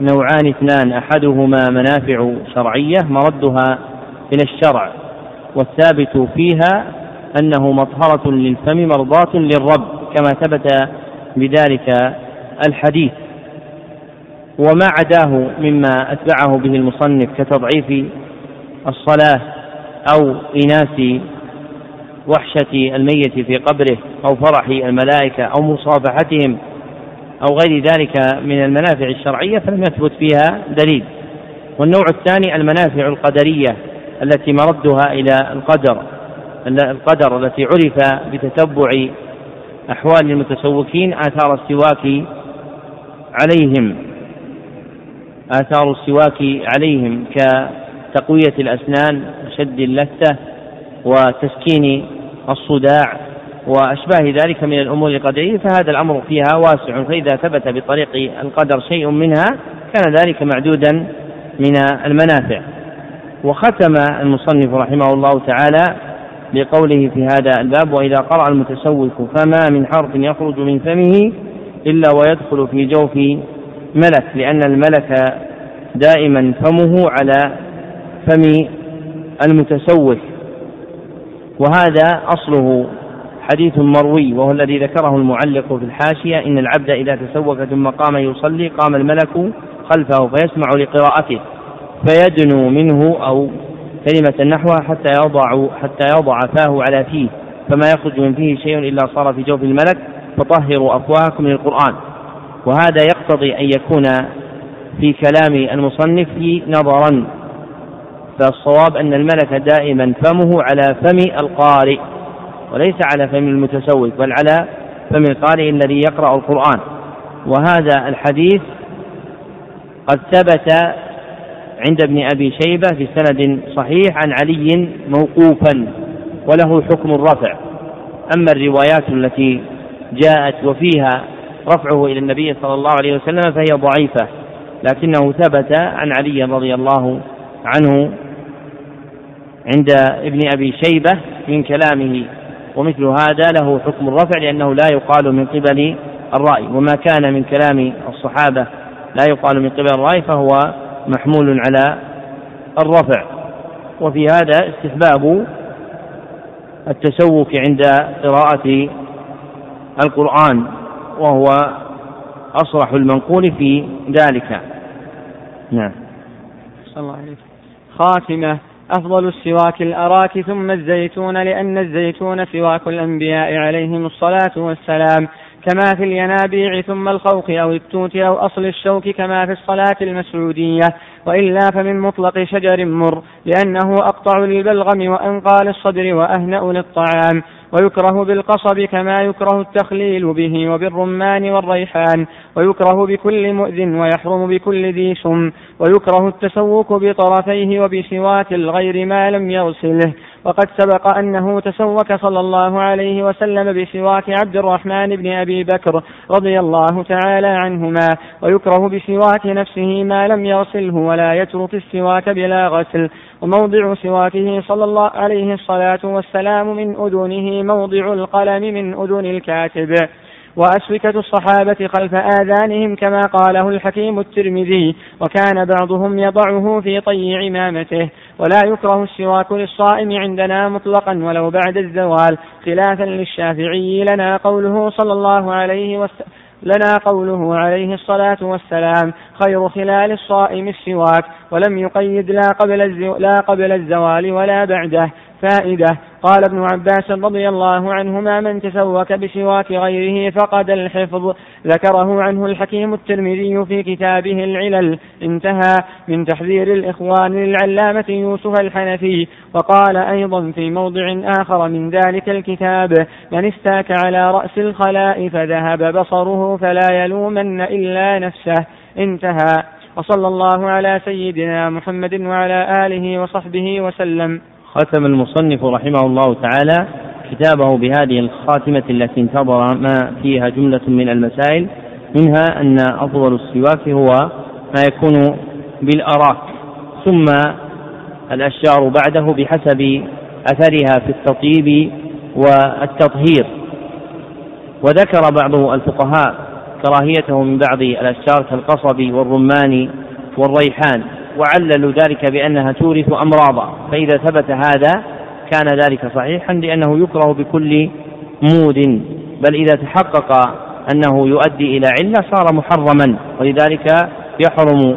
نوعان 0.00 0.46
اثنان 0.48 0.92
أحدهما 0.92 1.70
منافع 1.70 2.32
شرعية 2.54 3.02
مردها 3.08 3.78
إلى 4.34 4.42
الشرع 4.42 4.92
والثابت 5.56 6.28
فيها 6.36 6.84
أنه 7.42 7.72
مطهرة 7.72 8.30
للفم 8.30 8.88
مرضاة 8.88 9.36
للرب 9.36 9.84
كما 10.14 10.28
ثبت 10.42 10.88
بذلك 11.36 12.14
الحديث. 12.68 13.12
وما 14.58 14.88
عداه 14.98 15.46
مما 15.60 16.12
أتبعه 16.12 16.58
به 16.58 16.74
المصنف 16.74 17.28
كتضعيف 17.38 18.06
الصلاة 18.88 19.40
أو 20.12 20.34
اناس 20.64 21.20
وحشة 22.28 22.96
الميت 22.96 23.32
في 23.32 23.56
قبره 23.56 23.98
أو 24.24 24.36
فرح 24.36 24.68
الملائكة 24.68 25.44
أو 25.44 25.62
مصافحتهم 25.62 26.58
أو 27.42 27.58
غير 27.58 27.82
ذلك 27.82 28.42
من 28.44 28.64
المنافع 28.64 29.06
الشرعية 29.08 29.58
فلم 29.58 29.80
يثبت 29.80 30.12
فيها 30.18 30.62
دليل. 30.78 31.04
والنوع 31.78 32.04
الثاني 32.10 32.56
المنافع 32.56 33.08
القدرية 33.08 33.76
التي 34.22 34.52
مردها 34.52 35.12
إلى 35.12 35.52
القدر 35.52 36.02
القدر 36.66 37.46
التي 37.46 37.64
عرف 37.64 38.22
بتتبع 38.32 38.90
أحوال 39.90 40.30
المتسوكين 40.30 41.14
آثار 41.14 41.54
السواك 41.54 42.24
عليهم. 43.40 43.96
آثار 45.50 45.90
السواك 45.90 46.42
عليهم 46.76 47.24
كتقوية 47.34 48.54
الأسنان 48.58 49.22
وشد 49.46 49.80
اللثة 49.80 50.36
وتسكين 51.04 52.06
الصداع. 52.48 53.25
وأشباه 53.66 54.34
ذلك 54.44 54.64
من 54.64 54.80
الأمور 54.80 55.10
القدرية 55.10 55.58
فهذا 55.58 55.90
الأمر 55.90 56.22
فيها 56.28 56.56
واسع. 56.56 57.02
فإذا 57.02 57.36
ثبت 57.36 57.68
بطريق 57.68 58.08
القدر 58.42 58.80
شيء 58.88 59.10
منها 59.10 59.46
كان 59.94 60.14
ذلك 60.14 60.42
معدودا 60.42 61.06
من 61.60 61.74
المنافع. 62.06 62.60
وختم 63.44 63.94
المصنف 64.20 64.74
رحمه 64.74 65.06
الله 65.14 65.40
تعالى 65.46 65.96
بقوله 66.54 67.10
في 67.14 67.24
هذا 67.24 67.50
الباب 67.60 67.92
وإذا 67.92 68.16
قرأ 68.16 68.48
المتسوق 68.48 69.12
فما 69.36 69.70
من 69.70 69.86
حرف 69.86 70.10
يخرج 70.14 70.58
من 70.58 70.78
فمه 70.78 71.32
إلا 71.86 72.08
ويدخل 72.14 72.68
في 72.68 72.84
جوف 72.84 73.16
ملك 73.94 74.24
لأن 74.34 74.60
الملك 74.66 75.34
دائما 75.94 76.52
فمه 76.64 77.10
على 77.10 77.56
فم 78.28 78.66
المتسوق 79.48 80.18
وهذا 81.58 82.22
أصله 82.26 82.86
حديث 83.52 83.78
مروي 83.78 84.32
وهو 84.32 84.50
الذي 84.50 84.78
ذكره 84.78 85.16
المعلق 85.16 85.74
في 85.78 85.84
الحاشية 85.84 86.38
إن 86.38 86.58
العبد 86.58 86.90
إذا 86.90 87.16
تسوق 87.16 87.64
ثم 87.64 87.88
قام 87.88 88.16
يصلي 88.16 88.68
قام 88.68 88.94
الملك 88.94 89.52
خلفه 89.90 90.26
فيسمع 90.28 90.68
لقراءته 90.76 91.40
فيدنو 92.08 92.68
منه 92.68 93.16
أو 93.26 93.48
كلمة 94.08 94.56
نحوها 94.56 94.82
حتى 94.88 95.12
يضع 95.24 95.68
حتى 95.82 96.06
يضع 96.18 96.40
فاه 96.40 96.82
على 96.88 97.04
فيه 97.04 97.28
فما 97.70 97.90
يخرج 97.92 98.20
من 98.20 98.34
فيه 98.34 98.56
شيء 98.56 98.78
إلا 98.78 99.06
صار 99.14 99.34
في 99.34 99.42
جوف 99.42 99.62
الملك 99.62 99.98
فطهروا 100.36 100.96
أفواهكم 100.96 101.46
للقرآن. 101.46 101.94
وهذا 102.66 103.02
يقتضي 103.02 103.56
أن 103.58 103.64
يكون 103.64 104.02
في 105.00 105.12
كلام 105.12 105.54
المصنف 105.54 106.28
نظرا 106.68 107.26
فالصواب 108.38 108.96
أن 108.96 109.14
الملك 109.14 109.52
دائما 109.52 110.14
فمه 110.24 110.62
على 110.62 110.94
فم 110.94 111.18
القارئ. 111.40 111.98
وليس 112.72 112.94
على 113.12 113.28
فم 113.28 113.48
المتسوق 113.48 114.10
بل 114.18 114.32
على 114.32 114.68
فم 115.10 115.24
القارئ 115.30 115.70
الذي 115.70 116.00
يقرأ 116.00 116.36
القرآن. 116.36 116.80
وهذا 117.46 118.08
الحديث 118.08 118.62
قد 120.06 120.20
ثبت 120.32 120.72
عند 121.88 122.02
ابن 122.02 122.22
أبي 122.34 122.52
شيبة 122.62 122.88
في 122.88 123.08
سند 123.16 123.60
صحيح 123.76 124.16
عن 124.16 124.32
علي 124.42 124.88
موقوفا 125.08 125.86
وله 126.46 126.82
حكم 126.82 127.14
الرفع. 127.14 127.56
أما 128.36 128.52
الروايات 128.56 129.08
التي 129.08 129.60
جاءت 130.12 130.64
وفيها 130.64 131.24
رفعه 131.68 132.06
إلى 132.06 132.18
النبي 132.18 132.54
صلى 132.62 132.74
الله 132.74 132.90
عليه 132.90 133.14
وسلم 133.14 133.52
فهي 133.52 133.66
ضعيفة. 133.72 134.28
لكنه 134.84 135.32
ثبت 135.32 135.78
عن 135.80 136.12
علي 136.18 136.42
رضي 136.42 136.74
الله 136.74 137.20
عنه 137.64 138.10
عند 139.76 139.90
ابن 140.00 140.40
أبي 140.54 140.74
شيبة 140.84 141.18
من 141.48 141.62
كلامه. 141.62 142.24
ومثل 142.76 143.04
هذا 143.04 143.52
له 143.60 143.78
حكم 143.78 144.08
الرفع 144.08 144.40
لأنه 144.40 144.74
لا 144.74 144.86
يقال 144.92 145.32
من 145.32 145.46
قبل 145.46 145.96
الرأي 146.34 146.66
وما 146.66 146.92
كان 146.92 147.32
من 147.32 147.44
كلام 147.44 147.92
الصحابة 148.08 148.66
لا 149.14 149.24
يقال 149.28 149.62
من 149.62 149.70
قبل 149.70 149.86
الرأي 149.94 150.22
فهو 150.22 150.48
محمول 151.06 151.60
على 151.60 151.98
الرفع. 152.78 153.24
وفي 154.00 154.26
هذا 154.26 154.68
استحباب 154.68 155.46
التسوك 156.88 157.48
عند 157.68 157.82
قراءة 158.24 158.88
القرآن 160.04 160.66
وهو 161.18 161.46
أصرح 162.54 162.92
المنقول 162.92 163.52
في 163.58 163.88
ذلك. 164.10 164.60
نعم. 165.72 165.92
الله 166.96 167.16
عليه 167.16 167.36
خاتمة. 167.98 168.58
أفضل 168.90 169.28
السواك 169.28 169.82
الأراك 169.82 170.40
ثم 170.40 170.70
الزيتون 170.70 171.42
لأن 171.42 171.78
الزيتون 171.78 172.44
سواك 172.44 172.88
الأنبياء 172.88 173.54
عليهم 173.54 174.06
الصلاة 174.06 174.52
والسلام. 174.56 175.28
كما 175.68 175.96
في 175.96 176.04
الينابيع 176.04 176.80
ثم 176.80 177.08
الخوخ 177.08 177.50
أو 177.50 177.72
التوت 177.72 178.16
أو 178.16 178.34
أصل 178.34 178.64
الشوك 178.64 179.08
كما 179.08 179.46
في 179.46 179.52
الصلاة 179.52 179.96
المسعودية. 180.02 180.88
وإلا 181.26 181.70
فمن 181.74 182.00
مطلق 182.00 182.44
شجر 182.44 182.84
مر 182.84 183.22
لأنه 183.44 183.94
أقطع 183.94 184.38
للبلغم 184.38 185.08
وأنقى 185.08 185.64
للصدر 185.64 186.14
وأهنأ 186.14 186.72
للطعام. 186.72 187.42
ويكره 187.72 188.24
بالقصب 188.24 188.80
كما 188.80 189.14
يكره 189.20 189.60
التخليل 189.60 190.32
به 190.34 190.70
وبالرمان 190.70 191.50
والريحان 191.50 192.26
ويكره 192.56 193.06
بكل 193.06 193.52
مؤذ 193.52 193.80
ويحرم 193.80 194.46
بكل 194.46 194.92
ذي 194.92 195.14
سم 195.14 195.50
ويكره 195.78 196.28
التسوك 196.28 196.92
بطرفيه 196.92 197.80
وبسواك 197.80 198.52
الغير 198.52 199.06
ما 199.06 199.30
لم 199.30 199.50
يغسله 199.50 200.12
وقد 200.44 200.68
سبق 200.78 201.18
أنه 201.18 201.60
تسوك 201.60 202.12
صلى 202.12 202.40
الله 202.40 202.80
عليه 202.80 203.22
وسلم 203.22 203.82
بسواك 203.82 204.24
عبد 204.28 204.56
الرحمن 204.56 205.16
بن 205.16 205.32
أبي 205.32 205.64
بكر 205.64 206.02
رضي 206.30 206.60
الله 206.60 207.02
تعالى 207.02 207.46
عنهما 207.46 208.08
ويكره 208.42 208.88
بسواك 208.88 209.46
نفسه 209.46 210.04
ما 210.04 210.28
لم 210.28 210.44
يغسله 210.46 210.94
ولا 210.94 211.34
يترك 211.34 211.74
السواك 211.74 212.28
بلا 212.28 212.68
غسل. 212.68 213.10
وموضع 213.42 213.94
سواكه 213.94 214.60
صلى 214.60 214.84
الله 214.84 215.10
عليه 215.10 215.54
الصلاة 215.54 216.00
والسلام 216.04 216.76
من 216.76 216.96
أذنه 216.96 217.62
موضع 217.62 218.12
القلم 218.12 218.62
من 218.62 218.94
أذن 218.94 219.26
الكاتب. 219.26 219.94
وأسوكة 220.56 221.18
الصحابة 221.18 221.86
خلف 221.96 222.14
آذانهم 222.14 222.96
كما 222.96 223.20
قاله 223.20 223.68
الحكيم 223.68 224.18
الترمذي 224.18 224.96
وكان 225.20 225.64
بعضهم 225.64 226.18
يضعه 226.18 226.80
في 226.80 227.00
طي 227.00 227.36
عمامته. 227.36 228.08
ولا 228.38 228.60
يكره 228.64 229.02
السواك 229.02 229.52
للصائم 229.52 230.12
عندنا 230.12 230.68
مطلقا 230.68 231.12
ولو 231.24 231.50
بعد 231.50 231.76
الزوال. 231.76 232.38
خلافا 232.64 233.04
للشافعي 233.04 234.04
لنا 234.10 234.36
قوله 234.36 234.90
صلى 234.90 235.12
الله 235.12 235.54
عليه 235.54 235.98
وسلم 235.98 236.26
لنا 236.62 236.98
قوله 237.06 237.56
عليه 237.56 237.94
الصلاة 237.94 238.38
والسلام 238.42 239.12
خير 239.44 239.68
خلال 239.68 240.12
الصائم 240.12 240.68
السواك 240.68 241.24
ولم 241.50 241.78
يقيد 241.78 242.30
لا 242.30 242.48
قبل, 242.60 242.78
لا 243.18 243.34
قبل 243.34 243.72
الزوال 243.72 244.32
ولا 244.32 244.64
بعده. 244.64 245.10
فائدة. 245.42 245.98
قال 246.22 246.44
ابن 246.50 246.66
عباس 246.72 247.10
رضي 247.10 247.48
الله 247.48 247.94
عنهما 247.94 248.40
من 248.40 248.60
تسوك 248.60 249.12
بسواك 249.12 249.72
غيره 249.72 250.30
فقد 250.30 250.70
الحفظ. 250.70 251.34
ذكره 251.66 252.22
عنه 252.22 252.46
الحكيم 252.46 252.94
الترمذي 252.94 253.64
في 253.64 253.82
كتابه 253.82 254.44
العلل. 254.44 254.98
انتهى. 255.22 255.76
من 256.08 256.24
تحذير 256.24 256.72
الإخوان 256.72 257.32
للعلامة 257.32 258.04
يوسف 258.08 258.60
الحنفي. 258.60 259.26
وقال 259.54 259.96
أيضا 259.96 260.50
في 260.50 260.70
موضع 260.70 261.22
آخر 261.40 261.68
من 261.68 261.90
ذلك 261.90 262.28
الكتاب 262.28 263.06
من 263.32 263.44
استاك 263.44 264.04
على 264.04 264.30
رأس 264.30 264.58
الخلاء 264.58 265.28
فذهب 265.28 265.98
بصره 265.98 266.56
فلا 266.56 267.04
يلومن 267.04 267.60
إلا 267.60 268.18
نفسه. 268.18 268.66
انتهى. 268.98 269.62
وصلى 269.96 270.28
الله 270.28 270.70
على 270.70 271.00
سيدنا 271.04 271.70
محمد 271.70 272.20
وعلى 272.20 272.86
آله 272.86 273.22
وصحبه 273.22 273.80
وسلم. 273.80 274.40
ختم 274.76 275.06
المصنف 275.06 275.64
رحمه 275.64 276.00
الله 276.00 276.34
تعالى 276.42 276.86
كتابه 277.30 277.76
بهذه 277.76 278.18
الخاتمة 278.18 278.82
التي 278.90 279.20
انتظر 279.20 279.78
ما 279.78 280.12
فيها 280.22 280.48
جملة 280.48 280.80
من 280.88 281.08
المسائل 281.08 281.66
منها 282.18 282.60
أن 282.60 282.76
أفضل 282.80 283.34
السواك 283.34 283.88
هو 283.88 284.30
ما 284.76 284.82
يكون 284.88 285.36
بالأراك 285.82 286.36
ثم 287.04 287.24
الأشجار 288.32 288.88
بعده 288.88 289.32
بحسب 289.32 290.02
أثرها 290.52 291.00
في 291.06 291.10
التطيب 291.10 291.92
والتطهير. 292.36 293.46
وذكر 294.82 295.20
بعض 295.42 295.54
الفقهاء 295.54 296.34
كراهيته 296.86 297.42
من 297.42 297.58
بعض 297.58 297.82
الأشجار 297.82 298.42
كالقصب 298.50 299.00
والرمان 299.00 299.88
والريحان. 300.38 301.02
وعللوا 301.38 301.92
ذلك 301.92 302.32
بأنها 302.32 302.72
تورث 302.72 303.12
أمراضا. 303.12 303.74
فإذا 303.90 304.18
ثبت 304.18 304.50
هذا 304.50 304.92
كان 305.52 305.66
ذلك 305.84 306.12
صحيحا 306.14 306.54
لأنه 306.54 306.98
يكره 306.98 307.32
بكل 307.32 307.88
مود. 308.42 309.02
بل 309.46 309.54
إذا 309.54 309.76
تحقق 309.76 310.30
أنه 310.94 311.28
يؤدي 311.28 311.76
إلى 311.76 311.86
علة 312.00 312.24
صار 312.34 312.54
محرما. 312.54 313.16
ولذلك 313.40 313.86
يحرم 314.46 314.96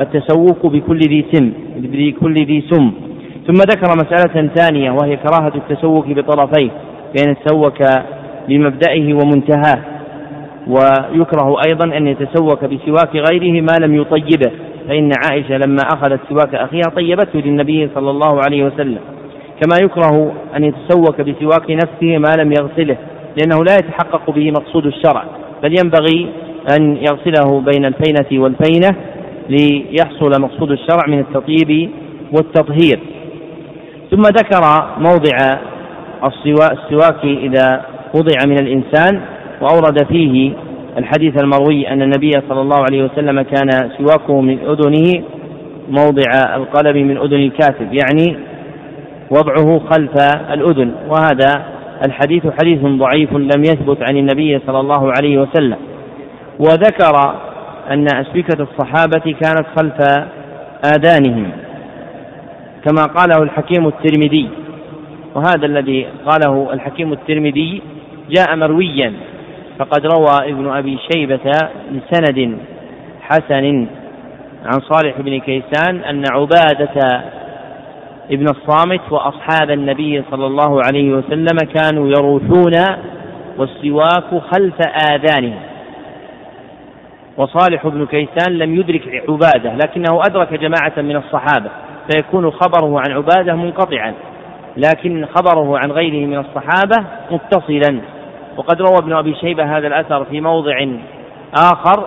التسوق 0.00 0.66
بكل 0.66 0.98
ذي 0.98 1.24
سم 1.32 1.52
بكل 1.76 2.34
ذي 2.34 2.64
سم. 2.70 2.92
ثم 3.46 3.60
ذكر 3.72 3.88
مسألة 3.96 4.48
ثانية 4.54 4.90
وهي 4.90 5.16
كراهة 5.16 5.52
التسوق 5.54 6.06
بطرفيه 6.08 6.70
بأن 7.14 7.30
يتسوك 7.30 7.82
بمبدئه 8.48 9.14
ومنتهاه. 9.14 9.78
ويكره 10.66 11.56
أيضا 11.66 11.96
أن 11.96 12.06
يتسوك 12.06 12.64
بسواك 12.64 13.16
غيره 13.16 13.62
ما 13.62 13.86
لم 13.86 13.94
يطيبه. 13.94 14.52
فإن 14.88 15.10
عائشة 15.24 15.56
لما 15.56 15.82
أخذت 15.94 16.20
سواك 16.28 16.54
أخيها 16.54 16.90
طيبته 16.96 17.38
للنبي 17.38 17.88
صلى 17.94 18.10
الله 18.10 18.40
عليه 18.46 18.64
وسلم. 18.64 18.98
كما 19.62 19.76
يكره 19.82 20.32
أن 20.56 20.64
يتسوك 20.64 21.20
بسواك 21.20 21.70
نفسه 21.70 22.18
ما 22.18 22.42
لم 22.42 22.52
يغسله 22.52 22.96
لأنه 23.38 23.64
لا 23.64 23.74
يتحقق 23.74 24.30
به 24.30 24.50
مقصود 24.50 24.86
الشرع 24.86 25.24
بل 25.62 25.74
ينبغي 25.78 26.28
أن 26.78 26.96
يغسله 26.96 27.60
بين 27.60 27.84
الفينة 27.84 28.42
والفينة 28.42 28.96
ليحصل 29.48 30.40
مقصود 30.40 30.70
الشرع 30.70 31.06
من 31.08 31.18
التطيب 31.18 31.90
والتطهير. 32.32 33.00
ثم 34.10 34.22
ذكر 34.22 34.62
موضع 34.98 35.58
السواك 36.72 37.24
إذا 37.24 37.84
وضع 38.14 38.46
من 38.46 38.58
الإنسان 38.58 39.20
وأورد 39.60 40.04
فيه 40.08 40.52
الحديث 40.98 41.42
المروي 41.42 41.88
أن 41.88 42.02
النبي 42.02 42.30
صلى 42.48 42.60
الله 42.60 42.84
عليه 42.90 43.02
وسلم 43.04 43.42
كان 43.42 43.90
سواكه 43.98 44.40
من 44.40 44.58
أذنه 44.58 45.24
موضع 45.88 46.56
القلم 46.56 47.08
من 47.08 47.18
أذن 47.18 47.34
الكاتب 47.34 47.92
يعني 47.92 48.36
وضعه 49.30 49.78
خلف 49.78 50.14
الأذن 50.52 50.92
وهذا 51.08 51.64
الحديث 52.06 52.42
حديث 52.60 52.80
ضعيف 52.84 53.32
لم 53.32 53.60
يثبت 53.60 53.98
عن 54.02 54.16
النبي 54.16 54.60
صلى 54.66 54.80
الله 54.80 55.12
عليه 55.18 55.38
وسلم. 55.38 55.76
وذكر 56.58 57.34
أن 57.90 58.06
أسبكة 58.14 58.62
الصحابة 58.62 59.34
كانت 59.40 59.66
خلف 59.76 60.00
آذانهم 60.84 61.50
كما 62.84 63.02
قاله 63.02 63.42
الحكيم 63.42 63.86
الترمذي. 63.86 64.48
وهذا 65.34 65.66
الذي 65.66 66.06
قاله 66.26 66.72
الحكيم 66.72 67.12
الترمذي 67.12 67.82
جاء 68.30 68.56
مرويا. 68.56 69.12
فقد 69.78 70.06
روى 70.06 70.52
ابن 70.52 70.68
أبي 70.68 70.98
شيبة 71.12 71.52
بسند 71.92 72.58
حسن 73.22 73.86
عن 74.64 74.80
صالح 74.80 75.20
بن 75.20 75.40
كيسان 75.40 76.04
أن 76.04 76.24
عبادة 76.32 77.22
ابن 78.30 78.46
الصامت 78.48 79.00
وأصحاب 79.10 79.70
النبي 79.70 80.22
صلى 80.30 80.46
الله 80.46 80.80
عليه 80.86 81.12
وسلم 81.12 81.58
كانوا 81.74 82.08
يروحون 82.08 82.72
والسواك 83.58 84.42
خلف 84.54 84.74
آذانهم. 85.12 85.60
وصالح 87.36 87.86
بن 87.86 88.06
كيسان 88.06 88.58
لم 88.58 88.74
يدرك 88.74 89.24
عبادة 89.28 89.74
لكنه 89.74 90.20
أدرك 90.26 90.52
جماعة 90.52 90.92
من 90.96 91.16
الصحابة 91.16 91.70
فيكون 92.12 92.50
خبره 92.50 93.00
عن 93.00 93.12
عبادة 93.12 93.54
منقطعا 93.54 94.14
لكن 94.76 95.26
خبره 95.26 95.78
عن 95.78 95.92
غيره 95.92 96.26
من 96.26 96.38
الصحابة 96.38 97.06
متصلا. 97.30 98.00
وقد 98.56 98.82
روى 98.82 98.98
ابن 98.98 99.12
أبي 99.12 99.34
شيبة 99.34 99.78
هذا 99.78 99.86
الأثر 99.86 100.24
في 100.24 100.40
موضع 100.40 100.86
آخر 101.54 102.06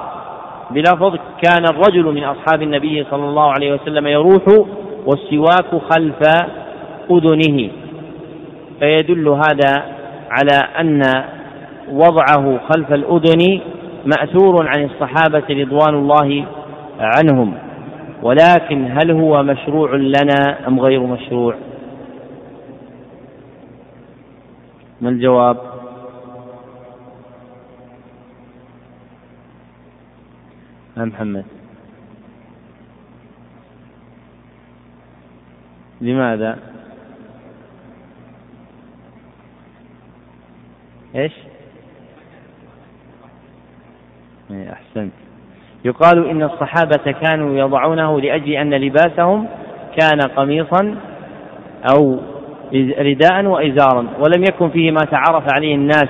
بلفظ 0.71 1.17
كان 1.43 1.65
الرجل 1.69 2.05
من 2.05 2.23
أصحاب 2.23 2.61
النبي 2.61 3.05
صلى 3.11 3.23
الله 3.23 3.51
عليه 3.51 3.73
وسلم 3.73 4.07
يروح 4.07 4.43
والسواك 5.05 5.81
خلف 5.91 6.19
أذنه. 7.11 7.69
فيدل 8.79 9.27
هذا 9.27 9.85
على 10.29 10.57
أن 10.79 11.01
وضعه 11.91 12.59
خلف 12.73 12.93
الأذن 12.93 13.61
مأثور 14.05 14.67
عن 14.67 14.83
الصحابة 14.83 15.43
رضوان 15.49 15.93
الله 15.93 16.45
عنهم. 16.99 17.53
ولكن 18.23 18.91
هل 18.91 19.11
هو 19.11 19.43
مشروع 19.43 19.95
لنا 19.95 20.67
أم 20.67 20.79
غير 20.79 20.99
مشروع؟ 20.99 21.55
ما 25.01 25.09
الجواب 25.09 25.57
يا 30.88 30.88
محمد. 31.05 31.45
لماذا؟ 36.01 36.59
إيش؟ 41.15 41.33
إيه، 44.51 44.71
أحسنت. 44.71 45.11
يقال 45.85 46.29
إن 46.29 46.43
الصحابة 46.43 47.11
كانوا 47.11 47.57
يضعونه 47.57 48.21
لأجل 48.21 48.51
أن 48.51 48.73
لباسهم 48.73 49.47
كان 49.97 50.21
قميصا 50.21 50.95
أو 51.93 52.19
رداء 52.99 53.45
وازارا 53.45 54.07
ولم 54.19 54.43
يكن 54.43 54.69
فيه 54.69 54.91
ما 54.91 55.01
تعرف 55.11 55.43
عليه 55.53 55.75
الناس 55.75 56.09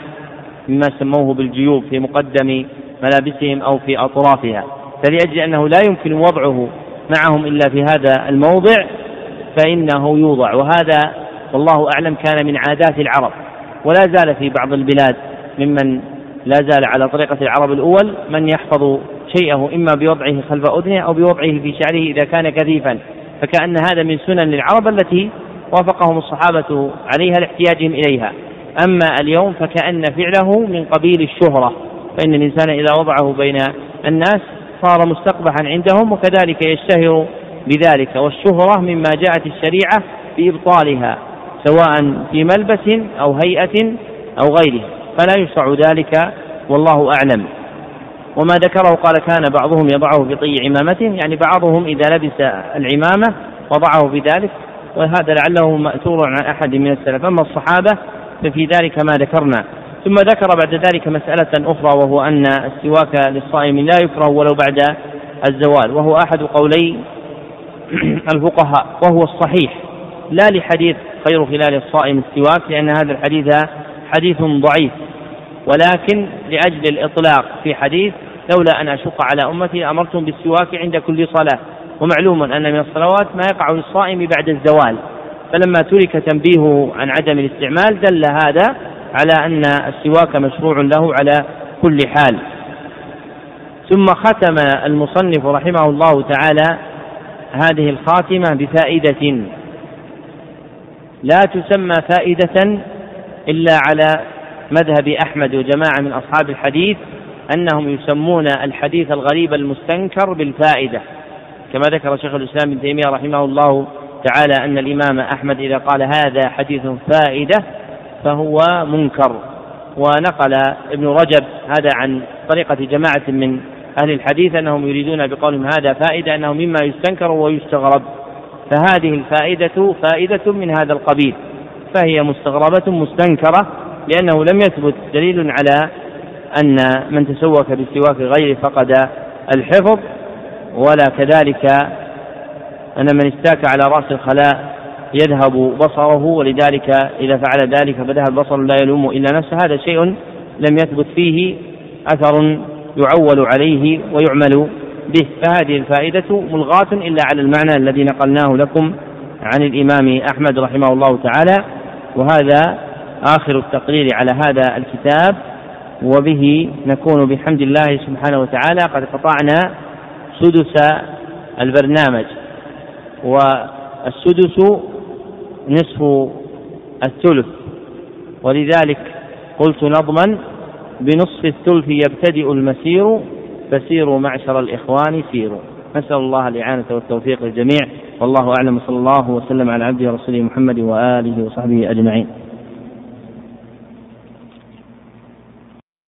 مما 0.70 0.88
سموه 1.00 1.34
بالجيوب 1.34 1.84
في 1.90 2.00
مقدم 2.00 2.66
ملابسهم 3.04 3.62
أو 3.62 3.80
في 3.80 3.98
أطرافها. 3.98 4.79
فلأجل 5.04 5.40
أنه 5.40 5.68
لا 5.68 5.80
يمكن 5.90 6.14
وضعه 6.14 6.68
معهم 7.18 7.46
إلا 7.46 7.70
في 7.70 7.82
هذا 7.82 8.30
الموضع 8.30 8.76
فإنه 9.58 10.18
يوضع. 10.18 10.54
وهذا 10.54 11.14
والله 11.54 11.90
أعلم 11.96 12.16
كان 12.26 12.46
من 12.46 12.58
عادات 12.58 13.00
العرب. 13.00 13.32
ولا 13.86 14.00
زال 14.00 14.36
في 14.36 14.50
بعض 14.50 14.74
البلاد 14.74 15.16
ممن 15.60 16.02
لا 16.46 16.56
زال 16.56 16.86
على 16.86 17.10
طريقة 17.10 17.38
العرب 17.42 17.72
الأول 17.72 18.14
من 18.30 18.50
يحفظ 18.50 19.00
شيئه 19.38 19.70
إما 19.76 19.94
بوضعه 19.96 20.42
خلف 20.50 20.70
أذنه 20.70 21.00
أو 21.00 21.14
بوضعه 21.14 21.60
في 21.60 21.76
شعره 21.82 22.02
إذا 22.02 22.26
كان 22.26 22.50
كثيفا. 22.50 22.98
فكأن 23.42 23.76
هذا 23.92 24.04
من 24.04 24.18
سنن 24.18 24.54
العرب 24.54 24.88
التي 24.88 25.30
وافقهم 25.72 26.18
الصحابة 26.18 26.92
عليها 27.14 27.34
لاحتياجهم 27.40 27.94
إليها. 27.94 28.34
أما 28.88 29.08
اليوم 29.22 29.54
فكأن 29.54 30.04
فعله 30.04 30.60
من 30.60 30.86
قبيل 30.86 31.22
الشهرة. 31.22 31.74
فإن 32.18 32.34
الإنسان 32.34 32.70
إذا 32.70 32.94
وضعه 33.00 33.34
بين 33.38 33.58
الناس 34.06 34.42
صار 34.84 35.08
مستقبحا 35.08 35.64
عندهم 35.64 36.12
وكذلك 36.12 36.68
يشتهر 36.68 37.26
بذلك. 37.68 38.16
والشهرة 38.16 38.82
مما 38.82 39.10
جاءت 39.18 39.46
الشريعة 39.46 40.04
بإبطالها 40.38 41.18
سواء 41.66 42.14
في 42.32 42.44
ملبس 42.44 43.04
أو 43.20 43.40
هيئة 43.46 43.94
أو 44.42 44.56
غيره. 44.56 44.86
فلا 45.20 45.44
يشرع 45.44 45.74
ذلك 45.74 46.34
والله 46.70 47.12
أعلم. 47.14 47.46
وما 48.36 48.56
ذكره 48.56 48.96
قال 48.96 49.14
كان 49.28 49.44
بعضهم 49.62 49.88
يضعه 49.94 50.28
في 50.28 50.36
طي 50.36 50.56
عمامته 50.66 51.18
يعني 51.24 51.36
بعضهم 51.36 51.86
إذا 51.86 52.16
لبس 52.16 52.42
العمامة 52.76 53.36
وضعه 53.72 54.12
في 54.12 54.20
ذلك 54.20 54.50
وهذا 54.96 55.34
لعله 55.34 55.78
مأثور 55.78 56.18
عن 56.28 56.46
أحد 56.46 56.76
من 56.76 56.92
السلف. 56.92 57.26
أما 57.26 57.42
الصحابة 57.42 57.98
ففي 58.44 58.66
ذلك 58.66 59.04
ما 59.04 59.14
ذكرنا. 59.14 59.64
ثم 60.06 60.14
ذكر 60.14 60.48
بعد 60.64 60.74
ذلك 60.74 61.08
مسألة 61.08 61.72
أخرى 61.72 61.98
وهو 61.98 62.22
أن 62.22 62.44
السواك 62.48 63.30
للصائم 63.30 63.80
لا 63.80 63.98
يكره 64.04 64.30
ولو 64.30 64.56
بعد 64.66 64.98
الزوال 65.50 65.92
وهو 65.92 66.16
أحد 66.16 66.44
قولي 66.44 66.96
الفقهاء 68.34 69.00
وهو 69.04 69.24
الصحيح. 69.24 69.74
لا 70.32 70.50
لحديث 70.54 70.96
خير 71.28 71.46
خلال 71.46 71.76
الصائم 71.76 72.24
السواك 72.30 72.62
لأن 72.70 72.90
هذا 72.90 73.12
الحديث 73.12 73.56
حديث 74.16 74.42
ضعيف. 74.42 74.92
ولكن 75.68 76.28
لأجل 76.50 76.82
الإطلاق 76.92 77.46
في 77.64 77.76
حديث 77.76 78.14
لولا 78.52 78.82
أن 78.82 78.88
أشق 78.88 79.26
على 79.32 79.52
أمتي 79.52 79.90
أمرتم 79.90 80.26
بالسواك 80.26 80.76
عند 80.76 80.98
كل 80.98 81.28
صلاة. 81.28 81.60
ومعلوم 82.02 82.44
أن 82.44 82.74
من 82.74 82.80
الصلوات 82.80 83.36
ما 83.36 83.42
يقع 83.52 83.72
للصائم 83.72 84.28
بعد 84.36 84.50
الزوال. 84.50 84.96
فلما 85.54 85.82
ترك 85.82 86.12
تنبيهه 86.12 86.92
عن 86.96 87.10
عدم 87.10 87.40
الاستعمال 87.40 88.02
دل 88.02 88.22
هذا 88.46 88.76
على 89.14 89.46
أن 89.46 89.62
السواك 89.88 90.36
مشروع 90.36 90.82
له 90.82 91.14
على 91.20 91.46
كل 91.82 91.98
حال. 92.08 92.40
ثم 93.90 94.06
ختم 94.06 94.56
المصنف 94.86 95.46
رحمه 95.46 95.90
الله 95.90 96.22
تعالى 96.22 96.78
هذه 97.52 97.90
الخاتمة 97.90 98.56
بفائدة. 98.56 99.42
لا 101.24 101.40
تسمى 101.40 101.96
فائدة 102.10 102.82
إلا 103.48 103.80
على 103.88 104.22
مذهب 104.72 105.08
أحمد 105.08 105.56
وجماعة 105.56 106.02
من 106.02 106.12
أصحاب 106.12 106.50
الحديث 106.50 106.98
أنهم 107.56 107.90
يسمون 107.90 108.48
الحديث 108.48 109.12
الغريب 109.12 109.54
المستنكر 109.54 110.34
بالفائدة. 110.34 111.02
كما 111.74 111.84
ذكر 111.84 112.18
شيخ 112.18 112.34
الإسلام 112.34 112.72
ابن 112.72 112.82
تيمية 112.82 113.10
رحمه 113.10 113.46
الله 113.46 113.88
تعالى 114.26 114.66
أن 114.66 114.78
الإمام 114.78 115.20
أحمد 115.20 115.60
إذا 115.60 115.78
قال 115.78 116.04
هذا 116.04 116.50
حديث 116.50 116.82
فائدة 117.12 117.64
فهو 118.24 118.58
منكر. 118.86 119.36
ونقل 119.98 120.54
ابن 120.92 121.08
رجب 121.08 121.44
هذا 121.66 121.90
عن 121.96 122.22
طريقة 122.50 122.76
جماعة 122.76 123.24
من 123.28 123.60
أهل 124.04 124.12
الحديث 124.12 124.56
أنهم 124.56 124.88
يريدون 124.88 125.28
بقولهم 125.28 125.66
هذا 125.66 125.94
فائدة 125.94 126.36
أنه 126.36 126.54
مما 126.54 126.80
يستنكر 126.84 127.32
ويستغرب. 127.32 128.02
فهذه 128.72 129.14
الفائدة 129.14 129.94
فائدة 130.04 130.52
من 130.52 130.70
هذا 130.70 130.94
القبيل. 130.94 131.34
فهي 131.96 132.24
مستغربة 132.24 132.92
مستنكرة 132.92 133.68
لأنه 134.08 134.44
لم 134.44 134.58
يثبت 134.58 134.96
دليل 135.14 135.52
على 135.52 135.90
أن 136.64 136.78
من 137.10 137.28
تسوك 137.28 137.72
بالسواك 137.72 138.18
غيره 138.20 138.58
فقد 138.64 138.92
الحفظ. 139.56 140.00
ولا 140.76 141.06
كذلك 141.18 141.66
أن 142.98 143.08
من 143.14 143.34
استاك 143.34 143.68
على 143.68 143.96
رأس 143.96 144.12
الخلاء 144.12 144.79
يذهب 145.14 145.78
بصره 145.78 146.26
ولذلك 146.26 146.90
إذا 147.20 147.38
فعل 147.38 147.70
ذلك 147.70 147.96
فذهب 147.96 148.30
البصر 148.30 148.58
لا 148.58 148.76
يلوم 148.82 149.10
إلا 149.10 149.38
نفسه. 149.38 149.58
هذا 149.66 149.78
شيء 149.78 150.04
لم 150.60 150.74
يثبت 150.74 151.06
فيه 151.16 151.56
أثر 152.14 152.60
يعول 152.98 153.46
عليه 153.54 154.00
ويعمل 154.00 154.70
به. 155.08 155.28
فهذه 155.44 155.78
الفائدة 155.78 156.42
ملغاة 156.52 156.92
إلا 156.92 157.24
على 157.32 157.42
المعنى 157.42 157.76
الذي 157.78 158.04
نقلناه 158.04 158.56
لكم 158.56 158.94
عن 159.42 159.62
الإمام 159.62 160.22
أحمد 160.32 160.60
رحمه 160.60 160.88
الله 160.94 161.20
تعالى. 161.24 161.64
وهذا 162.16 162.78
آخر 163.24 163.60
التقرير 163.60 164.08
على 164.14 164.32
هذا 164.32 164.78
الكتاب. 164.78 165.36
وبه 166.04 166.70
نكون 166.86 167.26
بحمد 167.26 167.62
الله 167.62 168.00
سبحانه 168.08 168.42
وتعالى. 168.42 168.82
قد 168.94 169.06
قطعنا 169.14 169.72
سدس 170.42 170.74
البرنامج. 171.62 172.26
والسدس 173.24 174.80
نصف 175.68 176.30
الثلث. 177.08 177.46
ولذلك 178.44 179.00
قلت 179.60 179.84
نظما 179.84 180.38
بنصف 181.02 181.46
الثلث 181.46 181.88
يبتدئ 181.88 182.52
المسير 182.52 183.20
فسيروا 183.72 184.20
معشر 184.20 184.60
الإخوان 184.60 185.24
سيروا 185.32 185.60
نسأل 185.96 186.18
الله 186.18 186.48
الإعانة 186.48 186.86
والتوفيق 186.92 187.44
للجميع. 187.44 187.80
والله 188.20 188.54
أعلم. 188.58 188.80
صلى 188.88 188.98
الله 188.98 189.32
وسلم 189.32 189.70
على 189.70 189.84
عبده 189.84 190.12
ورسوله 190.12 190.42
محمد 190.42 190.80
وآله 190.80 191.44
وصحبه 191.44 191.92
أجمعين. 191.92 192.28